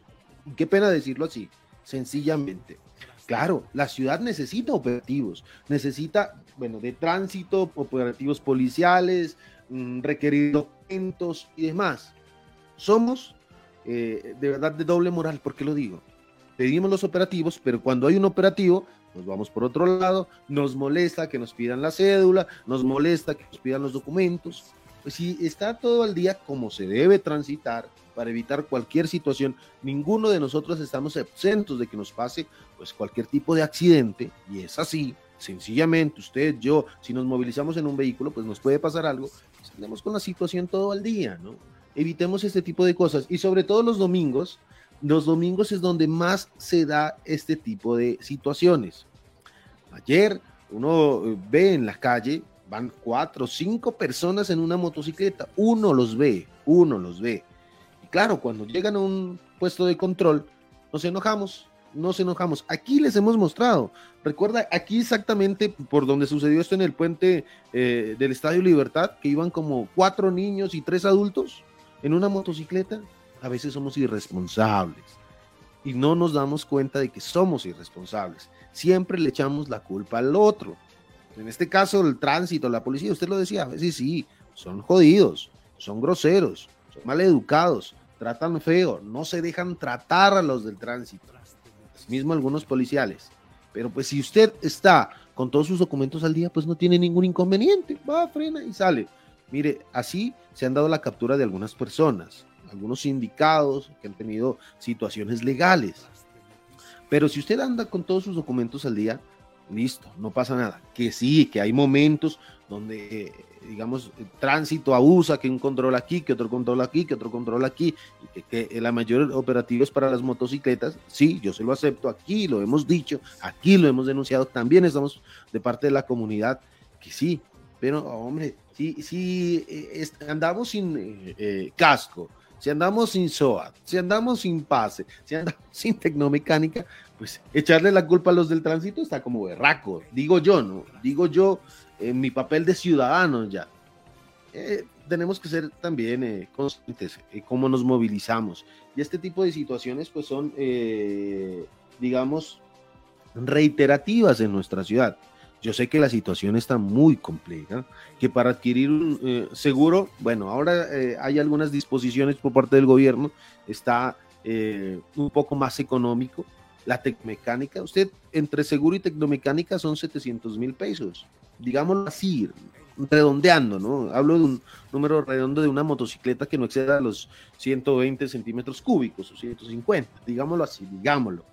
Qué 0.56 0.66
pena 0.66 0.90
decirlo 0.90 1.26
así, 1.26 1.50
sencillamente. 1.84 2.80
Claro, 3.26 3.66
la 3.74 3.90
ciudad 3.90 4.22
necesita 4.22 4.74
operativos, 4.74 5.44
necesita, 5.68 6.42
bueno, 6.56 6.80
de 6.80 6.94
tránsito, 6.94 7.70
operativos 7.76 8.40
policiales, 8.40 9.36
mm, 9.68 10.02
requerir 10.02 10.54
documentos 10.54 11.50
y 11.58 11.66
demás. 11.66 12.14
Somos 12.78 13.36
eh, 13.88 14.36
de 14.40 14.50
verdad 14.50 14.74
de 14.74 14.84
doble 14.84 15.10
moral. 15.10 15.40
¿Por 15.40 15.56
qué 15.56 15.66
lo 15.66 15.74
digo? 15.74 16.02
Pedimos 16.58 16.90
los 16.90 17.04
operativos, 17.04 17.60
pero 17.64 17.82
cuando 17.82 18.08
hay 18.08 18.16
un 18.16 18.26
operativo, 18.26 18.86
nos 19.16 19.26
vamos 19.26 19.50
por 19.50 19.64
otro 19.64 19.86
lado, 19.86 20.28
nos 20.48 20.76
molesta 20.76 21.30
que 21.30 21.40
nos 21.40 21.54
pidan 21.54 21.82
la 21.82 21.92
cédula, 21.92 22.48
nos 22.66 22.84
molesta 22.84 23.36
que 23.36 23.46
nos 23.46 23.60
pidan 23.60 23.82
los 23.82 23.94
documentos. 23.94 24.66
Pues 25.04 25.16
si 25.16 25.38
está 25.46 25.78
todo 25.78 26.04
el 26.04 26.14
día 26.14 26.38
como 26.46 26.70
se 26.70 26.86
debe 26.86 27.18
transitar 27.18 27.88
para 28.14 28.30
evitar 28.30 28.66
cualquier 28.66 29.08
situación, 29.08 29.56
ninguno 29.84 30.30
de 30.30 30.40
nosotros 30.40 30.80
estamos 30.80 31.16
exentos 31.16 31.80
de 31.80 31.88
que 31.88 31.96
nos 31.96 32.12
pase 32.12 32.48
pues 32.78 32.92
cualquier 32.92 33.28
tipo 33.28 33.56
de 33.56 33.62
accidente 33.62 34.32
y 34.52 34.62
es 34.62 34.80
así, 34.80 35.16
sencillamente 35.38 36.20
usted, 36.20 36.56
yo, 36.60 36.88
si 37.00 37.14
nos 37.14 37.26
movilizamos 37.26 37.78
en 37.78 37.86
un 37.88 37.96
vehículo, 37.96 38.32
pues 38.32 38.46
nos 38.46 38.60
puede 38.60 38.80
pasar 38.80 39.06
algo, 39.06 39.30
pues 39.58 39.72
andemos 39.76 40.02
con 40.02 40.14
la 40.14 40.20
situación 40.20 40.68
todo 40.68 40.94
el 40.94 41.04
día, 41.04 41.40
¿no? 41.42 41.56
Evitemos 41.98 42.44
este 42.44 42.62
tipo 42.62 42.86
de 42.86 42.94
cosas 42.94 43.26
y 43.28 43.40
sobre 43.40 43.64
todo 43.64 43.82
los 43.82 43.98
domingos, 43.98 44.60
los 45.02 45.26
domingos 45.26 45.72
es 45.72 45.82
donde 45.82 46.08
más 46.08 46.48
se 46.58 46.86
da 46.86 47.18
este 47.26 47.56
tipo 47.56 47.98
de 47.98 48.20
situaciones. 48.22 49.08
Ayer 49.92 50.40
uno 50.70 51.24
eh, 51.26 51.36
ve 51.50 51.74
en 51.74 51.88
la 51.88 52.00
calle, 52.00 52.44
van 52.70 52.94
cuatro, 53.04 53.48
cinco 53.48 53.94
personas 53.94 54.52
en 54.52 54.60
una 54.60 54.78
motocicleta, 54.78 55.50
uno 55.56 55.92
los 55.92 56.16
ve, 56.16 56.46
uno 56.68 57.00
los 57.00 57.20
ve. 57.20 57.44
Y 58.04 58.08
claro, 58.10 58.40
cuando 58.40 58.68
llegan 58.68 58.96
a 58.96 59.00
un 59.00 59.40
puesto 59.58 59.84
de 59.84 59.98
control, 59.98 60.46
nos 60.94 61.04
enojamos, 61.04 61.68
nos 61.96 62.20
enojamos. 62.20 62.64
Aquí 62.68 63.00
les 63.00 63.16
hemos 63.16 63.36
mostrado, 63.38 63.92
recuerda, 64.24 64.68
aquí 64.72 65.00
exactamente 65.00 65.70
por 65.70 66.06
donde 66.06 66.28
sucedió 66.28 66.62
esto 66.62 66.76
en 66.76 66.82
el 66.84 66.94
puente 66.94 67.44
eh, 67.74 68.16
del 68.20 68.34
Estadio 68.34 68.62
Libertad, 68.62 69.14
que 69.20 69.30
iban 69.30 69.50
como 69.50 69.90
cuatro 69.96 70.30
niños 70.30 70.76
y 70.76 70.82
tres 70.82 71.04
adultos 71.04 71.64
en 72.04 72.14
una 72.14 72.30
motocicleta, 72.30 73.02
a 73.42 73.50
veces 73.50 73.74
somos 73.74 73.98
irresponsables 73.98 75.04
y 75.84 75.94
no 75.94 76.16
nos 76.16 76.34
damos 76.34 76.66
cuenta 76.66 77.00
de 77.00 77.10
que 77.10 77.22
somos 77.22 77.66
irresponsables. 77.66 78.50
Siempre 78.72 79.20
le 79.20 79.30
echamos 79.30 79.70
la 79.70 79.80
culpa 79.80 80.20
al 80.20 80.36
otro. 80.36 80.76
En 81.38 81.48
este 81.48 81.70
caso, 81.70 82.02
el 82.02 82.18
tránsito, 82.18 82.68
la 82.68 82.84
policía, 82.84 83.12
usted 83.12 83.30
lo 83.30 83.38
decía, 83.38 83.64
a 83.64 83.68
veces 83.68 83.96
sí, 83.96 84.26
son 84.54 84.82
jodidos, 84.82 85.52
son 85.78 86.02
groseros, 86.02 86.68
son 86.94 87.04
mal 87.06 87.22
educados, 87.22 87.96
tratan 88.18 88.60
feo, 88.60 89.00
no 89.04 89.24
se 89.24 89.42
dejan 89.42 89.76
tratar 89.76 90.34
a 90.34 90.42
los 90.42 90.66
del 90.66 90.78
tránsito. 90.78 91.26
Mismo 92.08 92.34
algunos 92.34 92.64
policiales. 92.64 93.30
Pero 93.74 93.90
pues 93.90 94.08
si 94.08 94.20
usted 94.20 94.54
está 94.62 95.10
con 95.36 95.52
todos 95.52 95.68
sus 95.68 95.80
documentos 95.80 96.24
al 96.24 96.34
día, 96.34 96.50
pues 96.50 96.66
no 96.66 96.76
tiene 96.76 96.98
ningún 96.98 97.26
inconveniente. 97.26 97.98
Va, 98.10 98.28
frena 98.28 98.64
y 98.64 98.74
sale. 98.74 99.08
Mire, 99.52 99.80
así 99.94 100.34
se 100.54 100.66
han 100.66 100.74
dado 100.74 100.90
la 100.90 101.02
captura 101.02 101.38
de 101.38 101.44
algunas 101.44 101.74
personas 101.74 102.46
algunos 102.72 103.02
sindicados 103.02 103.92
que 104.02 104.08
han 104.08 104.14
tenido 104.14 104.58
situaciones 104.80 105.44
legales. 105.44 106.08
Pero 107.10 107.30
si 107.30 107.40
usted 107.40 107.60
anda 107.60 107.86
con 107.86 108.04
todos 108.04 108.26
sus 108.26 108.36
documentos 108.36 108.86
al 108.86 108.96
día, 108.96 109.20
listo, 109.70 110.10
no 110.18 110.32
pasa 110.32 110.56
nada. 110.56 110.82
Que 110.94 111.12
sí, 111.12 111.46
que 111.46 111.62
hay 111.62 111.72
momentos 111.72 112.40
donde, 112.68 113.34
digamos, 113.68 114.12
el 114.20 114.30
tránsito 114.40 114.94
abusa, 114.94 115.38
que 115.38 115.50
un 115.50 115.60
control 115.60 115.96
aquí, 115.96 116.20
que 116.20 116.34
otro 116.34 116.50
control 116.50 116.82
aquí, 116.82 117.06
que 117.06 117.14
otro 117.14 117.32
control 117.32 117.64
aquí, 117.64 117.96
que, 118.34 118.44
que 118.44 118.82
la 118.82 118.92
mayor 118.92 119.32
operativa 119.32 119.84
es 119.84 119.92
para 119.92 120.12
las 120.12 120.22
motocicletas. 120.22 121.00
Sí, 121.08 121.40
yo 121.42 121.54
se 121.54 121.64
lo 121.64 121.72
acepto, 121.72 122.10
aquí 122.10 122.48
lo 122.50 122.62
hemos 122.62 122.86
dicho, 122.86 123.22
aquí 123.42 123.78
lo 123.78 123.88
hemos 123.88 124.06
denunciado, 124.06 124.46
también 124.46 124.84
estamos 124.84 125.22
de 125.54 125.62
parte 125.62 125.88
de 125.88 125.92
la 125.92 126.06
comunidad, 126.06 126.60
que 127.00 127.10
sí, 127.10 127.40
pero 127.80 128.06
hombre, 128.06 128.56
si, 128.78 129.02
si 129.02 129.66
eh, 129.68 130.08
andamos 130.30 130.70
sin 130.70 130.98
eh, 130.98 131.36
eh, 131.38 131.72
casco, 131.76 132.30
si 132.60 132.70
andamos 132.70 133.10
sin 133.10 133.30
SOA, 133.30 133.74
si 133.84 133.98
andamos 133.98 134.42
sin 134.42 134.64
pase, 134.64 135.06
si 135.26 135.36
andamos 135.36 135.62
sin 135.72 135.96
tecnomecánica, 135.96 136.86
pues 137.18 137.42
echarle 137.54 137.92
la 137.92 138.06
culpa 138.06 138.30
a 138.32 138.34
los 138.34 138.50
del 138.50 138.62
tránsito 138.62 139.02
está 139.02 139.22
como 139.22 139.44
berraco, 139.44 140.04
digo 140.12 140.40
yo, 140.40 140.62
¿no? 140.62 140.86
Digo 141.02 141.26
yo 141.26 141.60
en 142.00 142.20
mi 142.20 142.32
papel 142.32 142.66
de 142.66 142.76
ciudadano 142.76 143.50
ya. 143.50 143.68
Eh, 144.54 144.86
tenemos 145.08 145.40
que 145.40 145.50
ser 145.50 145.70
también 145.82 146.24
eh, 146.24 146.50
conscientes 146.56 147.20
de 147.32 147.42
cómo 147.42 147.70
nos 147.70 147.84
movilizamos. 147.84 148.66
Y 148.96 149.02
este 149.02 149.18
tipo 149.18 149.44
de 149.44 149.52
situaciones 149.52 150.10
pues 150.10 150.26
son, 150.26 150.54
eh, 150.58 151.66
digamos, 152.00 152.60
reiterativas 153.36 154.40
en 154.42 154.52
nuestra 154.52 154.84
ciudad. 154.84 155.18
Yo 155.62 155.74
sé 155.74 155.88
que 155.88 156.00
la 156.00 156.10
situación 156.10 156.56
está 156.56 156.78
muy 156.78 157.18
compleja, 157.18 157.86
que 158.20 158.30
para 158.30 158.52
adquirir 158.52 158.90
un 158.90 159.20
eh, 159.24 159.48
seguro, 159.54 160.10
bueno, 160.20 160.50
ahora 160.50 160.86
eh, 160.92 161.18
hay 161.20 161.40
algunas 161.40 161.72
disposiciones 161.72 162.36
por 162.36 162.54
parte 162.54 162.76
del 162.76 162.86
gobierno, 162.86 163.32
está 163.68 164.18
eh, 164.44 165.00
un 165.16 165.30
poco 165.30 165.56
más 165.56 165.80
económico. 165.80 166.46
La 166.86 167.02
tecnomecánica, 167.02 167.82
usted 167.82 168.10
entre 168.32 168.64
seguro 168.64 168.96
y 168.96 169.00
tecnomecánica 169.00 169.80
son 169.80 169.98
700 169.98 170.58
mil 170.58 170.74
pesos, 170.74 171.26
digámoslo 171.60 172.08
así, 172.08 172.50
redondeando, 172.98 173.80
¿no? 173.80 174.12
Hablo 174.14 174.38
de 174.38 174.44
un 174.46 174.62
número 174.92 175.22
redondo 175.22 175.62
de 175.62 175.68
una 175.68 175.84
motocicleta 175.84 176.46
que 176.46 176.58
no 176.58 176.66
exceda 176.66 177.02
los 177.02 177.30
120 177.58 178.28
centímetros 178.28 178.82
cúbicos 178.82 179.32
o 179.32 179.36
150, 179.36 180.10
digámoslo 180.26 180.64
así, 180.64 180.88
digámoslo. 180.90 181.44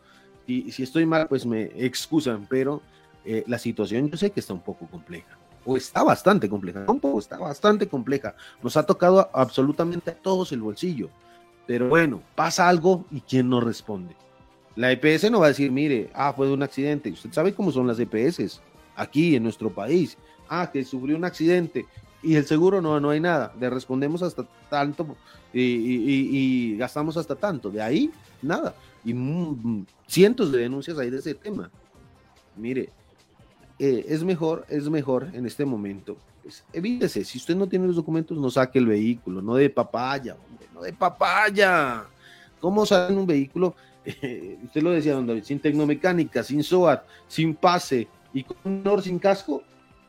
Y 0.46 0.70
si 0.72 0.82
estoy 0.82 1.06
mal, 1.06 1.26
pues 1.26 1.46
me 1.46 1.64
excusan, 1.74 2.46
pero 2.48 2.82
eh, 3.24 3.44
la 3.46 3.58
situación 3.58 4.10
yo 4.10 4.16
sé 4.16 4.30
que 4.30 4.40
está 4.40 4.52
un 4.52 4.60
poco 4.60 4.86
compleja, 4.86 5.38
o 5.64 5.76
está 5.76 6.02
bastante 6.02 6.48
compleja, 6.48 6.84
un 6.86 7.18
está 7.18 7.38
bastante 7.38 7.88
compleja. 7.88 8.34
Nos 8.62 8.76
ha 8.76 8.84
tocado 8.84 9.30
absolutamente 9.32 10.10
a 10.10 10.14
todos 10.14 10.52
el 10.52 10.60
bolsillo, 10.60 11.08
pero 11.66 11.88
bueno, 11.88 12.22
pasa 12.34 12.68
algo 12.68 13.06
y 13.10 13.20
¿quién 13.20 13.48
no 13.48 13.60
responde? 13.60 14.14
La 14.76 14.90
EPS 14.90 15.30
no 15.30 15.40
va 15.40 15.46
a 15.46 15.48
decir, 15.50 15.70
mire, 15.70 16.10
ah, 16.14 16.32
fue 16.34 16.52
un 16.52 16.62
accidente. 16.62 17.10
Usted 17.10 17.32
sabe 17.32 17.54
cómo 17.54 17.70
son 17.70 17.86
las 17.86 17.98
EPS 17.98 18.60
aquí 18.96 19.36
en 19.36 19.44
nuestro 19.44 19.70
país. 19.70 20.18
Ah, 20.48 20.70
que 20.70 20.84
sufrió 20.84 21.16
un 21.16 21.24
accidente 21.24 21.86
y 22.22 22.34
el 22.34 22.44
seguro 22.44 22.82
no, 22.82 22.98
no 23.00 23.10
hay 23.10 23.20
nada. 23.20 23.52
Le 23.58 23.70
respondemos 23.70 24.22
hasta 24.22 24.44
tanto 24.68 25.16
y, 25.52 25.60
y 25.60 26.76
gastamos 26.76 27.16
hasta 27.16 27.36
tanto. 27.36 27.70
De 27.70 27.80
ahí, 27.80 28.10
nada. 28.42 28.74
Y 29.04 29.14
cientos 30.06 30.50
de 30.50 30.58
denuncias 30.58 30.98
hay 30.98 31.10
de 31.10 31.18
ese 31.18 31.34
tema. 31.34 31.70
Mire, 32.56 32.90
eh, 33.78 34.06
es 34.08 34.22
mejor, 34.22 34.66
es 34.68 34.88
mejor 34.88 35.28
en 35.32 35.46
este 35.46 35.64
momento. 35.64 36.16
Pues, 36.42 36.64
evítese, 36.72 37.24
si 37.24 37.38
usted 37.38 37.56
no 37.56 37.66
tiene 37.66 37.86
los 37.86 37.96
documentos, 37.96 38.36
no 38.38 38.50
saque 38.50 38.78
el 38.78 38.86
vehículo, 38.86 39.40
no 39.40 39.54
de 39.56 39.70
papaya, 39.70 40.34
hombre, 40.34 40.68
no 40.72 40.82
de 40.82 40.92
papaya. 40.92 42.04
¿Cómo 42.60 42.86
sale 42.86 43.16
un 43.16 43.26
vehículo? 43.26 43.74
usted 44.64 44.82
lo 44.82 44.90
decía, 44.90 45.14
don 45.14 45.26
David, 45.26 45.44
sin 45.44 45.60
tecnomecánica, 45.60 46.42
sin 46.42 46.62
SOAT, 46.62 47.04
sin 47.26 47.54
pase 47.54 48.06
y 48.32 48.44
con 48.44 48.56
un 48.64 49.02
sin 49.02 49.18
casco. 49.18 49.62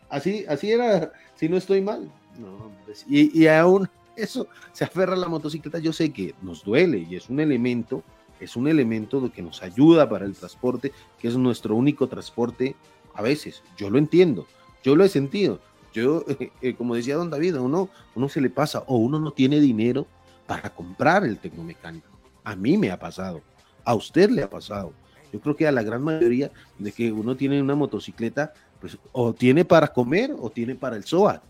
Así, 0.09 0.45
así 0.47 0.71
era, 0.71 1.11
si 1.35 1.49
no 1.49 1.57
estoy 1.57 1.81
mal. 1.81 2.11
No, 2.37 2.71
y, 3.07 3.41
y 3.41 3.47
aún 3.47 3.89
eso 4.15 4.47
se 4.73 4.83
aferra 4.83 5.13
a 5.13 5.17
la 5.17 5.27
motocicleta. 5.27 5.79
Yo 5.79 5.93
sé 5.93 6.11
que 6.11 6.35
nos 6.41 6.63
duele 6.63 7.05
y 7.09 7.15
es 7.15 7.29
un 7.29 7.39
elemento, 7.39 8.03
es 8.39 8.55
un 8.55 8.67
elemento 8.67 9.31
que 9.31 9.41
nos 9.41 9.63
ayuda 9.63 10.09
para 10.09 10.25
el 10.25 10.35
transporte, 10.35 10.91
que 11.17 11.29
es 11.29 11.37
nuestro 11.37 11.75
único 11.75 12.07
transporte 12.07 12.75
a 13.15 13.21
veces, 13.21 13.63
yo 13.77 13.89
lo 13.89 13.97
entiendo, 13.97 14.45
yo 14.83 14.95
lo 14.95 15.03
he 15.03 15.09
sentido. 15.09 15.59
Yo, 15.93 16.25
eh, 16.61 16.75
como 16.75 16.95
decía 16.95 17.15
don 17.15 17.29
David, 17.29 17.55
a 17.55 17.61
uno, 17.61 17.89
uno 18.13 18.29
se 18.29 18.41
le 18.41 18.49
pasa 18.49 18.83
o 18.87 18.97
uno 18.97 19.19
no 19.19 19.31
tiene 19.31 19.59
dinero 19.59 20.05
para 20.45 20.69
comprar 20.69 21.23
el 21.23 21.39
tecnomecánico. 21.39 22.07
A 22.43 22.55
mí 22.55 22.77
me 22.77 22.91
ha 22.91 22.99
pasado, 22.99 23.41
a 23.83 23.95
usted 23.95 24.29
le 24.29 24.43
ha 24.43 24.49
pasado. 24.49 24.93
Yo 25.31 25.39
creo 25.39 25.55
que 25.55 25.67
a 25.67 25.71
la 25.71 25.83
gran 25.83 26.03
mayoría 26.03 26.51
de 26.77 26.91
que 26.91 27.11
uno 27.11 27.35
tiene 27.35 27.61
una 27.61 27.75
motocicleta, 27.75 28.53
pues 28.79 28.97
o 29.11 29.33
tiene 29.33 29.65
para 29.65 29.87
comer 29.87 30.35
o 30.37 30.49
tiene 30.49 30.75
para 30.75 30.95
el 30.95 31.03
SOAT. 31.03 31.41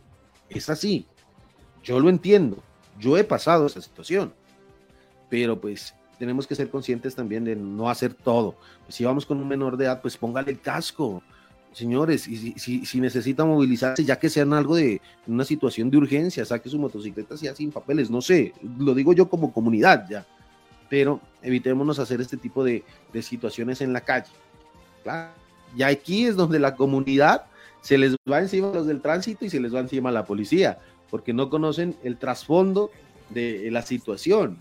Es 0.49 0.69
así. 0.69 1.05
Yo 1.83 1.99
lo 1.99 2.09
entiendo. 2.09 2.63
Yo 2.99 3.17
he 3.17 3.23
pasado 3.23 3.65
esa 3.65 3.81
situación. 3.81 4.33
Pero 5.29 5.59
pues 5.59 5.93
tenemos 6.17 6.47
que 6.47 6.55
ser 6.55 6.69
conscientes 6.69 7.15
también 7.15 7.43
de 7.43 7.55
no 7.55 7.89
hacer 7.89 8.13
todo. 8.13 8.55
si 8.87 9.03
vamos 9.03 9.25
con 9.25 9.39
un 9.39 9.47
menor 9.47 9.75
de 9.77 9.85
edad, 9.85 10.01
pues 10.01 10.17
póngale 10.17 10.51
el 10.51 10.61
casco 10.61 11.21
señores, 11.75 12.25
y 12.29 12.53
si, 12.57 12.85
si, 12.85 13.01
necesita 13.01 13.43
movilizarse, 13.43 14.05
ya 14.05 14.17
que 14.17 14.29
sean 14.29 14.53
algo 14.53 14.77
de 14.77 15.01
una 15.27 15.43
situación 15.43 15.89
de 15.89 15.97
urgencia, 15.97 16.45
saque 16.45 16.69
su 16.69 16.79
motocicleta 16.79 17.35
sea 17.35 17.53
sin 17.53 17.69
papeles, 17.69 18.09
no 18.09 18.21
sé, 18.21 18.53
lo 18.79 18.93
digo 18.95 19.11
yo 19.11 19.27
como 19.27 19.51
comunidad 19.51 20.07
ya, 20.09 20.25
pero 20.89 21.19
evitémonos 21.41 21.99
hacer 21.99 22.21
este 22.21 22.37
tipo 22.37 22.63
de, 22.63 22.85
situaciones 23.21 23.81
en 23.81 23.91
la 23.91 23.99
calle. 23.99 24.31
Ya 25.75 25.87
aquí 25.87 26.25
es 26.25 26.37
donde 26.37 26.59
la 26.59 26.75
comunidad 26.75 27.43
se 27.81 27.97
les 27.97 28.15
va 28.31 28.39
encima 28.39 28.69
a 28.69 28.75
los 28.75 28.87
del 28.87 29.01
tránsito 29.01 29.43
y 29.43 29.49
se 29.49 29.59
les 29.59 29.75
va 29.75 29.81
encima 29.81 30.09
a 30.09 30.13
la 30.13 30.23
policía, 30.23 30.79
porque 31.09 31.33
no 31.33 31.49
conocen 31.49 31.97
el 32.03 32.17
trasfondo 32.17 32.89
de 33.31 33.69
la 33.69 33.81
situación. 33.81 34.57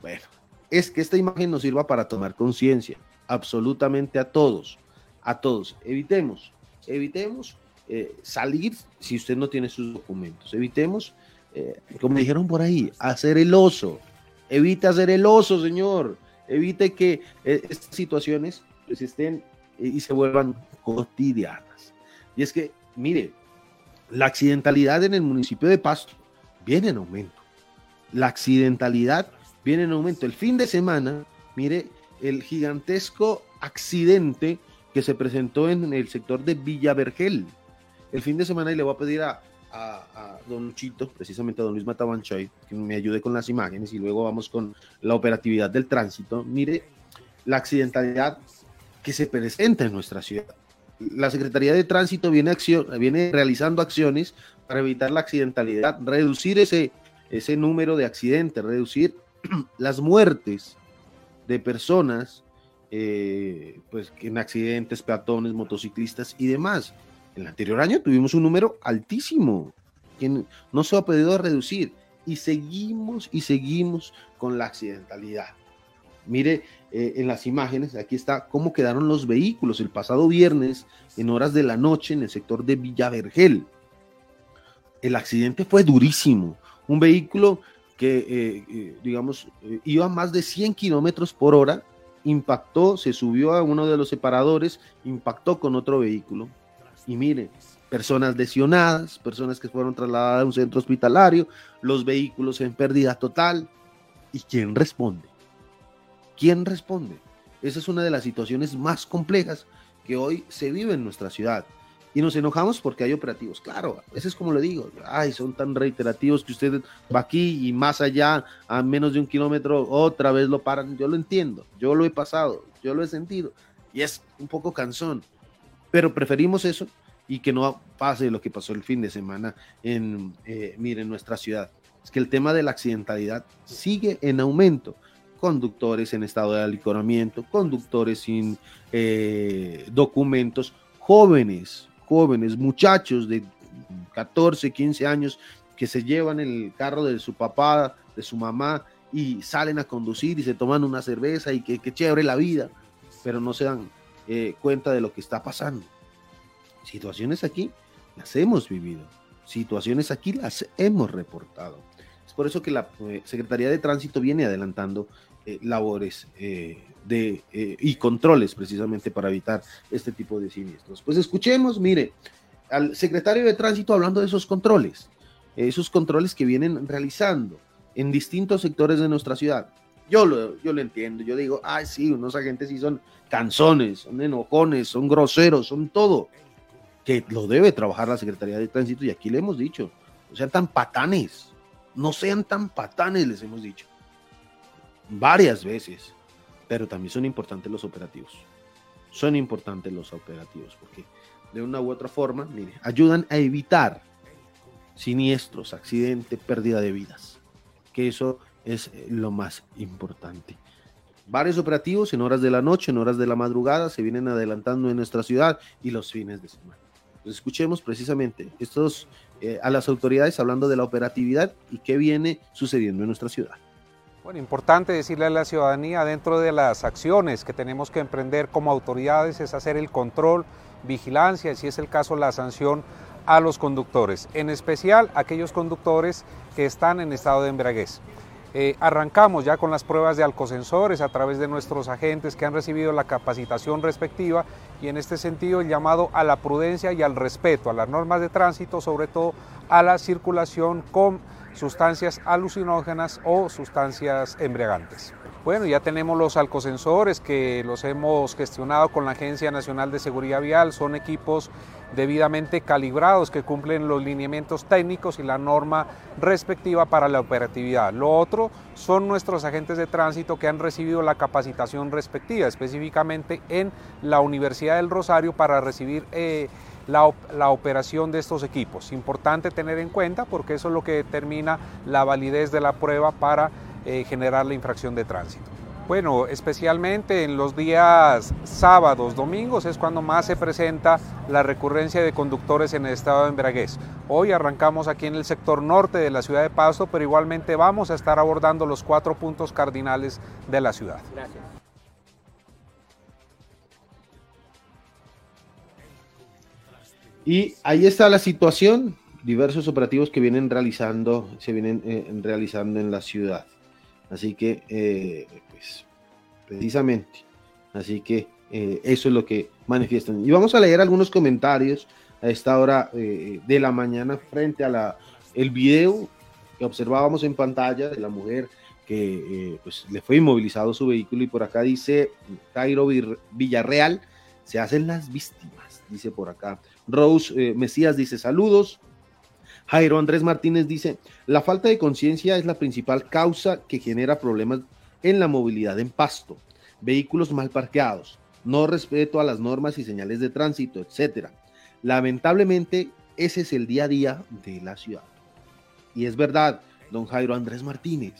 Bueno, 0.00 0.22
es 0.68 0.90
que 0.90 1.00
esta 1.00 1.16
imagen 1.16 1.52
nos 1.52 1.62
sirva 1.62 1.86
para 1.86 2.08
tomar 2.08 2.34
conciencia, 2.34 2.98
absolutamente 3.28 4.18
a 4.18 4.24
todos 4.24 4.80
a 5.22 5.40
todos. 5.40 5.76
Evitemos, 5.84 6.52
evitemos 6.86 7.56
eh, 7.88 8.14
salir 8.22 8.74
si 9.00 9.16
usted 9.16 9.36
no 9.36 9.48
tiene 9.48 9.68
sus 9.68 9.92
documentos. 9.92 10.52
Evitemos, 10.54 11.14
eh, 11.54 11.80
como 12.00 12.18
dijeron 12.18 12.46
por 12.46 12.62
ahí, 12.62 12.92
hacer 12.98 13.38
el 13.38 13.52
oso. 13.54 14.00
Evite 14.48 14.86
hacer 14.86 15.10
el 15.10 15.26
oso, 15.26 15.62
señor. 15.62 16.16
Evite 16.48 16.92
que 16.92 17.22
eh, 17.44 17.62
estas 17.68 17.94
situaciones 17.94 18.62
pues, 18.86 19.02
estén 19.02 19.42
y 19.78 20.00
se 20.00 20.12
vuelvan 20.12 20.54
cotidianas. 20.84 21.92
Y 22.36 22.42
es 22.42 22.52
que, 22.52 22.70
mire, 22.94 23.32
la 24.10 24.26
accidentalidad 24.26 25.02
en 25.04 25.14
el 25.14 25.22
municipio 25.22 25.68
de 25.68 25.78
Pasto 25.78 26.12
viene 26.64 26.88
en 26.88 26.98
aumento. 26.98 27.40
La 28.12 28.26
accidentalidad 28.26 29.28
viene 29.64 29.84
en 29.84 29.92
aumento. 29.92 30.26
El 30.26 30.32
fin 30.32 30.56
de 30.56 30.66
semana, 30.66 31.24
mire, 31.56 31.86
el 32.20 32.42
gigantesco 32.42 33.42
accidente 33.60 34.58
que 34.92 35.02
se 35.02 35.14
presentó 35.14 35.68
en 35.68 35.92
el 35.92 36.08
sector 36.08 36.44
de 36.44 36.54
Villavergel. 36.54 37.46
El 38.12 38.22
fin 38.22 38.36
de 38.36 38.44
semana, 38.44 38.72
y 38.72 38.76
le 38.76 38.82
voy 38.82 38.94
a 38.94 38.98
pedir 38.98 39.22
a, 39.22 39.40
a, 39.72 40.38
don 40.46 40.74
Chito, 40.74 41.08
precisamente 41.08 41.62
a 41.62 41.64
don 41.64 41.72
Luis 41.72 41.86
Matabanchoy, 41.86 42.50
que 42.68 42.74
me 42.74 42.94
ayude 42.94 43.20
con 43.20 43.32
las 43.32 43.48
imágenes 43.48 43.92
y 43.92 43.98
luego 43.98 44.24
vamos 44.24 44.48
con 44.48 44.74
la 45.00 45.14
operatividad 45.14 45.70
del 45.70 45.86
tránsito. 45.86 46.44
Mire 46.44 46.84
la 47.44 47.56
accidentalidad 47.56 48.38
que 49.02 49.12
se 49.12 49.26
presenta 49.26 49.84
en 49.84 49.92
nuestra 49.92 50.22
ciudad. 50.22 50.54
La 50.98 51.30
Secretaría 51.30 51.72
de 51.72 51.84
Tránsito 51.84 52.30
viene, 52.30 52.50
acción, 52.50 52.86
viene 52.98 53.30
realizando 53.32 53.82
acciones 53.82 54.34
para 54.68 54.80
evitar 54.80 55.10
la 55.10 55.20
accidentalidad, 55.20 55.98
reducir 56.04 56.58
ese, 56.58 56.92
ese 57.30 57.56
número 57.56 57.96
de 57.96 58.04
accidentes, 58.04 58.62
reducir 58.62 59.16
las 59.78 60.00
muertes 60.00 60.76
de 61.48 61.58
personas 61.58 62.44
eh, 62.94 63.80
pues, 63.90 64.12
en 64.20 64.36
accidentes, 64.36 65.02
peatones, 65.02 65.54
motociclistas 65.54 66.36
y 66.38 66.46
demás. 66.46 66.92
El 67.34 67.46
anterior 67.46 67.80
año 67.80 68.02
tuvimos 68.02 68.34
un 68.34 68.42
número 68.42 68.78
altísimo 68.82 69.72
que 70.20 70.44
no 70.70 70.84
se 70.84 70.96
ha 70.96 71.02
podido 71.02 71.38
reducir 71.38 71.94
y 72.26 72.36
seguimos 72.36 73.30
y 73.32 73.40
seguimos 73.40 74.12
con 74.36 74.58
la 74.58 74.66
accidentalidad. 74.66 75.54
Mire 76.26 76.64
eh, 76.92 77.14
en 77.16 77.26
las 77.26 77.46
imágenes, 77.46 77.96
aquí 77.96 78.14
está 78.14 78.46
cómo 78.46 78.74
quedaron 78.74 79.08
los 79.08 79.26
vehículos 79.26 79.80
el 79.80 79.88
pasado 79.88 80.28
viernes 80.28 80.86
en 81.16 81.30
horas 81.30 81.54
de 81.54 81.62
la 81.62 81.78
noche 81.78 82.12
en 82.12 82.22
el 82.22 82.28
sector 82.28 82.62
de 82.62 82.76
Villavergel. 82.76 83.64
El 85.00 85.16
accidente 85.16 85.64
fue 85.64 85.82
durísimo. 85.82 86.58
Un 86.86 87.00
vehículo 87.00 87.60
que, 87.96 88.18
eh, 88.18 88.64
eh, 88.68 88.96
digamos, 89.02 89.48
iba 89.84 90.04
a 90.04 90.10
más 90.10 90.30
de 90.30 90.42
100 90.42 90.74
kilómetros 90.74 91.32
por 91.32 91.54
hora, 91.54 91.82
impactó, 92.24 92.96
se 92.96 93.12
subió 93.12 93.52
a 93.52 93.62
uno 93.62 93.86
de 93.86 93.96
los 93.96 94.08
separadores, 94.08 94.80
impactó 95.04 95.58
con 95.58 95.74
otro 95.74 96.00
vehículo. 96.00 96.48
Y 97.06 97.16
mire, 97.16 97.50
personas 97.88 98.36
lesionadas, 98.36 99.18
personas 99.18 99.58
que 99.60 99.68
fueron 99.68 99.94
trasladadas 99.94 100.42
a 100.42 100.46
un 100.46 100.52
centro 100.52 100.78
hospitalario, 100.78 101.48
los 101.80 102.04
vehículos 102.04 102.60
en 102.60 102.72
pérdida 102.72 103.14
total. 103.14 103.68
¿Y 104.32 104.40
quién 104.40 104.74
responde? 104.74 105.28
¿Quién 106.38 106.64
responde? 106.64 107.18
Esa 107.60 107.78
es 107.78 107.88
una 107.88 108.02
de 108.02 108.10
las 108.10 108.22
situaciones 108.22 108.74
más 108.74 109.06
complejas 109.06 109.66
que 110.04 110.16
hoy 110.16 110.44
se 110.48 110.72
vive 110.72 110.94
en 110.94 111.04
nuestra 111.04 111.30
ciudad. 111.30 111.64
Y 112.14 112.20
nos 112.20 112.36
enojamos 112.36 112.80
porque 112.80 113.04
hay 113.04 113.12
operativos. 113.12 113.60
Claro, 113.60 114.02
ese 114.14 114.28
es 114.28 114.34
como 114.34 114.52
le 114.52 114.60
digo. 114.60 114.90
Ay, 115.06 115.32
son 115.32 115.54
tan 115.54 115.74
reiterativos 115.74 116.44
que 116.44 116.52
usted 116.52 116.82
va 117.14 117.20
aquí 117.20 117.66
y 117.66 117.72
más 117.72 118.00
allá, 118.00 118.44
a 118.68 118.82
menos 118.82 119.14
de 119.14 119.20
un 119.20 119.26
kilómetro, 119.26 119.88
otra 119.88 120.30
vez 120.32 120.48
lo 120.48 120.62
paran. 120.62 120.96
Yo 120.98 121.08
lo 121.08 121.16
entiendo, 121.16 121.66
yo 121.78 121.94
lo 121.94 122.04
he 122.04 122.10
pasado, 122.10 122.64
yo 122.82 122.94
lo 122.94 123.02
he 123.02 123.06
sentido. 123.06 123.52
Y 123.92 124.02
es 124.02 124.22
un 124.38 124.48
poco 124.48 124.72
cansón. 124.72 125.22
Pero 125.90 126.12
preferimos 126.12 126.64
eso 126.64 126.86
y 127.28 127.38
que 127.38 127.52
no 127.52 127.80
pase 127.98 128.30
lo 128.30 128.40
que 128.40 128.50
pasó 128.50 128.72
el 128.72 128.82
fin 128.82 129.00
de 129.00 129.10
semana 129.10 129.54
en, 129.82 130.34
eh, 130.44 130.76
en 130.78 131.08
nuestra 131.08 131.36
ciudad. 131.36 131.70
Es 132.04 132.10
que 132.10 132.18
el 132.18 132.28
tema 132.28 132.52
de 132.52 132.62
la 132.62 132.72
accidentalidad 132.72 133.44
sigue 133.64 134.18
en 134.20 134.40
aumento 134.40 134.96
conductores 135.42 136.14
en 136.14 136.22
estado 136.22 136.52
de 136.52 136.62
alicoramiento, 136.62 137.44
conductores 137.50 138.20
sin 138.20 138.58
eh, 138.92 139.84
documentos, 139.90 140.72
jóvenes, 141.00 141.88
jóvenes, 142.12 142.58
muchachos 142.58 143.26
de 143.26 143.42
14, 144.12 144.70
15 144.70 145.06
años 145.06 145.38
que 145.78 145.86
se 145.86 146.04
llevan 146.04 146.40
el 146.40 146.74
carro 146.76 147.04
de 147.04 147.18
su 147.18 147.32
papá, 147.32 147.96
de 148.14 148.22
su 148.22 148.36
mamá 148.36 148.84
y 149.14 149.40
salen 149.40 149.78
a 149.78 149.84
conducir 149.84 150.38
y 150.38 150.42
se 150.42 150.52
toman 150.52 150.84
una 150.84 151.00
cerveza 151.00 151.54
y 151.54 151.62
que, 151.62 151.78
chévere 151.94 152.22
la 152.22 152.36
vida, 152.36 152.68
pero 153.24 153.40
no 153.40 153.54
se 153.54 153.64
dan 153.64 153.88
eh, 154.28 154.54
cuenta 154.60 154.92
de 154.92 155.00
lo 155.00 155.14
que 155.14 155.22
está 155.22 155.42
pasando. 155.42 155.86
Situaciones 156.84 157.44
aquí 157.44 157.70
las 158.18 158.36
hemos 158.36 158.68
vivido, 158.68 159.00
situaciones 159.46 160.10
aquí 160.10 160.34
las 160.34 160.68
hemos 160.76 161.10
reportado. 161.10 161.78
Es 162.26 162.34
por 162.34 162.46
eso 162.46 162.60
que 162.60 162.72
la 162.72 162.88
eh, 163.00 163.22
Secretaría 163.24 163.70
de 163.70 163.78
Tránsito 163.78 164.20
viene 164.20 164.44
adelantando 164.44 165.08
eh, 165.44 165.58
labores 165.62 166.28
eh, 166.38 166.78
de, 167.04 167.42
eh, 167.52 167.76
y 167.80 167.96
controles 167.96 168.54
precisamente 168.54 169.10
para 169.10 169.28
evitar 169.28 169.60
este 169.90 170.12
tipo 170.12 170.38
de 170.38 170.48
siniestros. 170.50 171.02
Pues 171.02 171.18
escuchemos, 171.18 171.80
mire, 171.80 172.12
al 172.70 172.94
secretario 172.94 173.44
de 173.44 173.54
Tránsito 173.54 173.92
hablando 173.92 174.20
de 174.20 174.26
esos 174.26 174.46
controles, 174.46 175.10
esos 175.56 175.90
controles 175.90 176.36
que 176.36 176.44
vienen 176.44 176.86
realizando 176.86 177.58
en 177.96 178.12
distintos 178.12 178.60
sectores 178.60 179.00
de 179.00 179.08
nuestra 179.08 179.34
ciudad. 179.34 179.66
Yo 180.08 180.26
lo, 180.26 180.62
yo 180.62 180.72
lo 180.72 180.80
entiendo, 180.80 181.24
yo 181.24 181.34
digo, 181.34 181.60
ay, 181.64 181.86
sí, 181.86 182.12
unos 182.12 182.36
agentes 182.36 182.68
sí 182.68 182.78
son 182.78 183.00
canzones, 183.28 184.00
son 184.00 184.20
enojones, 184.20 184.86
son 184.86 185.08
groseros, 185.08 185.66
son 185.66 185.88
todo, 185.88 186.28
que 187.04 187.24
lo 187.30 187.48
debe 187.48 187.72
trabajar 187.72 188.06
la 188.06 188.16
Secretaría 188.16 188.58
de 188.58 188.68
Tránsito 188.68 189.04
y 189.04 189.10
aquí 189.10 189.28
le 189.28 189.38
hemos 189.38 189.58
dicho, 189.58 189.90
no 190.30 190.36
sean 190.36 190.50
tan 190.50 190.68
patanes, 190.68 191.48
no 191.96 192.12
sean 192.12 192.44
tan 192.44 192.68
patanes, 192.68 193.26
les 193.26 193.42
hemos 193.42 193.60
dicho 193.60 193.91
varias 195.08 195.64
veces, 195.64 196.14
pero 196.68 196.86
también 196.86 197.10
son 197.10 197.24
importantes 197.24 197.70
los 197.70 197.84
operativos. 197.84 198.32
Son 199.10 199.36
importantes 199.36 199.92
los 199.92 200.12
operativos 200.12 200.76
porque 200.80 201.04
de 201.52 201.62
una 201.62 201.80
u 201.80 201.90
otra 201.90 202.08
forma, 202.08 202.46
mire, 202.46 202.72
ayudan 202.82 203.26
a 203.28 203.36
evitar 203.36 204.02
siniestros, 204.94 205.74
accidentes, 205.74 206.38
pérdida 206.38 206.80
de 206.80 206.92
vidas, 206.92 207.38
que 207.92 208.08
eso 208.08 208.38
es 208.64 208.88
eh, 208.88 209.06
lo 209.10 209.30
más 209.30 209.64
importante. 209.76 210.56
Varios 211.26 211.58
operativos 211.58 212.12
en 212.14 212.20
horas 212.20 212.40
de 212.40 212.50
la 212.50 212.62
noche, 212.62 212.90
en 212.90 212.98
horas 212.98 213.16
de 213.16 213.26
la 213.26 213.36
madrugada, 213.36 213.90
se 213.90 214.02
vienen 214.02 214.28
adelantando 214.28 214.90
en 214.90 214.96
nuestra 214.96 215.22
ciudad 215.22 215.58
y 215.82 215.90
los 215.90 216.10
fines 216.10 216.42
de 216.42 216.48
semana. 216.48 216.78
escuchemos 217.24 217.80
precisamente 217.80 218.48
estos 218.58 219.06
eh, 219.40 219.58
a 219.62 219.70
las 219.70 219.88
autoridades 219.88 220.38
hablando 220.40 220.68
de 220.68 220.76
la 220.76 220.84
operatividad 220.84 221.54
y 221.70 221.78
qué 221.78 221.96
viene 221.96 222.40
sucediendo 222.52 223.02
en 223.02 223.08
nuestra 223.08 223.28
ciudad. 223.28 223.56
Bueno, 224.24 224.38
importante 224.38 224.92
decirle 224.92 225.24
a 225.24 225.30
la 225.30 225.44
ciudadanía 225.44 226.04
dentro 226.04 226.38
de 226.38 226.52
las 226.52 226.84
acciones 226.84 227.44
que 227.44 227.52
tenemos 227.52 227.90
que 227.90 227.98
emprender 227.98 228.46
como 228.46 228.70
autoridades 228.70 229.40
es 229.40 229.52
hacer 229.52 229.76
el 229.76 229.90
control, 229.90 230.44
vigilancia 230.84 231.50
y 231.50 231.56
si 231.56 231.66
es 231.66 231.76
el 231.80 231.88
caso 231.88 232.14
la 232.14 232.30
sanción 232.30 232.84
a 233.26 233.40
los 233.40 233.58
conductores, 233.58 234.28
en 234.32 234.48
especial 234.48 235.10
aquellos 235.16 235.50
conductores 235.50 236.24
que 236.54 236.66
están 236.66 237.00
en 237.00 237.12
estado 237.12 237.42
de 237.42 237.48
embriaguez. 237.48 238.00
Eh, 238.54 238.76
arrancamos 238.78 239.44
ya 239.44 239.56
con 239.56 239.72
las 239.72 239.82
pruebas 239.82 240.16
de 240.16 240.22
alcosensores 240.22 241.00
a 241.00 241.08
través 241.08 241.38
de 241.38 241.48
nuestros 241.48 241.88
agentes 241.88 242.36
que 242.36 242.46
han 242.46 242.52
recibido 242.52 242.92
la 242.92 243.04
capacitación 243.04 243.82
respectiva 243.82 244.44
y 244.80 244.86
en 244.86 244.98
este 244.98 245.16
sentido 245.16 245.62
el 245.62 245.68
llamado 245.68 246.10
a 246.12 246.22
la 246.22 246.36
prudencia 246.36 246.92
y 246.92 247.02
al 247.02 247.16
respeto 247.16 247.70
a 247.70 247.72
las 247.72 247.88
normas 247.88 248.20
de 248.20 248.28
tránsito, 248.28 248.80
sobre 248.80 249.08
todo 249.08 249.34
a 249.68 249.82
la 249.82 249.98
circulación 249.98 250.84
con 250.92 251.18
sustancias 251.54 252.20
alucinógenas 252.24 253.20
o 253.24 253.48
sustancias 253.48 254.36
embriagantes. 254.40 255.14
Bueno, 255.44 255.66
ya 255.66 255.80
tenemos 255.80 256.16
los 256.16 256.36
alcosensores 256.36 257.20
que 257.20 257.64
los 257.66 257.82
hemos 257.82 258.36
gestionado 258.36 258.90
con 258.90 259.04
la 259.04 259.10
Agencia 259.10 259.50
Nacional 259.50 259.90
de 259.90 259.98
Seguridad 259.98 260.40
Vial. 260.40 260.72
Son 260.72 260.94
equipos 260.94 261.50
debidamente 261.96 262.60
calibrados 262.60 263.30
que 263.32 263.42
cumplen 263.42 263.88
los 263.88 264.02
lineamientos 264.02 264.64
técnicos 264.64 265.18
y 265.18 265.24
la 265.24 265.38
norma 265.38 265.88
respectiva 266.20 266.86
para 266.86 267.08
la 267.08 267.18
operatividad. 267.18 267.92
Lo 267.92 268.10
otro 268.10 268.52
son 268.74 269.08
nuestros 269.08 269.44
agentes 269.44 269.78
de 269.78 269.88
tránsito 269.88 270.38
que 270.38 270.46
han 270.46 270.60
recibido 270.60 271.02
la 271.02 271.16
capacitación 271.16 271.90
respectiva, 271.90 272.46
específicamente 272.46 273.42
en 273.48 273.72
la 274.00 274.20
Universidad 274.20 274.76
del 274.76 274.90
Rosario 274.90 275.32
para 275.32 275.60
recibir... 275.60 276.06
Eh, 276.12 276.48
la, 276.86 277.48
operación 277.48 278.12
de 278.12 278.18
estos 278.18 278.42
equipos. 278.42 278.92
Importante 278.92 279.50
tener 279.50 279.78
en 279.78 279.88
cuenta 279.88 280.24
porque 280.24 280.54
eso 280.54 280.68
es 280.68 280.74
lo 280.74 280.82
que 280.82 280.92
determina 280.92 281.58
la 281.86 282.04
validez 282.04 282.50
de 282.52 282.60
la 282.60 282.72
prueba 282.72 283.12
para 283.12 283.50
eh, 283.84 284.04
generar 284.08 284.46
la 284.46 284.54
infracción 284.54 284.94
de 284.94 285.04
tránsito. 285.04 285.44
Bueno, 285.88 286.26
especialmente 286.28 287.24
en 287.24 287.36
los 287.36 287.56
días 287.56 288.32
sábados, 288.44 289.16
domingos 289.16 289.64
es 289.64 289.78
cuando 289.78 290.00
más 290.00 290.26
se 290.26 290.36
presenta 290.36 291.00
la 291.28 291.42
recurrencia 291.42 292.02
de 292.02 292.12
conductores 292.12 292.72
en 292.72 292.86
el 292.86 292.92
estado 292.92 293.24
de 293.24 293.30
embriaguez. 293.30 293.78
Hoy 294.08 294.30
arrancamos 294.30 294.86
aquí 294.86 295.06
en 295.06 295.16
el 295.16 295.24
sector 295.24 295.60
norte 295.60 295.98
de 295.98 296.10
la 296.10 296.22
ciudad 296.22 296.42
de 296.42 296.50
Pasto, 296.50 296.86
pero 296.86 297.02
igualmente 297.02 297.56
vamos 297.56 297.90
a 297.90 297.94
estar 297.94 298.18
abordando 298.18 298.64
los 298.64 298.84
cuatro 298.84 299.16
puntos 299.16 299.52
cardinales 299.52 300.20
de 300.48 300.60
la 300.60 300.72
ciudad. 300.72 301.00
Gracias. 301.14 301.51
Y 307.24 307.54
ahí 307.62 307.86
está 307.86 308.08
la 308.08 308.18
situación, 308.18 308.96
diversos 309.22 309.68
operativos 309.68 310.10
que 310.10 310.20
vienen 310.20 310.50
realizando, 310.50 311.28
se 311.38 311.52
vienen 311.52 311.82
eh, 311.84 312.12
realizando 312.22 312.80
en 312.80 312.90
la 312.90 313.00
ciudad. 313.00 313.46
Así 314.10 314.34
que, 314.34 314.62
eh, 314.68 315.26
pues, 315.50 315.86
precisamente, 316.46 317.24
así 317.72 318.00
que 318.00 318.26
eh, 318.50 318.80
eso 318.84 319.08
es 319.08 319.14
lo 319.14 319.24
que 319.24 319.50
manifiestan. 319.66 320.24
Y 320.24 320.30
vamos 320.30 320.54
a 320.54 320.60
leer 320.60 320.80
algunos 320.80 321.10
comentarios 321.10 321.86
a 322.20 322.28
esta 322.28 322.58
hora 322.58 322.90
de 322.92 323.58
la 323.60 323.72
mañana 323.72 324.16
frente 324.16 324.62
a 324.62 324.68
la, 324.68 324.96
el 325.34 325.50
video 325.50 326.08
que 326.56 326.64
observábamos 326.64 327.24
en 327.24 327.34
pantalla 327.34 327.88
de 327.88 327.98
la 327.98 328.08
mujer 328.08 328.48
que 328.86 329.58
pues, 329.64 329.86
le 329.90 330.00
fue 330.00 330.16
inmovilizado 330.16 330.72
su 330.72 330.86
vehículo 330.86 331.24
y 331.24 331.26
por 331.26 331.42
acá 331.42 331.62
dice 331.62 332.12
Cairo 332.54 332.86
Villarreal, 333.32 334.02
se 334.44 334.60
hacen 334.60 334.86
las 334.86 335.12
víctimas, 335.12 335.82
dice 335.88 336.12
por 336.12 336.28
acá. 336.28 336.60
Rose 336.88 337.54
Mesías 337.54 337.96
dice 337.96 338.18
saludos. 338.18 338.80
Jairo 339.66 339.98
Andrés 339.98 340.22
Martínez 340.22 340.66
dice, 340.66 340.98
la 341.26 341.40
falta 341.40 341.68
de 341.68 341.78
conciencia 341.78 342.36
es 342.36 342.44
la 342.44 342.54
principal 342.54 343.08
causa 343.08 343.62
que 343.62 343.78
genera 343.78 344.18
problemas 344.18 344.60
en 345.02 345.18
la 345.20 345.28
movilidad 345.28 345.78
en 345.78 345.90
pasto, 345.90 346.36
vehículos 346.80 347.32
mal 347.32 347.50
parqueados, 347.50 348.18
no 348.44 348.66
respeto 348.66 349.20
a 349.20 349.24
las 349.24 349.38
normas 349.38 349.78
y 349.78 349.84
señales 349.84 350.20
de 350.20 350.30
tránsito, 350.30 350.80
etcétera. 350.80 351.32
Lamentablemente, 351.82 352.90
ese 353.16 353.42
es 353.42 353.52
el 353.52 353.66
día 353.66 353.84
a 353.84 353.88
día 353.88 354.22
de 354.44 354.60
la 354.60 354.76
ciudad. 354.76 355.04
Y 355.94 356.06
es 356.06 356.16
verdad, 356.16 356.60
don 356.90 357.06
Jairo 357.06 357.34
Andrés 357.34 357.62
Martínez, 357.62 358.14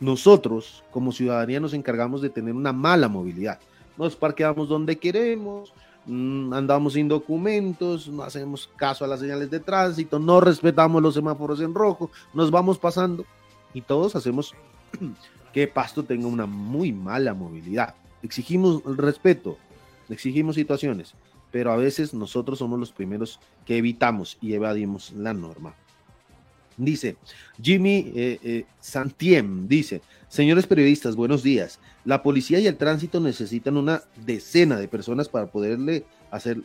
nosotros 0.00 0.82
como 0.90 1.12
ciudadanía 1.12 1.60
nos 1.60 1.74
encargamos 1.74 2.22
de 2.22 2.30
tener 2.30 2.54
una 2.54 2.72
mala 2.72 3.08
movilidad. 3.08 3.60
Nos 3.96 4.16
parqueamos 4.16 4.68
donde 4.68 4.96
queremos, 4.96 5.72
andamos 6.06 6.94
sin 6.94 7.08
documentos, 7.08 8.08
no 8.08 8.22
hacemos 8.22 8.68
caso 8.76 9.04
a 9.04 9.08
las 9.08 9.20
señales 9.20 9.50
de 9.50 9.60
tránsito, 9.60 10.18
no 10.18 10.40
respetamos 10.40 11.02
los 11.02 11.14
semáforos 11.14 11.60
en 11.60 11.74
rojo, 11.74 12.10
nos 12.34 12.50
vamos 12.50 12.78
pasando 12.78 13.24
y 13.72 13.82
todos 13.82 14.16
hacemos 14.16 14.54
que 15.52 15.68
Pasto 15.68 16.02
tenga 16.02 16.26
una 16.26 16.46
muy 16.46 16.92
mala 16.92 17.34
movilidad. 17.34 17.94
Exigimos 18.22 18.82
respeto, 18.84 19.58
exigimos 20.08 20.56
situaciones, 20.56 21.14
pero 21.50 21.72
a 21.72 21.76
veces 21.76 22.14
nosotros 22.14 22.58
somos 22.58 22.78
los 22.78 22.92
primeros 22.92 23.38
que 23.64 23.76
evitamos 23.76 24.38
y 24.40 24.54
evadimos 24.54 25.12
la 25.12 25.34
norma. 25.34 25.74
Dice 26.76 27.16
Jimmy 27.60 28.12
eh, 28.14 28.38
eh, 28.42 28.64
Santiem, 28.80 29.68
dice, 29.68 30.00
señores 30.28 30.66
periodistas, 30.66 31.14
buenos 31.16 31.42
días. 31.42 31.78
La 32.04 32.22
policía 32.22 32.58
y 32.58 32.66
el 32.66 32.76
tránsito 32.76 33.20
necesitan 33.20 33.76
una 33.76 34.02
decena 34.24 34.76
de 34.76 34.88
personas 34.88 35.28
para 35.28 35.46
poderle 35.46 36.04
hacer, 36.30 36.62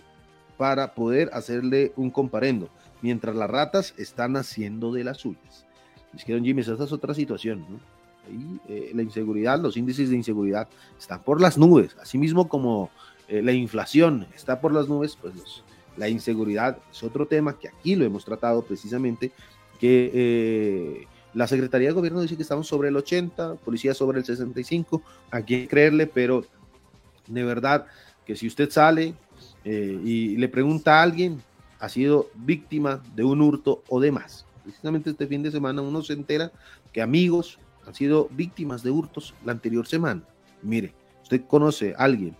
para 0.57 0.95
poder 0.95 1.29
hacerle 1.33 1.93
un 1.95 2.09
comparendo, 2.09 2.69
mientras 3.01 3.35
las 3.35 3.49
ratas 3.49 3.93
están 3.97 4.35
haciendo 4.35 4.91
de 4.91 5.03
las 5.03 5.17
suyas. 5.17 5.65
Es 6.15 6.25
que, 6.25 6.33
don 6.33 6.43
Jimmy, 6.43 6.61
esa 6.61 6.73
es 6.73 6.91
otra 6.91 7.13
situación, 7.13 7.65
¿no? 7.69 7.79
Ahí, 8.27 8.59
eh, 8.67 8.91
la 8.95 9.03
inseguridad, 9.03 9.59
los 9.59 9.77
índices 9.77 10.09
de 10.09 10.15
inseguridad 10.15 10.67
están 10.97 11.21
por 11.21 11.39
las 11.39 11.57
nubes, 11.57 11.95
asimismo 12.01 12.49
como 12.49 12.89
eh, 13.27 13.41
la 13.41 13.51
inflación 13.51 14.27
está 14.35 14.59
por 14.59 14.73
las 14.73 14.89
nubes, 14.89 15.17
pues 15.21 15.33
la 15.97 16.09
inseguridad 16.09 16.77
es 16.91 17.03
otro 17.03 17.27
tema 17.27 17.57
que 17.57 17.67
aquí 17.67 17.95
lo 17.95 18.05
hemos 18.05 18.25
tratado 18.25 18.63
precisamente, 18.63 19.31
que 19.79 20.11
eh, 20.13 21.07
la 21.33 21.47
Secretaría 21.47 21.89
de 21.89 21.93
Gobierno 21.93 22.21
dice 22.21 22.35
que 22.35 22.41
estamos 22.43 22.67
sobre 22.67 22.89
el 22.89 22.95
80, 22.95 23.55
policía 23.55 23.93
sobre 23.93 24.19
el 24.19 24.25
65, 24.25 25.01
a 25.31 25.41
quién 25.41 25.67
creerle, 25.67 26.07
pero 26.07 26.45
de 27.27 27.43
verdad 27.43 27.85
que 28.25 28.35
si 28.35 28.47
usted 28.47 28.69
sale 28.69 29.13
y 29.63 30.37
le 30.37 30.47
pregunta 30.47 30.99
a 30.99 31.03
alguien, 31.03 31.41
ha 31.79 31.89
sido 31.89 32.29
víctima 32.35 33.03
de 33.15 33.23
un 33.23 33.41
hurto 33.41 33.83
o 33.89 33.99
demás. 33.99 34.45
Precisamente 34.63 35.09
este 35.09 35.27
fin 35.27 35.43
de 35.43 35.51
semana 35.51 35.81
uno 35.81 36.01
se 36.01 36.13
entera 36.13 36.51
que 36.91 37.01
amigos 37.01 37.59
han 37.85 37.95
sido 37.95 38.27
víctimas 38.31 38.83
de 38.83 38.91
hurtos 38.91 39.33
la 39.45 39.53
anterior 39.53 39.87
semana. 39.87 40.21
Mire, 40.61 40.93
usted 41.23 41.41
conoce 41.47 41.93
a 41.97 42.03
alguien, 42.03 42.35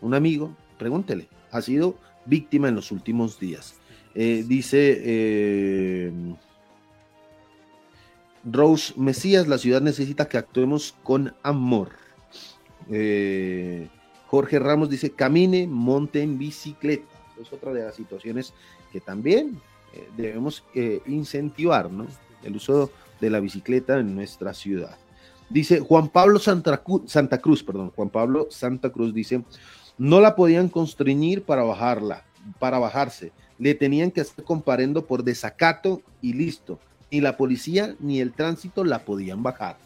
un 0.00 0.14
amigo, 0.14 0.54
pregúntele, 0.78 1.28
ha 1.50 1.62
sido 1.62 1.96
víctima 2.26 2.68
en 2.68 2.74
los 2.74 2.92
últimos 2.92 3.38
días. 3.40 3.76
Eh, 4.14 4.44
dice 4.46 5.00
eh, 5.02 6.12
Rose 8.44 8.94
Mesías, 8.96 9.48
la 9.48 9.58
ciudad 9.58 9.80
necesita 9.80 10.28
que 10.28 10.38
actuemos 10.38 10.94
con 11.02 11.34
amor. 11.42 11.90
Eh, 12.90 13.88
Jorge 14.26 14.58
Ramos 14.58 14.90
dice, 14.90 15.10
camine, 15.10 15.66
monte 15.66 16.22
en 16.22 16.38
bicicleta. 16.38 17.04
Es 17.40 17.52
otra 17.52 17.72
de 17.72 17.84
las 17.84 17.94
situaciones 17.94 18.52
que 18.92 19.00
también 19.00 19.60
debemos 20.16 20.62
incentivar, 21.06 21.90
¿no? 21.90 22.06
El 22.44 22.56
uso 22.56 22.90
de 23.20 23.30
la 23.30 23.40
bicicleta 23.40 23.98
en 23.98 24.14
nuestra 24.14 24.54
ciudad. 24.54 24.96
Dice 25.48 25.80
Juan 25.80 26.08
Pablo 26.08 26.38
Santa, 26.38 26.82
Santa 27.06 27.38
Cruz, 27.38 27.62
perdón, 27.64 27.90
Juan 27.96 28.08
Pablo 28.08 28.46
Santa 28.50 28.90
Cruz 28.90 29.12
dice, 29.12 29.42
no 29.98 30.20
la 30.20 30.36
podían 30.36 30.68
constreñir 30.68 31.42
para 31.42 31.64
bajarla, 31.64 32.24
para 32.58 32.78
bajarse, 32.78 33.32
le 33.58 33.74
tenían 33.74 34.10
que 34.10 34.20
hacer 34.20 34.44
comparendo 34.44 35.06
por 35.06 35.24
desacato 35.24 36.02
y 36.22 36.34
listo. 36.34 36.78
Ni 37.10 37.20
la 37.20 37.36
policía 37.36 37.96
ni 37.98 38.20
el 38.20 38.32
tránsito 38.32 38.84
la 38.84 39.04
podían 39.04 39.42
bajar. 39.42 39.76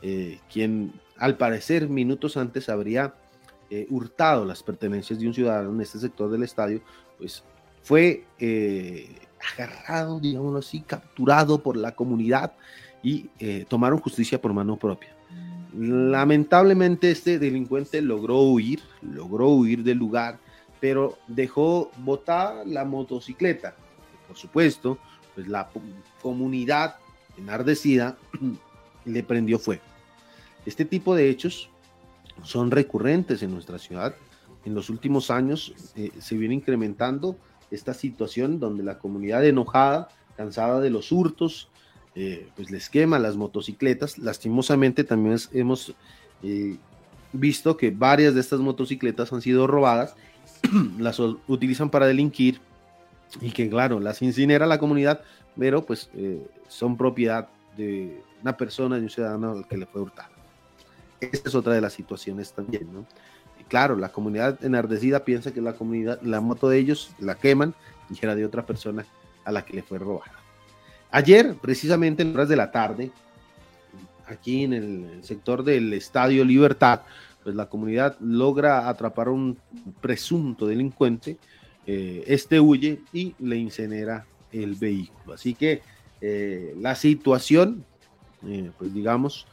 eh, 0.02 0.40
quien 0.52 0.94
al 1.18 1.38
parecer 1.38 1.90
minutos 1.90 2.38
antes 2.38 2.70
habría 2.70 3.14
hurtado 3.90 4.46
las 4.46 4.62
pertenencias 4.62 5.20
de 5.20 5.28
un 5.28 5.34
ciudadano 5.34 5.72
en 5.72 5.82
este 5.82 6.00
sector 6.00 6.30
del 6.30 6.44
estadio, 6.44 6.82
pues 7.18 7.44
fue 7.84 8.26
agarrado, 9.54 10.20
digámoslo 10.20 10.60
así, 10.60 10.82
capturado 10.82 11.62
por 11.62 11.78
la 11.78 11.94
comunidad 11.94 12.54
y 13.02 13.30
tomaron 13.70 14.00
justicia 14.00 14.42
por 14.42 14.54
mano 14.54 14.78
propia. 14.78 15.16
Lamentablemente 15.74 17.12
este 17.12 17.40
delincuente 17.40 18.02
logró 18.02 18.42
huir, 18.42 18.82
logró 19.02 19.50
huir 19.50 19.84
del 19.84 19.98
lugar, 19.98 20.38
pero 20.82 21.18
dejó 21.28 21.92
botar 22.00 22.68
la 22.68 22.84
motocicleta. 22.84 23.76
Por 24.28 24.36
supuesto, 24.36 24.98
pues 25.34 25.48
la 25.48 25.70
comunidad 26.22 26.98
enardecida 27.38 28.18
le 29.06 29.24
prendió 29.24 29.60
fuego. 29.60 29.84
Este 30.66 30.84
tipo 30.84 31.16
de 31.16 31.30
hechos 31.30 31.70
son 32.44 32.72
recurrentes 32.72 33.44
en 33.44 33.52
nuestra 33.52 33.78
ciudad. 33.78 34.16
En 34.66 34.74
los 34.74 34.90
últimos 34.90 35.32
años 35.32 35.74
eh, 35.96 36.12
se 36.20 36.38
viene 36.38 36.56
incrementando 36.56 37.36
esta 37.72 37.94
situación 37.94 38.60
donde 38.60 38.84
la 38.84 39.00
comunidad 39.00 39.46
enojada, 39.46 40.10
cansada 40.38 40.80
de 40.80 40.90
los 40.90 41.12
hurtos, 41.12 41.70
eh, 42.16 42.50
pues 42.56 42.70
les 42.70 42.90
quema 42.90 43.20
las 43.20 43.38
motocicletas. 43.38 44.18
Lastimosamente 44.18 45.04
también 45.04 45.38
hemos 45.54 45.96
eh, 46.44 46.78
visto 47.34 47.78
que 47.78 47.92
varias 47.92 48.34
de 48.36 48.42
estas 48.42 48.60
motocicletas 48.60 49.32
han 49.32 49.42
sido 49.42 49.68
robadas 49.68 50.16
las 51.00 51.20
utilizan 51.20 51.90
para 51.90 52.06
delinquir 52.06 52.60
y 53.40 53.52
que 53.52 53.70
claro, 53.70 54.00
las 54.00 54.22
incinera 54.22 54.66
la 54.66 54.78
comunidad, 54.78 55.22
pero 55.58 55.86
pues 55.86 56.10
son 56.68 56.98
propiedad 56.98 57.48
de 57.78 58.22
una 58.42 58.58
persona, 58.58 58.98
de 58.98 59.04
un 59.04 59.10
ciudadano 59.10 59.52
al 59.52 59.68
que 59.68 59.78
le 59.78 59.86
fue 59.86 60.02
hurtado. 60.02 60.41
Esta 61.22 61.50
es 61.50 61.56
otra 61.56 61.74
de 61.74 61.82
las 61.82 61.94
situaciones 61.94 62.52
también, 62.52 62.92
¿no? 62.92 63.06
Claro, 63.68 63.96
la 63.96 64.10
comunidad 64.10 64.64
enardecida 64.66 65.24
piensa 65.24 65.54
que 65.54 65.62
la 65.62 65.74
comunidad, 65.74 66.22
la 66.24 66.42
moto 66.42 66.68
de 66.68 66.78
ellos 66.78 67.12
la 67.20 67.36
queman 67.36 67.74
y 68.10 68.18
era 68.22 68.36
de 68.36 68.44
otra 68.44 68.66
persona 68.66 69.06
a 69.46 69.52
la 69.52 69.64
que 69.64 69.74
le 69.74 69.84
fue 69.84 69.98
robada. 69.98 70.34
Ayer, 71.12 71.56
precisamente 71.62 72.24
en 72.24 72.34
horas 72.34 72.50
de 72.50 72.56
la 72.58 72.72
tarde, 72.72 73.12
aquí 74.28 74.64
en 74.64 74.74
el 74.74 75.24
sector 75.24 75.64
del 75.64 75.94
Estadio 75.94 76.44
Libertad, 76.44 77.02
pues 77.44 77.56
la 77.56 77.68
comunidad 77.68 78.18
logra 78.20 78.90
atrapar 78.90 79.28
a 79.28 79.32
un 79.32 79.58
presunto 80.00 80.68
delincuente, 80.68 81.38
eh, 81.86 82.24
este 82.28 82.60
huye 82.60 83.02
y 83.12 83.36
le 83.40 83.58
incinera 83.58 84.26
el 84.52 84.76
vehículo. 84.76 85.34
Así 85.34 85.54
que 85.54 85.82
eh, 86.22 86.76
la 86.80 86.96
situación, 86.96 87.84
eh, 88.48 88.72
pues 88.78 88.94
digamos, 88.94 89.48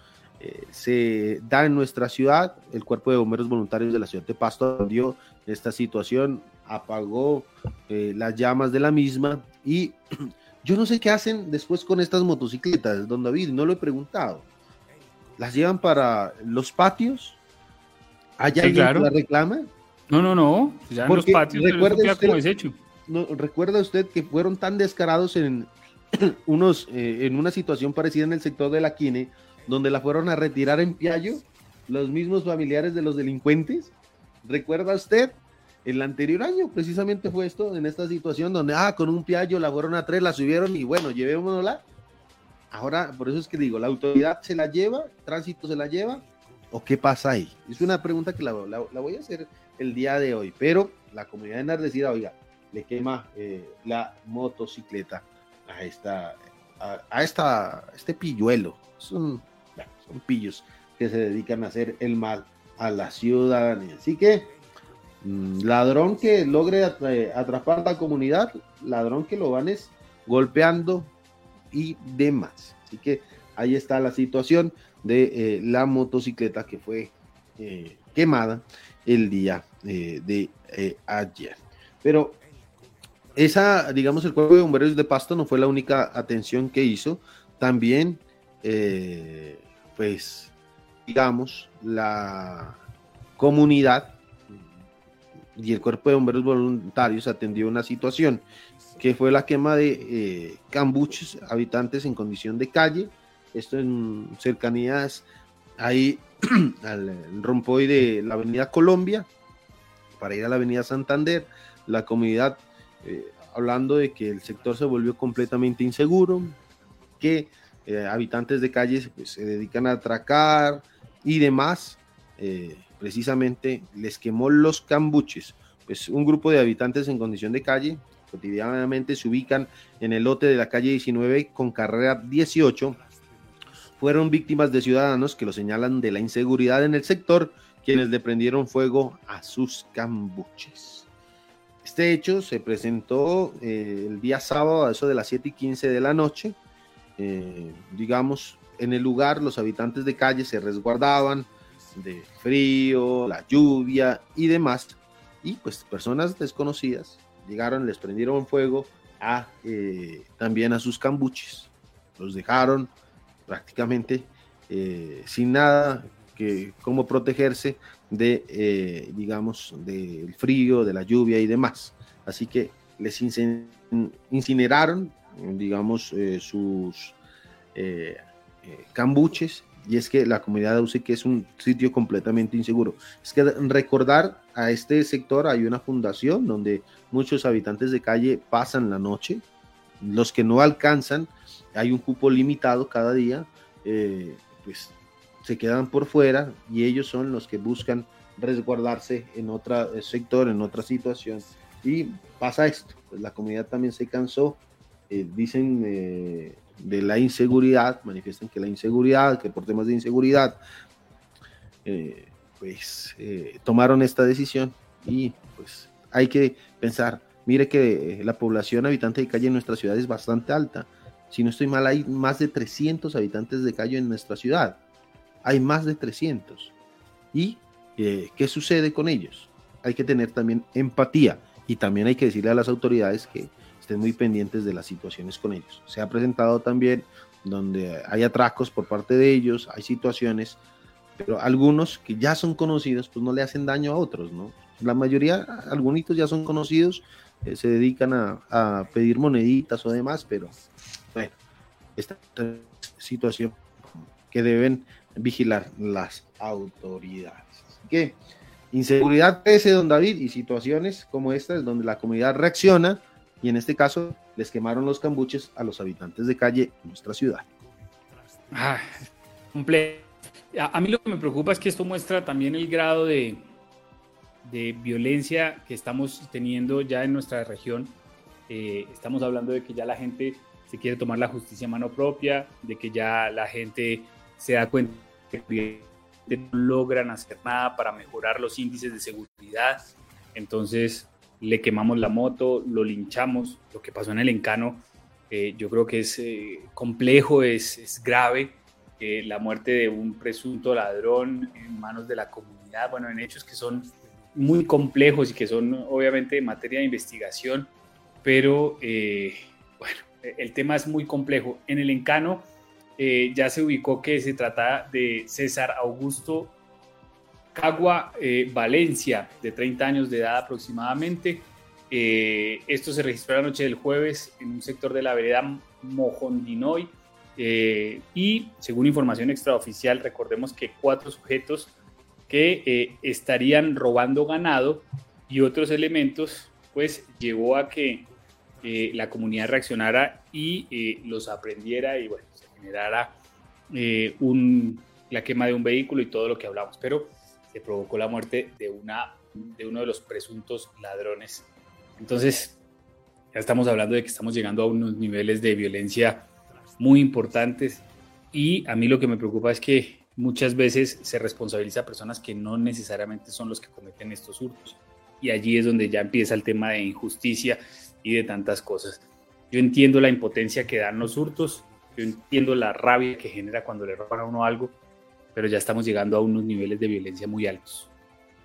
se 0.71 1.41
da 1.49 1.65
en 1.65 1.75
nuestra 1.75 2.09
ciudad. 2.09 2.57
El 2.73 2.85
Cuerpo 2.85 3.11
de 3.11 3.17
Bomberos 3.17 3.49
Voluntarios 3.49 3.93
de 3.93 3.99
la 3.99 4.07
ciudad 4.07 4.27
de 4.27 4.35
Pasto 4.35 4.87
dio 4.87 5.17
esta 5.47 5.73
situación, 5.73 6.43
apagó 6.67 7.45
las 7.89 8.35
llamas 8.35 8.73
de 8.73 8.81
la 8.81 8.91
misma 8.91 9.41
y 9.65 9.93
yo 10.65 10.77
no 10.77 10.87
sé 10.87 11.01
qué 11.01 11.11
hacen 11.11 11.51
después 11.51 11.85
con 11.85 12.01
estas 12.01 12.23
motocicletas, 12.23 13.09
don 13.09 13.23
David, 13.23 13.51
no 13.51 13.65
lo 13.65 13.73
he 13.73 13.77
preguntado. 13.77 14.43
¿Las 15.39 15.55
llevan 15.55 15.79
para 15.79 16.35
los 16.45 16.73
patios? 16.73 17.37
¿Hay 18.37 18.53
alguien 18.59 18.75
que 18.75 19.01
la 19.01 19.11
reclama? 19.11 19.61
No, 20.09 20.21
no, 20.21 20.35
no. 20.35 20.73
Ya 20.91 21.07
en 21.07 21.15
los 21.15 21.27
patios 21.27 21.65
recuerda 21.65 22.13
usted, 22.13 22.27
como 22.27 22.35
desecho. 22.35 22.73
No, 23.07 23.27
¿Recuerda 23.37 23.81
usted 23.81 24.07
que 24.09 24.23
fueron 24.23 24.57
tan 24.57 24.79
descarados 24.79 25.37
en 25.37 25.67
unos 26.47 26.89
eh, 26.93 27.27
en 27.27 27.37
una 27.37 27.51
situación 27.51 27.93
parecida 27.93 28.25
en 28.25 28.33
el 28.33 28.41
sector 28.41 28.71
de 28.71 28.81
la 28.81 28.95
Quine, 28.95 29.31
donde 29.69 29.91
la 29.91 30.01
fueron 30.01 30.29
a 30.29 30.37
retirar 30.37 30.81
en 30.81 30.95
Piallo 30.95 31.35
los 31.87 32.09
mismos 32.09 32.45
familiares 32.45 32.95
de 32.95 33.03
los 33.03 33.17
delincuentes? 33.17 33.93
¿Recuerda 34.45 34.95
usted? 34.95 35.33
El 35.85 36.03
anterior 36.03 36.43
año 36.43 36.69
precisamente 36.69 37.31
fue 37.31 37.47
esto, 37.47 37.77
en 37.77 37.87
esta 37.87 38.09
situación 38.09 38.53
donde, 38.53 38.75
ah, 38.75 38.95
con 38.97 39.09
un 39.09 39.25
Piallo 39.25 39.59
la 39.61 39.71
fueron 39.71 39.95
a 39.95 40.05
tres, 40.05 40.23
la 40.23 40.33
subieron 40.33 40.75
y 40.77 40.85
bueno, 40.85 41.11
llevémonosla. 41.11 41.83
Ahora, 42.71 43.13
por 43.17 43.29
eso 43.29 43.39
es 43.39 43.49
que 43.49 43.57
digo, 43.57 43.79
la 43.79 43.87
autoridad 43.87 44.43
se 44.43 44.55
la 44.55 44.67
lleva, 44.67 45.05
tránsito 45.25 45.69
se 45.69 45.77
la 45.77 45.87
lleva, 45.87 46.21
¿O 46.71 46.85
qué 46.85 46.99
pasa 46.99 47.31
ahí? 47.31 47.51
Es 47.69 47.81
una 47.81 48.03
pregunta 48.03 48.35
que 48.35 48.43
la, 48.43 48.53
voy 48.53 49.17
a 49.17 49.21
hacer 49.21 49.47
el 49.79 49.95
día 49.95 50.19
de 50.19 50.35
hoy, 50.35 50.53
pero 50.57 50.91
la 51.15 51.25
comunidad 51.25 51.61
enardecida, 51.61 52.11
oiga, 52.11 52.33
le 52.73 52.85
quema 52.85 53.27
eh, 53.37 53.67
la 53.85 54.15
motocicleta 54.27 55.23
a 55.67 55.83
esta, 55.83 56.35
a, 56.79 57.23
esta, 57.23 57.85
este 57.95 58.13
pilluelo. 58.13 58.77
Son, 58.99 59.41
pillos 60.27 60.65
que 60.99 61.09
se 61.09 61.17
dedican 61.17 61.65
a 61.65 61.69
hacer 61.69 61.97
el 62.01 62.17
mal 62.17 62.45
a 62.79 62.91
la 62.91 63.11
ciudadanía. 63.11 63.97
Así 63.97 64.17
que, 64.17 64.45
mm, 65.25 65.63
ladrón 65.63 66.17
que 66.17 66.45
logre 66.45 66.85
atrapar 66.85 67.81
a 67.81 67.93
la 67.93 67.99
comunidad, 67.99 68.53
ladrón 68.85 69.25
que 69.25 69.37
lo 69.37 69.51
van 69.51 69.69
es 69.69 69.91
golpeando 70.27 71.05
y 71.73 71.97
demás. 72.17 72.75
Así 72.87 72.99
que 72.99 73.21
ahí 73.57 73.75
está 73.75 74.01
la 74.01 74.13
situación 74.13 74.73
de 75.03 75.25
eh, 75.25 75.61
la 75.63 75.87
motocicleta 75.87 76.65
que 76.65 76.79
fue 76.79 77.11
eh, 77.59 77.97
quemada 78.15 78.63
el 79.07 79.31
día 79.31 79.65
eh, 79.85 80.21
de 80.25 80.51
ayer. 81.07 81.57
Pero 82.03 82.33
esa, 83.35 83.93
digamos, 83.93 84.25
el 84.25 84.35
cuerpo 84.35 84.57
de 84.57 84.63
bomberos 84.63 84.97
de 84.97 85.05
Pasto 85.05 85.37
no 85.37 85.45
fue 85.45 85.59
la 85.59 85.67
única 85.67 86.11
atención 86.15 86.69
que 86.69 86.85
hizo. 86.85 87.21
También, 87.59 88.19
pues, 89.99 90.53
digamos, 91.09 91.69
la 91.83 92.77
comunidad 93.37 94.15
y 95.57 95.73
el 95.73 95.81
cuerpo 95.81 96.09
de 96.09 96.15
bomberos 96.15 96.45
voluntarios 96.45 97.27
atendió 97.27 97.67
una 97.67 97.83
situación 97.83 98.41
que 99.01 99.17
fue 99.17 99.33
la 99.33 99.45
quema 99.45 99.75
de 99.75 99.91
eh, 99.91 100.57
cambuches, 100.71 101.39
habitantes 101.51 102.05
en 102.05 102.15
condición 102.15 102.59
de 102.59 102.71
calle, 102.71 103.09
esto 103.55 103.77
en 103.77 104.29
cercanías 104.39 105.25
ahí 105.77 106.21
al 106.85 107.43
rompoy 107.43 107.89
de 107.89 108.23
la 108.23 108.35
avenida 108.35 108.71
Colombia, 108.71 109.27
para 110.21 110.37
ir 110.37 110.45
a 110.45 110.49
la 110.49 110.57
avenida 110.57 110.85
Santander, 110.85 111.45
la 111.89 112.05
comunidad 112.05 112.57
eh, 113.05 113.27
hablando 113.53 113.97
de 113.97 114.13
que 114.13 114.31
el 114.31 114.43
sector 114.43 114.77
se 114.77 114.85
volvió 114.85 115.17
completamente 115.17 115.83
inseguro, 115.83 116.41
que 117.19 117.49
eh, 117.89 118.07
habitantes 118.07 118.61
de 118.61 118.71
calles 118.71 119.11
pues, 119.15 119.31
se 119.31 119.45
dedican 119.45 119.87
a 119.87 119.93
atracar 119.93 120.83
y 121.25 121.39
demás, 121.39 121.99
precisamente 123.01 123.83
les 123.97 124.19
quemó 124.19 124.49
los 124.49 124.81
cambuches. 124.81 125.57
Pues 125.85 126.09
un 126.09 126.25
grupo 126.25 126.53
de 126.53 126.61
habitantes 126.61 127.09
en 127.09 127.19
condición 127.19 127.51
de 127.53 127.63
calle 127.63 127.99
cotidianamente 128.31 129.17
se 129.17 129.29
ubican 129.29 129.69
en 130.01 130.13
el 130.13 130.25
lote 130.25 130.47
de 130.47 130.57
la 130.57 130.69
calle 130.69 130.91
19 130.91 131.51
con 131.53 131.73
carrera 131.73 132.23
18, 132.25 132.97
fueron 133.99 134.31
víctimas 134.31 134.71
de 134.71 134.81
ciudadanos 134.81 135.35
que 135.35 135.47
lo 135.47 135.53
señalan 135.53 136.01
de 136.01 136.13
la 136.13 136.21
inseguridad 136.21 136.85
en 136.85 136.95
el 136.95 137.05
sector, 137.05 137.53
quienes 137.85 138.09
le 138.09 138.21
prendieron 138.21 138.69
fuego 138.69 139.19
a 139.27 139.43
sus 139.43 139.87
cambuches. 139.93 141.07
Este 141.85 142.13
hecho 142.13 142.43
se 142.43 142.61
presentó 142.61 143.55
eh, 143.61 144.07
el 144.09 144.21
día 144.21 144.41
sábado 144.41 144.87
a 144.87 144.93
eso 144.93 145.09
de 145.09 145.15
las 145.15 145.27
7 145.29 145.49
y 145.49 145.53
15 145.53 145.89
de 145.89 146.01
la 146.01 146.15
noche. 146.15 146.55
Eh, 147.19 147.73
digamos, 147.93 148.59
en 148.79 148.93
el 148.93 149.03
lugar 149.03 149.43
los 149.43 149.59
habitantes 149.59 150.05
de 150.05 150.17
calle 150.17 150.45
se 150.45 150.61
resguardaban 150.61 151.45
de 151.97 152.23
frío, 152.43 153.27
la 153.29 153.47
lluvia 153.49 154.21
y 154.37 154.47
demás. 154.47 154.97
Y 155.43 155.55
pues 155.55 155.85
personas 155.89 156.39
desconocidas 156.39 157.19
llegaron, 157.49 157.87
les 157.87 157.99
prendieron 157.99 158.47
fuego 158.47 158.87
a, 159.21 159.49
eh, 159.65 160.23
también 160.37 160.73
a 160.73 160.79
sus 160.79 160.99
cambuches. 160.99 161.69
Los 162.19 162.35
dejaron 162.35 162.89
prácticamente 163.47 164.23
eh, 164.69 165.23
sin 165.27 165.53
nada 165.53 166.05
que 166.37 166.73
cómo 166.83 167.07
protegerse 167.07 167.77
de, 168.11 168.45
eh, 168.49 169.11
digamos, 169.15 169.75
del 169.79 170.35
frío, 170.35 170.85
de 170.85 170.93
la 170.93 171.03
lluvia 171.03 171.39
y 171.39 171.47
demás. 171.47 171.95
Así 172.27 172.47
que 172.47 172.71
les 172.99 173.21
incineraron, 174.31 175.13
digamos, 175.43 176.15
sus 176.41 177.15
cambuches 178.93 179.65
y 179.89 179.97
es 179.97 180.11
que 180.11 180.27
la 180.27 180.43
comunidad 180.43 180.81
de 180.81 181.01
que 181.01 181.15
es 181.15 181.25
un 181.25 181.47
sitio 181.57 181.91
completamente 181.91 182.57
inseguro. 182.57 182.95
Es 183.23 183.33
que 183.33 183.43
recordar 183.43 184.43
a 184.55 184.71
este 184.71 185.03
sector 185.03 185.47
hay 185.47 185.65
una 185.65 185.81
fundación 185.81 186.47
donde 186.47 186.83
muchos 187.11 187.47
habitantes 187.47 187.91
de 187.91 188.01
calle 188.01 188.39
pasan 188.51 188.91
la 188.91 188.99
noche, 188.99 189.41
los 190.03 190.33
que 190.33 190.45
no 190.45 190.61
alcanzan, 190.61 191.27
hay 191.75 191.91
un 191.91 191.99
cupo 191.99 192.29
limitado 192.29 192.89
cada 192.89 193.15
día, 193.15 193.47
eh, 193.85 194.37
pues 194.65 194.91
se 195.45 195.57
quedan 195.57 195.89
por 195.89 196.05
fuera 196.05 196.53
y 196.71 196.85
ellos 196.85 197.07
son 197.07 197.33
los 197.33 197.49
que 197.49 197.57
buscan 197.57 198.07
resguardarse 198.37 199.27
en 199.35 199.49
otro 199.49 199.95
eh, 199.95 200.03
sector, 200.03 200.49
en 200.49 200.61
otra 200.61 200.83
situación. 200.83 201.41
Y 201.83 202.05
pasa 202.39 202.67
esto, 202.67 202.95
pues 203.09 203.23
la 203.23 203.33
comunidad 203.33 203.67
también 203.67 203.93
se 203.93 204.07
cansó, 204.07 204.57
eh, 205.11 205.27
dicen 205.35 206.55
de 206.79 207.03
la 207.03 207.19
inseguridad, 207.19 208.01
manifiestan 208.05 208.49
que 208.49 208.61
la 208.61 208.69
inseguridad, 208.69 209.41
que 209.41 209.51
por 209.51 209.65
temas 209.65 209.87
de 209.87 209.95
inseguridad, 209.95 210.57
eh, 211.85 212.27
pues 212.59 213.15
eh, 213.19 213.59
tomaron 213.65 214.03
esta 214.03 214.25
decisión 214.25 214.73
y 215.07 215.33
pues 215.57 215.89
hay 216.11 216.29
que 216.29 216.57
pensar, 216.81 217.21
mire 217.47 217.69
que 217.69 218.21
la 218.25 218.35
población 218.35 218.87
habitante 218.87 219.21
de 219.21 219.29
calle 219.29 219.47
en 219.47 219.53
nuestra 219.53 219.77
ciudad 219.77 219.97
es 219.97 220.07
bastante 220.07 220.53
alta. 220.53 220.87
Si 221.31 221.45
no 221.45 221.51
estoy 221.51 221.67
mal, 221.67 221.87
hay 221.87 222.05
más 222.05 222.39
de 222.39 222.49
300 222.49 223.15
habitantes 223.15 223.63
de 223.63 223.73
calle 223.73 223.99
en 223.99 224.09
nuestra 224.09 224.37
ciudad. 224.37 224.77
Hay 225.43 225.61
más 225.61 225.85
de 225.85 225.95
300. 225.95 226.73
¿Y 227.33 227.59
eh, 227.97 228.29
qué 228.35 228.49
sucede 228.49 228.93
con 228.93 229.09
ellos? 229.09 229.49
Hay 229.83 229.95
que 229.95 230.05
tener 230.05 230.31
también 230.33 230.65
empatía 230.75 231.39
y 231.67 231.77
también 231.77 232.07
hay 232.07 232.15
que 232.17 232.27
decirle 232.27 232.51
a 232.51 232.55
las 232.55 232.69
autoridades 232.69 233.27
que 233.27 233.49
estén 233.89 234.01
muy 234.01 234.13
pendientes 234.13 234.67
de 234.67 234.75
las 234.75 234.85
situaciones 234.85 235.39
con 235.39 235.55
ellos. 235.55 235.83
Se 235.87 236.03
ha 236.03 236.09
presentado 236.11 236.61
también 236.61 237.05
donde 237.43 238.03
hay 238.07 238.23
atracos 238.23 238.71
por 238.71 238.87
parte 238.87 239.15
de 239.15 239.33
ellos, 239.33 239.67
hay 239.75 239.83
situaciones, 239.83 240.59
pero 241.17 241.41
algunos 241.41 241.99
que 241.99 242.17
ya 242.17 242.35
son 242.35 242.55
conocidos, 242.55 243.09
pues 243.09 243.25
no 243.25 243.33
le 243.33 243.41
hacen 243.41 243.65
daño 243.65 243.93
a 243.93 243.97
otros, 243.97 244.31
¿no? 244.31 244.53
La 244.81 244.93
mayoría, 244.93 245.37
algunos 245.71 246.05
ya 246.09 246.29
son 246.29 246.45
conocidos, 246.45 247.03
eh, 247.47 247.57
se 247.57 247.69
dedican 247.69 248.13
a, 248.13 248.41
a, 248.51 248.89
pedir 248.93 249.19
moneditas 249.19 249.87
o 249.87 249.91
demás, 249.91 250.27
pero 250.29 250.51
bueno, 251.15 251.31
esta 251.97 252.19
situación 252.99 253.55
que 254.31 254.43
deben 254.43 254.85
vigilar 255.17 255.71
las 255.79 256.25
autoridades. 256.39 257.65
Así 257.67 257.89
que 257.89 258.15
inseguridad 258.71 259.43
crece, 259.43 259.71
don 259.71 259.89
David, 259.89 260.19
y 260.19 260.29
situaciones 260.29 261.09
como 261.11 261.33
estas 261.33 261.65
donde 261.65 261.87
la 261.87 261.99
comunidad 261.99 262.35
reacciona 262.35 263.01
y 263.43 263.49
en 263.49 263.57
este 263.57 263.75
caso 263.75 264.15
les 264.37 264.51
quemaron 264.51 264.85
los 264.85 265.01
cambuches 265.01 265.51
a 265.55 265.65
los 265.65 265.81
habitantes 265.81 266.27
de 266.27 266.37
calle 266.37 266.73
en 266.83 266.89
nuestra 266.89 267.15
ciudad. 267.15 267.41
Ah, 268.53 268.79
A, 270.59 270.81
mí 270.81 270.89
lo 270.89 271.03
que 271.03 271.11
me 271.11 271.17
preocupa 271.17 271.53
es 271.53 271.59
que 271.59 271.69
esto 271.69 271.85
muestra 271.85 272.25
también 272.25 272.55
el 272.55 272.67
grado 272.69 273.05
de, 273.05 273.37
de 274.51 274.73
violencia 274.73 275.63
que 275.67 275.75
estamos 275.75 276.29
teniendo 276.31 276.81
ya 276.81 277.05
en 277.05 277.13
nuestra 277.13 277.45
región. 277.45 277.89
Eh, 278.49 278.87
estamos 278.93 279.23
hablando 279.23 279.53
de 279.53 279.63
que 279.63 279.75
ya 279.75 279.85
la 279.85 279.97
gente 279.97 280.35
se 280.71 280.79
quiere 280.79 280.97
tomar 280.97 281.19
la 281.19 281.29
justicia 281.29 281.67
a 281.67 281.71
mano 281.71 281.91
propia, 281.91 282.47
de 282.63 282.77
que 282.77 282.91
ya 282.91 283.31
la 283.31 283.47
gente 283.47 284.03
se 284.37 284.55
da 284.55 284.69
cuenta 284.69 284.95
que 285.31 285.81
no 286.29 286.49
logran 286.53 287.11
hacer 287.11 287.39
nada 287.45 287.77
para 287.77 287.93
mejorar 287.93 288.41
los 288.41 288.59
índices 288.59 288.93
de 288.93 289.01
seguridad. 289.01 289.83
Entonces, 290.35 291.09
le 291.41 291.61
quemamos 291.61 291.99
la 291.99 292.09
moto, 292.09 292.63
lo 292.67 292.85
linchamos. 292.85 293.59
Lo 293.73 293.83
que 293.83 293.93
pasó 293.93 294.13
en 294.13 294.19
el 294.19 294.29
encano, 294.29 294.81
eh, 295.31 295.55
yo 295.57 295.71
creo 295.71 295.87
que 295.87 296.01
es 296.01 296.19
eh, 296.19 296.61
complejo, 296.75 297.43
es, 297.43 297.79
es 297.79 298.03
grave. 298.03 298.51
Eh, 299.01 299.23
la 299.25 299.39
muerte 299.39 299.71
de 299.73 299.89
un 299.89 300.15
presunto 300.15 300.75
ladrón 300.75 301.51
en 301.55 301.79
manos 301.79 302.09
de 302.09 302.17
la 302.17 302.31
comunidad, 302.31 302.91
bueno, 302.91 303.09
en 303.09 303.21
hechos 303.21 303.45
que 303.45 303.55
son 303.55 303.83
muy 304.35 304.65
complejos 304.65 305.31
y 305.31 305.35
que 305.35 305.47
son 305.47 305.87
obviamente 305.89 306.41
materia 306.41 306.81
de 306.81 306.85
investigación, 306.85 307.69
pero 308.23 308.77
bueno, 308.81 310.01
el 310.23 310.53
tema 310.53 310.77
es 310.77 310.87
muy 310.87 311.07
complejo. 311.07 311.59
En 311.67 311.79
el 311.79 311.91
encano 311.91 312.43
ya 312.99 313.49
se 313.51 313.63
ubicó 313.63 314.03
que 314.03 314.21
se 314.21 314.35
trata 314.35 314.89
de 314.93 315.25
César 315.27 315.73
Augusto 315.81 316.49
Cagua 317.61 318.13
eh, 318.21 318.49
Valencia, 318.53 319.29
de 319.43 319.51
30 319.51 319.87
años 319.87 320.11
de 320.11 320.19
edad 320.19 320.39
aproximadamente. 320.39 321.41
Eh, 321.91 322.61
esto 322.69 322.93
se 322.93 323.03
registró 323.03 323.37
la 323.37 323.43
noche 323.43 323.65
del 323.65 323.75
jueves 323.75 324.33
en 324.41 324.51
un 324.53 324.63
sector 324.63 324.93
de 324.93 325.03
la 325.03 325.15
vereda 325.15 325.59
Mojondinoy. 325.83 326.89
Eh, 327.37 328.01
y 328.15 328.49
según 328.61 328.87
información 328.87 329.31
extraoficial, 329.31 329.99
recordemos 330.01 330.53
que 330.53 330.71
cuatro 330.81 331.11
sujetos 331.11 331.69
que 332.29 332.97
estarían 333.03 333.75
robando 333.75 334.27
ganado 334.27 334.83
y 335.29 335.41
otros 335.41 335.71
elementos, 335.71 336.51
pues 336.75 337.07
llevó 337.19 337.57
a 337.57 337.71
que 337.71 338.05
la 338.63 339.09
comunidad 339.09 339.49
reaccionara 339.49 340.23
y 340.31 340.99
los 341.07 341.29
aprendiera 341.29 341.99
y 341.99 342.09
bueno, 342.09 342.27
se 342.35 342.45
generara 342.55 343.13
un, 344.21 344.79
la 345.09 345.25
quema 345.25 345.47
de 345.47 345.55
un 345.55 345.63
vehículo 345.63 346.03
y 346.03 346.07
todo 346.07 346.29
lo 346.29 346.37
que 346.37 346.47
hablamos. 346.47 346.77
Pero 346.77 347.09
se 347.53 347.61
provocó 347.61 347.99
la 347.99 348.09
muerte 348.09 348.51
de, 348.59 348.71
una, 348.71 349.15
de 349.35 349.67
uno 349.67 349.81
de 349.81 349.87
los 349.87 350.01
presuntos 350.01 350.71
ladrones. 350.81 351.45
Entonces, 351.99 352.59
ya 353.33 353.41
estamos 353.41 353.69
hablando 353.69 353.95
de 353.95 354.03
que 354.03 354.09
estamos 354.09 354.35
llegando 354.35 354.63
a 354.63 354.67
unos 354.67 354.97
niveles 354.97 355.43
de 355.43 355.55
violencia 355.55 356.27
muy 356.79 357.01
importantes 357.01 357.83
y 358.33 358.69
a 358.69 358.77
mí 358.77 358.89
lo 358.89 358.99
que 358.99 359.07
me 359.07 359.17
preocupa 359.17 359.51
es 359.51 359.61
que 359.61 359.99
muchas 360.17 360.55
veces 360.55 360.99
se 361.03 361.19
responsabiliza 361.19 361.81
a 361.81 361.87
personas 361.87 362.21
que 362.21 362.35
no 362.35 362.59
necesariamente 362.59 363.31
son 363.31 363.49
los 363.49 363.61
que 363.61 363.69
cometen 363.69 364.13
estos 364.13 364.41
hurtos. 364.41 364.77
Y 365.21 365.31
allí 365.31 365.59
es 365.59 365.65
donde 365.65 365.89
ya 365.89 366.01
empieza 366.01 366.35
el 366.35 366.43
tema 366.43 366.71
de 366.71 366.83
injusticia 366.83 367.59
y 368.03 368.15
de 368.15 368.25
tantas 368.25 368.63
cosas. 368.63 369.01
Yo 369.51 369.59
entiendo 369.59 370.01
la 370.01 370.09
impotencia 370.09 370.67
que 370.67 370.79
dan 370.79 370.99
los 370.99 371.17
hurtos, 371.17 371.65
yo 371.97 372.05
entiendo 372.05 372.55
la 372.55 372.73
rabia 372.73 373.17
que 373.17 373.29
genera 373.29 373.65
cuando 373.65 373.87
le 373.87 373.97
roban 373.97 374.21
a 374.21 374.25
uno 374.25 374.45
algo, 374.45 374.71
pero 375.35 375.47
ya 375.47 375.59
estamos 375.59 375.85
llegando 375.85 376.17
a 376.17 376.21
unos 376.21 376.45
niveles 376.45 376.81
de 376.81 376.89
violencia 376.89 377.27
muy 377.27 377.47
altos. 377.47 377.89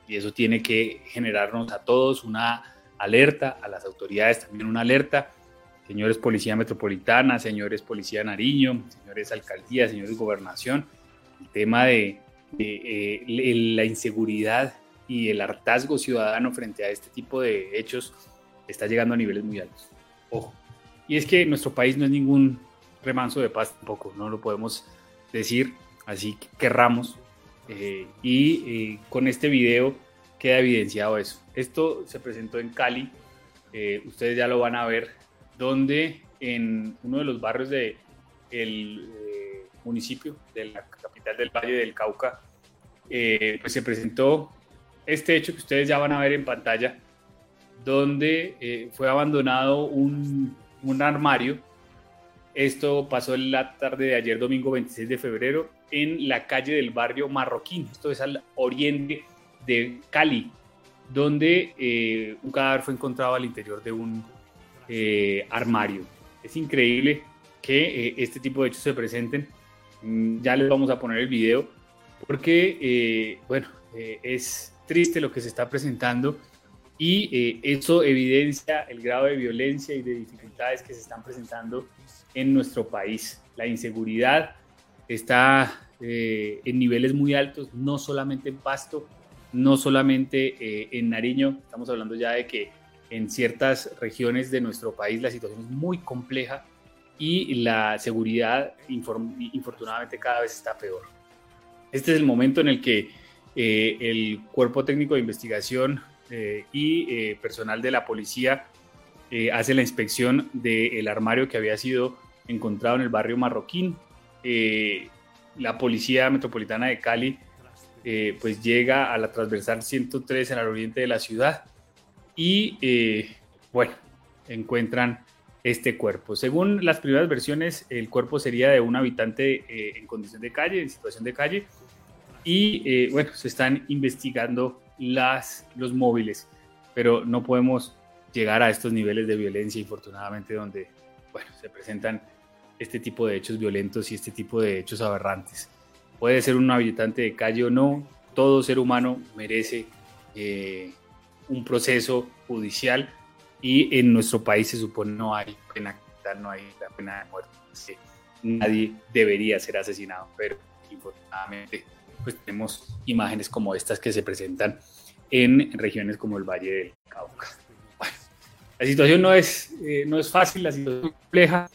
Y 0.08 0.16
eso 0.16 0.34
tiene 0.34 0.62
que 0.62 1.02
generarnos 1.06 1.72
a 1.72 1.80
todos 1.80 2.24
una 2.24 2.76
alerta, 2.98 3.58
a 3.62 3.68
las 3.68 3.86
autoridades 3.86 4.48
también 4.48 4.68
una 4.68 4.82
alerta. 4.82 5.32
Señores 5.88 6.18
Policía 6.18 6.56
Metropolitana, 6.56 7.40
señores 7.40 7.82
Policía 7.82 8.24
Nariño, 8.24 8.84
señores 8.90 9.32
Alcaldía, 9.32 9.90
señores 9.90 10.18
Gobernación, 10.18 10.86
el 11.42 11.50
tema 11.50 11.86
de, 11.86 12.20
eh, 12.58 13.24
la 13.28 13.84
inseguridad 13.84 14.74
y 15.08 15.30
el 15.30 15.42
hartazgo 15.42 15.98
ciudadano 15.98 16.52
frente 16.54 16.86
a 16.86 16.90
este 16.90 17.10
tipo 17.10 17.42
de 17.42 17.78
hechos 17.78 18.14
está 18.68 18.88
llegando 18.88 19.14
a 19.14 19.18
niveles 19.18 19.44
muy 19.44 19.60
altos. 19.60 19.90
Ojo. 20.30 20.54
Y 21.08 21.18
es 21.18 21.26
que 21.26 21.46
nuestro 21.46 21.74
país 21.74 21.98
no 21.98 22.06
es 22.06 22.12
ningún 22.12 22.60
remanso 23.04 23.42
de 23.42 23.50
paz 23.50 23.74
tampoco, 23.74 24.14
no 24.16 24.30
lo 24.30 24.40
podemos 24.40 24.86
decir 25.34 25.74
así 26.06 26.36
que 26.36 26.48
querramos. 26.58 27.18
Eh, 27.70 28.08
y 28.22 28.64
eh, 28.94 29.00
con 29.10 29.28
este 29.28 29.48
video 29.48 29.96
queda 30.38 30.60
evidenciado 30.60 31.18
eso. 31.18 31.42
Esto 31.56 32.04
se 32.08 32.20
presentó 32.20 32.60
en 32.60 32.70
Cali, 32.70 33.10
eh, 33.72 34.02
ustedes 34.06 34.38
ya 34.38 34.48
lo 34.48 34.60
van 34.60 34.76
a 34.76 34.86
ver, 34.86 35.12
donde 35.58 36.22
en 36.40 36.98
uno 37.04 37.20
de 37.20 37.24
los 37.24 37.40
barrios 37.40 37.70
del 37.70 37.98
el 38.52 39.10
municipio 39.84 40.36
de 40.54 40.66
la 40.66 40.86
capital 40.86 41.36
del 41.38 41.50
Valle 41.50 41.74
del 41.74 41.94
Cauca, 41.94 42.40
pues 43.10 43.74
se 43.74 43.82
presentó 43.82 44.52
este 45.06 45.36
hecho 45.36 45.54
que 45.54 45.58
ustedes 45.58 45.88
ya 45.88 45.98
van 45.98 46.12
a 46.12 46.20
ver 46.20 46.34
en 46.34 46.46
pantalla, 46.46 47.00
donde 47.84 48.90
fue 48.94 49.10
abandonado 49.10 49.86
un, 49.86 50.56
un 50.84 51.02
armario. 51.02 51.58
Esto 52.54 53.10
pasó 53.10 53.34
en 53.34 53.50
la 53.50 53.76
tarde 53.78 54.06
de 54.06 54.16
ayer, 54.16 54.38
domingo 54.38 54.72
26 54.72 55.10
de 55.10 55.18
febrero, 55.18 55.70
en 55.92 56.28
la 56.28 56.48
calle 56.48 56.74
del 56.74 56.90
barrio 56.90 57.30
Marroquín. 57.30 57.88
Esto 57.92 58.12
es 58.12 58.22
al 58.22 58.44
oriente 58.56 59.24
de 59.66 60.00
Cali, 60.10 60.52
donde 61.14 61.74
eh, 61.78 62.36
un 62.44 62.52
cadáver 62.52 62.82
fue 62.82 62.94
encontrado 62.94 63.36
al 63.36 63.46
interior 63.46 63.84
de 63.84 63.92
un 63.92 64.24
eh, 64.88 65.46
armario. 65.50 66.02
Es 66.44 66.56
increíble 66.56 67.24
que 67.62 68.08
eh, 68.08 68.14
este 68.18 68.40
tipo 68.40 68.64
de 68.64 68.70
hechos 68.70 68.82
se 68.82 68.94
presenten. 68.94 69.48
Mm, 70.02 70.42
ya 70.42 70.56
les 70.56 70.68
vamos 70.68 70.90
a 70.90 71.00
poner 71.00 71.20
el 71.20 71.28
video 71.28 71.68
porque, 72.28 73.38
bueno, 73.50 73.68
es 73.94 74.74
triste 74.88 75.20
lo 75.20 75.30
que 75.30 75.42
se 75.42 75.50
está 75.50 75.70
presentando 75.70 76.38
y 76.98 77.60
eso 77.64 78.02
evidencia 78.02 78.84
el 78.84 79.02
grado 79.02 79.26
de 79.26 79.36
violencia 79.36 79.94
y 79.94 80.02
de 80.02 80.16
dificultades 80.16 80.82
que 80.82 80.94
se 80.94 81.02
están 81.02 81.22
presentando 81.22 81.86
en 82.34 82.54
nuestro 82.54 82.88
país. 82.88 83.42
La 83.58 83.68
inseguridad 83.68 84.56
está 85.08 85.80
en 86.00 86.80
niveles 86.80 87.14
muy 87.14 87.34
altos, 87.34 87.74
no 87.74 87.98
solamente 87.98 88.50
en 88.50 88.58
Pasto, 88.58 89.08
no 89.54 89.78
solamente 89.78 90.56
eh, 90.60 90.90
en 90.92 91.12
Nariño, 91.12 91.60
estamos 91.64 91.90
hablando 91.90 92.16
ya 92.16 92.32
de 92.32 92.48
que 92.48 92.72
en 93.10 93.30
ciertas 93.30 93.92
regiones 94.02 94.50
de 94.50 94.60
nuestro 94.60 94.94
país 94.94 95.22
la 95.22 95.30
situación 95.30 95.62
es 95.62 95.70
muy 95.70 96.00
compleja 96.00 96.66
y 97.20 97.54
la 97.56 98.00
seguridad 98.00 98.74
infortunadamente 98.90 100.18
cada 100.18 100.42
vez 100.42 100.54
está 100.54 100.76
peor. 100.76 101.04
Este 101.92 102.12
es 102.12 102.18
el 102.18 102.26
momento 102.26 102.60
en 102.60 102.70
el 102.70 102.82
que 102.82 103.12
eh, 103.56 103.98
el 104.00 104.42
cuerpo 104.52 104.84
técnico 104.84 105.14
de 105.14 105.20
investigación 105.20 106.02
eh, 106.32 106.66
y 106.74 107.36
personal 107.36 107.82
de 107.84 107.92
la 107.92 108.04
policía 108.06 108.66
hace 109.52 109.74
la 109.74 109.82
inspección 109.82 110.48
del 110.54 111.08
armario 111.08 111.48
que 111.48 111.58
había 111.58 111.76
sido 111.76 112.16
encontrado 112.48 112.98
en 112.98 113.02
el 113.02 113.10
barrio 113.10 113.36
Marroquín. 113.36 113.96
La 114.44 115.78
Policía 115.78 116.30
Metropolitana 116.30 116.88
de 116.88 117.00
Cali 117.00 117.40
eh, 118.06 118.38
pues 118.42 118.62
llega 118.62 119.14
a 119.14 119.18
la 119.18 119.32
transversal 119.32 119.82
103 119.82 120.52
en 120.52 120.60
el 120.60 120.68
oriente 120.68 121.00
de 121.00 121.08
la 121.08 121.20
ciudad 121.20 121.64
y 122.36 122.78
eh, 122.82 123.38
bueno, 123.72 123.94
encuentran 124.50 125.24
este 125.64 125.96
cuerpo. 125.98 126.36
Según 126.36 126.84
las 126.84 127.00
primeras 127.00 127.30
versiones, 127.30 127.86
el 127.90 128.10
cuerpo 128.10 128.40
sería 128.40 128.72
de 128.72 128.82
un 128.82 128.98
habitante 128.98 129.64
eh, 129.70 129.94
en 129.98 130.06
condición 130.06 130.42
de 130.42 130.52
calle, 130.52 130.82
en 130.82 130.90
situación 130.90 131.24
de 131.24 131.34
calle, 131.34 131.66
y 132.44 133.10
bueno, 133.12 133.30
se 133.34 133.48
están 133.48 133.86
investigando 133.88 134.82
las, 135.00 135.66
los 135.78 135.94
móviles, 135.94 136.50
pero 136.94 137.24
no 137.24 137.42
podemos 137.42 137.96
llegar 138.34 138.62
a 138.62 138.70
estos 138.70 138.92
niveles 138.92 139.28
de 139.28 139.38
violencia, 139.38 139.80
infortunadamente, 139.80 140.54
donde 140.54 140.90
bueno, 141.32 141.50
se 141.62 141.70
presentan 141.70 142.22
este 142.84 143.00
tipo 143.00 143.28
de 143.28 143.38
hechos 143.38 143.58
violentos 143.58 144.12
y 144.12 144.16
este 144.16 144.32
tipo 144.32 144.62
de 144.62 144.80
hechos 144.80 145.02
aberrantes 145.02 145.70
puede 146.24 146.42
ser 146.42 146.56
un 146.56 146.72
habitante 146.72 147.22
de 147.22 147.36
calle 147.36 147.66
o 147.66 147.70
no, 147.70 148.08
todo 148.34 148.64
ser 148.64 148.80
humano 148.80 149.22
merece 149.36 149.88
eh, 150.36 150.94
un 151.50 151.66
proceso 151.66 152.30
judicial 152.48 153.14
y 153.62 154.00
en 154.00 154.14
nuestro 154.14 154.42
país 154.42 154.70
se 154.70 154.78
supone 154.78 155.12
no 155.12 155.36
hay 155.36 155.58
pena 155.74 155.94
capital, 155.94 156.42
no 156.42 156.50
hay 156.50 156.62
la 156.80 156.88
pena 156.96 157.24
de 157.26 157.30
muerte. 157.30 157.50
nadie 158.42 158.94
debería 159.14 159.60
ser 159.60 159.76
asesinado, 159.76 160.30
pero 160.38 160.58
infortunadamente 160.90 161.84
pues 162.24 162.38
tenemos 162.38 162.96
imágenes 163.06 163.50
como 163.50 163.76
estas 163.76 164.00
que 164.00 164.14
se 164.14 164.24
presentan 164.24 164.80
en 165.30 165.74
regiones 165.74 166.16
como 166.16 166.38
el 166.38 166.46
Valle 166.46 166.72
del 166.72 166.94
Cauca. 167.10 167.48
Bueno, 167.98 168.14
la 168.80 168.86
situación 168.86 169.22
no 169.22 169.34
es, 169.34 169.74
eh, 169.82 170.06
no 170.08 170.18
es 170.18 170.32
fácil, 170.32 170.64
la 170.64 170.72
situación 170.72 171.06
es 171.06 171.12
compleja 171.12 171.70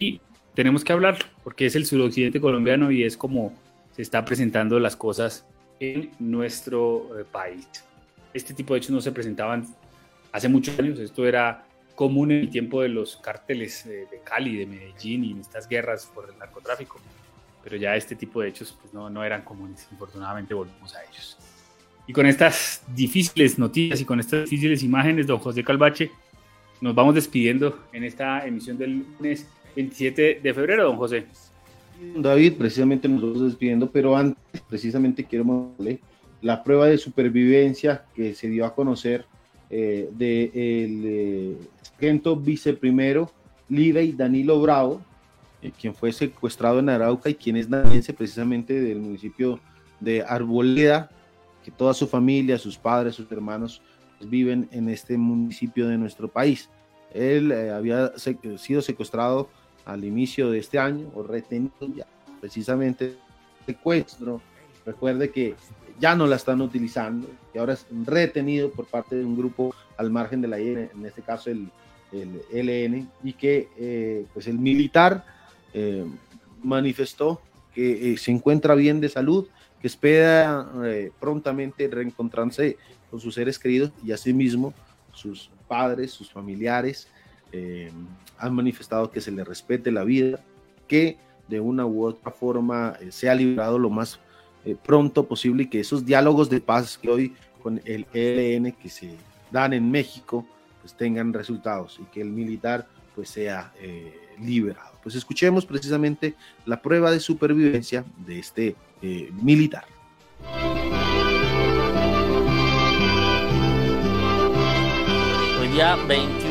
y 0.00 0.20
tenemos 0.54 0.84
que 0.84 0.92
hablar 0.92 1.18
porque 1.44 1.66
es 1.66 1.76
el 1.76 1.86
suroccidente 1.86 2.40
colombiano 2.40 2.90
y 2.90 3.04
es 3.04 3.16
como 3.16 3.52
se 3.94 4.02
está 4.02 4.24
presentando 4.24 4.78
las 4.78 4.96
cosas 4.96 5.46
en 5.80 6.10
nuestro 6.18 7.18
eh, 7.18 7.24
país. 7.30 7.66
Este 8.32 8.54
tipo 8.54 8.74
de 8.74 8.78
hechos 8.78 8.90
no 8.90 9.00
se 9.00 9.12
presentaban 9.12 9.66
hace 10.32 10.48
muchos 10.48 10.78
años, 10.78 10.98
esto 10.98 11.26
era 11.26 11.64
común 11.94 12.32
en 12.32 12.40
el 12.40 12.50
tiempo 12.50 12.80
de 12.80 12.88
los 12.88 13.16
cárteles 13.16 13.84
de 13.84 14.20
Cali, 14.24 14.56
de 14.56 14.66
Medellín 14.66 15.24
y 15.24 15.32
en 15.32 15.40
estas 15.40 15.68
guerras 15.68 16.10
por 16.12 16.30
el 16.30 16.38
narcotráfico, 16.38 16.98
pero 17.62 17.76
ya 17.76 17.94
este 17.96 18.16
tipo 18.16 18.40
de 18.40 18.48
hechos 18.48 18.76
pues, 18.80 18.94
no, 18.94 19.10
no 19.10 19.22
eran 19.22 19.42
comunes, 19.42 19.86
infortunadamente 19.92 20.54
volvemos 20.54 20.94
a 20.94 21.04
ellos. 21.04 21.36
Y 22.06 22.12
con 22.12 22.26
estas 22.26 22.82
difíciles 22.88 23.58
noticias 23.58 24.00
y 24.00 24.04
con 24.04 24.18
estas 24.20 24.44
difíciles 24.44 24.82
imágenes, 24.82 25.26
don 25.26 25.38
José 25.38 25.62
Calvache, 25.62 26.10
nos 26.80 26.94
vamos 26.94 27.14
despidiendo 27.14 27.78
en 27.92 28.04
esta 28.04 28.44
emisión 28.44 28.76
del 28.78 29.04
lunes 29.18 29.46
27 29.74 30.40
de 30.42 30.54
febrero, 30.54 30.84
don 30.84 30.96
José. 30.96 31.26
David, 32.16 32.54
precisamente 32.54 33.08
nos 33.08 33.22
vamos 33.22 33.42
despidiendo, 33.42 33.90
pero 33.90 34.16
antes, 34.16 34.60
precisamente 34.68 35.24
quiero 35.24 35.44
mostrarle 35.44 36.00
la 36.40 36.64
prueba 36.64 36.86
de 36.86 36.98
supervivencia 36.98 38.04
que 38.14 38.34
se 38.34 38.48
dio 38.48 38.66
a 38.66 38.74
conocer 38.74 39.24
eh, 39.70 40.08
del 40.12 41.02
de 41.02 41.58
eh, 42.00 42.36
viceprimero 42.38 43.30
Lidey 43.68 44.12
Danilo 44.12 44.60
Bravo, 44.60 45.00
eh, 45.62 45.70
quien 45.80 45.94
fue 45.94 46.12
secuestrado 46.12 46.80
en 46.80 46.88
Arauca 46.88 47.30
y 47.30 47.34
quien 47.34 47.56
es 47.56 47.68
nariñense 47.68 48.12
precisamente 48.12 48.80
del 48.80 48.98
municipio 48.98 49.60
de 50.00 50.22
Arboleda, 50.22 51.10
que 51.64 51.70
toda 51.70 51.94
su 51.94 52.08
familia, 52.08 52.58
sus 52.58 52.76
padres, 52.76 53.14
sus 53.14 53.30
hermanos 53.30 53.80
pues, 54.18 54.28
viven 54.28 54.68
en 54.72 54.88
este 54.88 55.16
municipio 55.16 55.88
de 55.88 55.96
nuestro 55.96 56.28
país. 56.28 56.68
Él 57.14 57.52
eh, 57.52 57.70
había 57.70 58.12
sido 58.56 58.82
secuestrado 58.82 59.48
al 59.84 60.04
inicio 60.04 60.50
de 60.50 60.58
este 60.58 60.78
año 60.78 61.10
o 61.14 61.22
retenido 61.22 61.72
ya 61.94 62.06
precisamente 62.40 63.16
secuestro. 63.66 64.40
Recuerde 64.84 65.30
que 65.30 65.54
ya 66.00 66.14
no 66.14 66.26
la 66.26 66.36
están 66.36 66.60
utilizando 66.60 67.28
y 67.54 67.58
ahora 67.58 67.74
es 67.74 67.86
retenido 68.04 68.70
por 68.70 68.86
parte 68.86 69.16
de 69.16 69.24
un 69.24 69.36
grupo 69.36 69.74
al 69.96 70.10
margen 70.10 70.40
de 70.40 70.48
la 70.48 70.58
IN, 70.60 70.90
en 70.94 71.06
este 71.06 71.22
caso 71.22 71.50
el, 71.50 71.68
LN, 72.12 73.08
y 73.22 73.32
que 73.32 73.68
eh, 73.78 74.26
pues 74.34 74.46
el 74.46 74.58
militar 74.58 75.24
eh, 75.72 76.04
manifestó 76.62 77.40
que 77.74 78.12
eh, 78.12 78.18
se 78.18 78.30
encuentra 78.30 78.74
bien 78.74 79.00
de 79.00 79.08
salud, 79.08 79.46
que 79.80 79.86
espera 79.86 80.68
prontamente 81.18 81.88
reencontrarse 81.88 82.76
con 83.10 83.18
sus 83.18 83.34
seres 83.34 83.58
queridos 83.58 83.90
y 84.04 84.12
asimismo 84.12 84.72
sus 85.12 85.50
padres, 85.66 86.12
sus 86.12 86.30
familiares, 86.30 87.08
eh, 87.52 87.92
han 88.38 88.54
manifestado 88.54 89.10
que 89.10 89.20
se 89.20 89.30
le 89.30 89.44
respete 89.44 89.92
la 89.92 90.04
vida, 90.04 90.40
que 90.88 91.18
de 91.48 91.60
una 91.60 91.86
u 91.86 92.04
otra 92.04 92.32
forma 92.32 92.94
eh, 93.00 93.12
sea 93.12 93.34
liberado 93.34 93.78
lo 93.78 93.90
más 93.90 94.18
eh, 94.64 94.74
pronto 94.82 95.28
posible 95.28 95.64
y 95.64 95.66
que 95.66 95.80
esos 95.80 96.04
diálogos 96.04 96.48
de 96.48 96.60
paz 96.60 96.98
que 96.98 97.10
hoy 97.10 97.34
con 97.62 97.80
el 97.84 98.06
ELN 98.12 98.72
que 98.72 98.88
se 98.88 99.14
dan 99.50 99.72
en 99.72 99.90
México 99.90 100.46
pues 100.80 100.94
tengan 100.94 101.32
resultados 101.32 102.00
y 102.02 102.04
que 102.06 102.22
el 102.22 102.30
militar 102.30 102.88
pues 103.14 103.28
sea 103.28 103.72
liberado. 104.40 104.98
Pues 105.02 105.14
escuchemos 105.14 105.64
precisamente 105.66 106.34
la 106.64 106.80
prueba 106.80 107.10
de 107.10 107.20
supervivencia 107.20 108.04
de 108.26 108.38
este 108.38 108.74
militar. 109.42 109.84
Hoy 115.60 115.68
día 115.68 115.96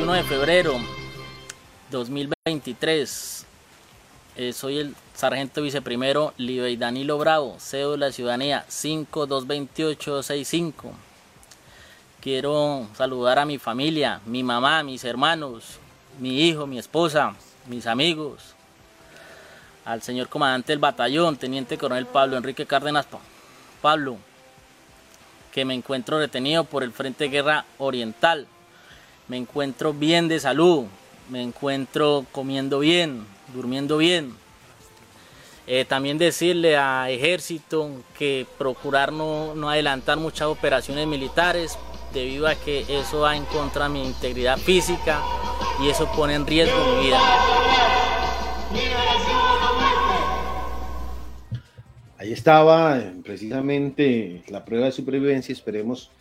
21 0.02 0.14
de 0.14 0.24
febrero 0.24 0.80
2023. 1.92 3.46
Eh, 4.36 4.52
soy 4.52 4.80
el 4.80 4.96
sargento 5.14 5.62
viceprimero 5.62 6.34
Libey 6.38 6.76
Danilo 6.76 7.20
Bravo, 7.20 7.58
cédula 7.60 8.08
de 8.08 8.12
ciudadanía 8.12 8.66
522865. 8.68 10.92
Quiero 12.20 12.88
saludar 12.96 13.38
a 13.38 13.46
mi 13.46 13.60
familia, 13.60 14.22
mi 14.26 14.42
mamá, 14.42 14.82
mis 14.82 15.04
hermanos, 15.04 15.78
mi 16.18 16.48
hijo, 16.48 16.66
mi 16.66 16.80
esposa, 16.80 17.36
mis 17.68 17.86
amigos, 17.86 18.56
al 19.86 20.02
señor 20.02 20.30
comandante 20.30 20.74
del 20.74 20.80
batallón, 20.80 21.38
teniente 21.38 21.78
coronel 21.78 22.08
Pablo 22.08 22.38
Enrique 22.38 22.66
Cárdenas. 22.66 23.06
Pablo, 23.84 24.18
que 25.52 25.64
me 25.64 25.76
encuentro 25.76 26.18
detenido 26.18 26.64
por 26.64 26.82
el 26.82 26.92
Frente 26.92 27.26
Guerra 27.26 27.66
Oriental. 27.78 28.48
Me 29.32 29.38
encuentro 29.38 29.94
bien 29.94 30.28
de 30.28 30.42
salud, 30.42 30.88
me 31.30 31.42
encuentro 31.42 32.26
comiendo 32.34 32.80
bien, 32.80 33.26
durmiendo 33.56 33.98
bien. 33.98 34.34
Eh, 35.68 35.86
también 35.86 36.18
decirle 36.18 36.76
a 36.76 37.10
ejército 37.10 37.92
que 38.20 38.46
procurar 38.58 39.14
no, 39.14 39.56
no 39.56 39.70
adelantar 39.70 40.18
muchas 40.18 40.50
operaciones 40.50 41.08
militares 41.08 41.80
debido 42.14 42.46
a 42.46 42.56
que 42.56 42.82
eso 42.90 43.22
va 43.22 43.38
en 43.38 43.46
contra 43.46 43.86
de 43.86 43.92
mi 43.92 44.04
integridad 44.04 44.58
física 44.58 45.22
y 45.82 45.88
eso 45.88 46.12
pone 46.12 46.34
en 46.34 46.46
riesgo 46.46 46.76
mi 46.98 47.06
vida. 47.06 47.20
Ahí 52.18 52.34
estaba 52.34 53.00
eh, 53.00 53.14
precisamente 53.24 54.44
la 54.50 54.66
prueba 54.66 54.88
de 54.88 54.92
supervivencia. 54.92 55.54
Esperemos 55.54 56.12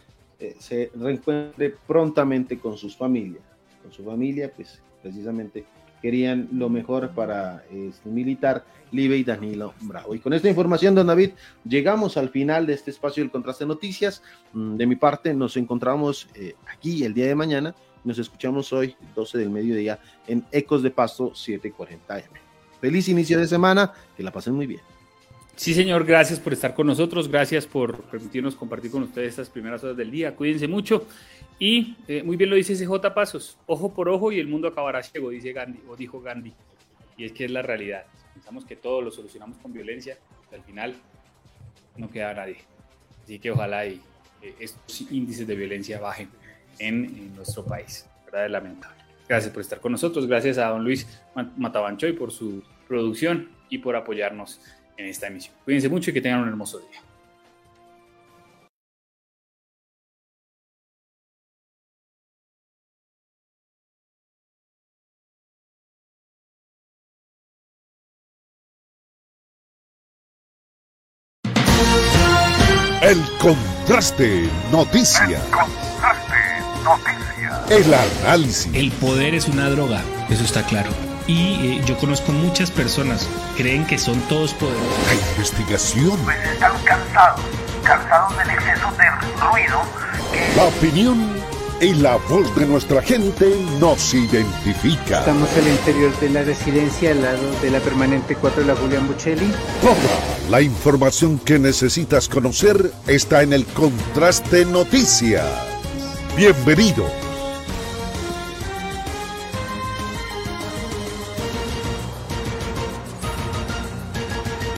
eh, 0.41 0.57
se 0.59 0.91
reencuentre 0.95 1.75
prontamente 1.87 2.59
con 2.59 2.77
sus 2.77 2.97
familias. 2.97 3.43
Con 3.83 3.93
su 3.93 4.05
familia, 4.05 4.51
pues 4.55 4.81
precisamente 5.03 5.65
querían 6.01 6.49
lo 6.53 6.69
mejor 6.69 7.11
para 7.11 7.63
este 7.71 8.09
militar 8.09 8.65
Libe 8.91 9.17
y 9.19 9.25
Danilo 9.25 9.75
Bravo. 9.83 10.15
Y 10.15 10.19
con 10.19 10.33
esta 10.33 10.49
información, 10.49 10.95
don 10.95 11.07
David, 11.07 11.33
llegamos 11.65 12.17
al 12.17 12.31
final 12.31 12.67
de 12.67 12.73
este 12.73 12.91
espacio 12.91 13.23
del 13.23 13.31
Contraste 13.31 13.67
Noticias. 13.67 14.23
Mm, 14.53 14.77
de 14.77 14.87
mi 14.87 14.97
parte, 14.97 15.35
nos 15.35 15.57
encontramos 15.57 16.29
eh, 16.35 16.55
aquí 16.67 17.05
el 17.05 17.15
día 17.15 17.27
de 17.27 17.35
mañana. 17.35 17.75
Nos 18.03 18.19
escuchamos 18.19 18.73
hoy, 18.73 18.97
12 19.15 19.39
del 19.39 19.51
mediodía, 19.51 20.01
en 20.27 20.45
Ecos 20.53 20.83
de 20.83 20.91
Pasto 20.91 21.35
740 21.35 22.15
AM. 22.15 22.41
Feliz 22.81 23.09
inicio 23.09 23.39
de 23.39 23.47
semana, 23.47 23.93
que 24.17 24.23
la 24.23 24.33
pasen 24.33 24.55
muy 24.55 24.67
bien. 24.67 24.81
Sí, 25.61 25.75
señor, 25.75 26.07
gracias 26.07 26.41
por 26.41 26.55
estar 26.55 26.73
con 26.73 26.87
nosotros, 26.87 27.29
gracias 27.29 27.67
por 27.67 28.01
permitirnos 28.05 28.55
compartir 28.55 28.91
con 28.91 29.03
ustedes 29.03 29.29
estas 29.29 29.51
primeras 29.51 29.85
horas 29.85 29.95
del 29.95 30.11
día. 30.11 30.35
Cuídense 30.35 30.67
mucho 30.67 31.07
y 31.59 31.99
eh, 32.09 32.23
muy 32.23 32.39
bien 32.39 32.49
lo 32.49 32.57
dice 32.57 32.75
CJ 32.75 33.13
Pasos, 33.15 33.59
ojo 33.67 33.93
por 33.93 34.09
ojo 34.09 34.33
y 34.33 34.41
el 34.41 34.49
mundo 34.49 34.69
acabará 34.69 35.03
ciego, 35.03 35.29
dice 35.29 35.53
Gandhi, 35.53 35.83
o 35.87 35.97
dijo 35.97 36.23
Gandhi. 36.23 36.55
Y 37.19 37.27
es 37.27 37.33
que 37.33 37.45
es 37.45 37.51
la 37.51 37.61
realidad. 37.61 38.07
Pensamos 38.33 38.65
que 38.65 38.75
todo 38.75 39.03
lo 39.03 39.11
solucionamos 39.11 39.59
con 39.59 39.71
violencia, 39.71 40.17
al 40.51 40.63
final 40.63 40.95
no 41.99 42.11
queda 42.11 42.33
nadie. 42.33 42.57
Así 43.23 43.39
que 43.39 43.51
ojalá 43.51 43.85
y, 43.85 44.01
eh, 44.41 44.55
estos 44.61 45.13
índices 45.13 45.47
de 45.47 45.57
violencia 45.57 46.01
bajen 46.01 46.31
en, 46.79 47.05
en 47.05 47.37
nuestro 47.37 47.67
país. 47.67 48.07
¿verdad? 48.25 48.47
Es 48.47 48.51
lamentable. 48.51 48.97
Gracias 49.29 49.53
por 49.53 49.61
estar 49.61 49.79
con 49.79 49.93
nosotros, 49.93 50.27
gracias 50.27 50.57
a 50.57 50.69
don 50.69 50.83
Luis 50.83 51.07
Matabanchoy 51.59 52.15
por 52.15 52.33
su 52.33 52.63
producción 52.89 53.51
y 53.69 53.77
por 53.77 53.95
apoyarnos 53.95 54.59
en 55.01 55.07
esta 55.07 55.27
emisión. 55.27 55.55
Cuídense 55.65 55.89
mucho 55.89 56.11
y 56.11 56.15
que 56.15 56.21
tengan 56.21 56.41
un 56.41 56.49
hermoso 56.49 56.79
día. 56.79 57.01
El 73.03 73.19
contraste 73.41 74.49
noticia. 74.71 75.25
El 75.25 75.51
contraste 75.51 76.37
noticia. 76.85 77.31
El 77.71 77.95
análisis. 77.95 78.75
El 78.75 78.93
poder 78.93 79.35
es 79.35 79.49
una 79.49 79.71
droga, 79.71 80.03
eso 80.29 80.45
está 80.45 80.63
claro. 80.65 81.10
Y 81.31 81.79
eh, 81.79 81.83
yo 81.87 81.97
conozco 81.97 82.33
muchas 82.33 82.73
personas 82.73 83.29
que 83.57 83.63
creen 83.63 83.87
que 83.87 83.99
son 83.99 84.21
todos 84.23 84.53
poderosos. 84.55 85.07
La 85.07 85.15
investigación. 85.15 86.19
Pues 86.25 86.39
están 86.45 86.73
cansados, 86.83 87.41
cansados 87.85 88.37
del 88.37 88.51
exceso 88.51 88.91
de 88.99 89.09
ruido 89.41 89.81
que... 90.33 90.57
La 90.57 90.65
opinión 90.65 91.41
y 91.81 91.95
la 91.95 92.17
voz 92.17 92.53
de 92.57 92.67
nuestra 92.67 93.01
gente 93.01 93.49
nos 93.79 94.13
identifica. 94.13 95.21
Estamos 95.21 95.49
al 95.57 95.69
interior 95.69 96.19
de 96.19 96.31
la 96.31 96.43
residencia 96.43 97.13
al 97.13 97.23
lado 97.23 97.61
de 97.63 97.71
la 97.71 97.79
permanente 97.79 98.35
4 98.35 98.63
de 98.63 98.67
la 98.67 98.75
Julián 98.75 99.07
Buccelli. 99.07 99.53
Toda 99.81 99.95
la 100.51 100.61
información 100.61 101.39
que 101.39 101.61
necesitas 101.61 102.29
conocer 102.29 102.93
está 103.07 103.43
en 103.43 103.53
el 103.53 103.67
Contraste 103.67 104.65
Noticias. 104.65 105.47
Bienvenidos. 106.37 107.30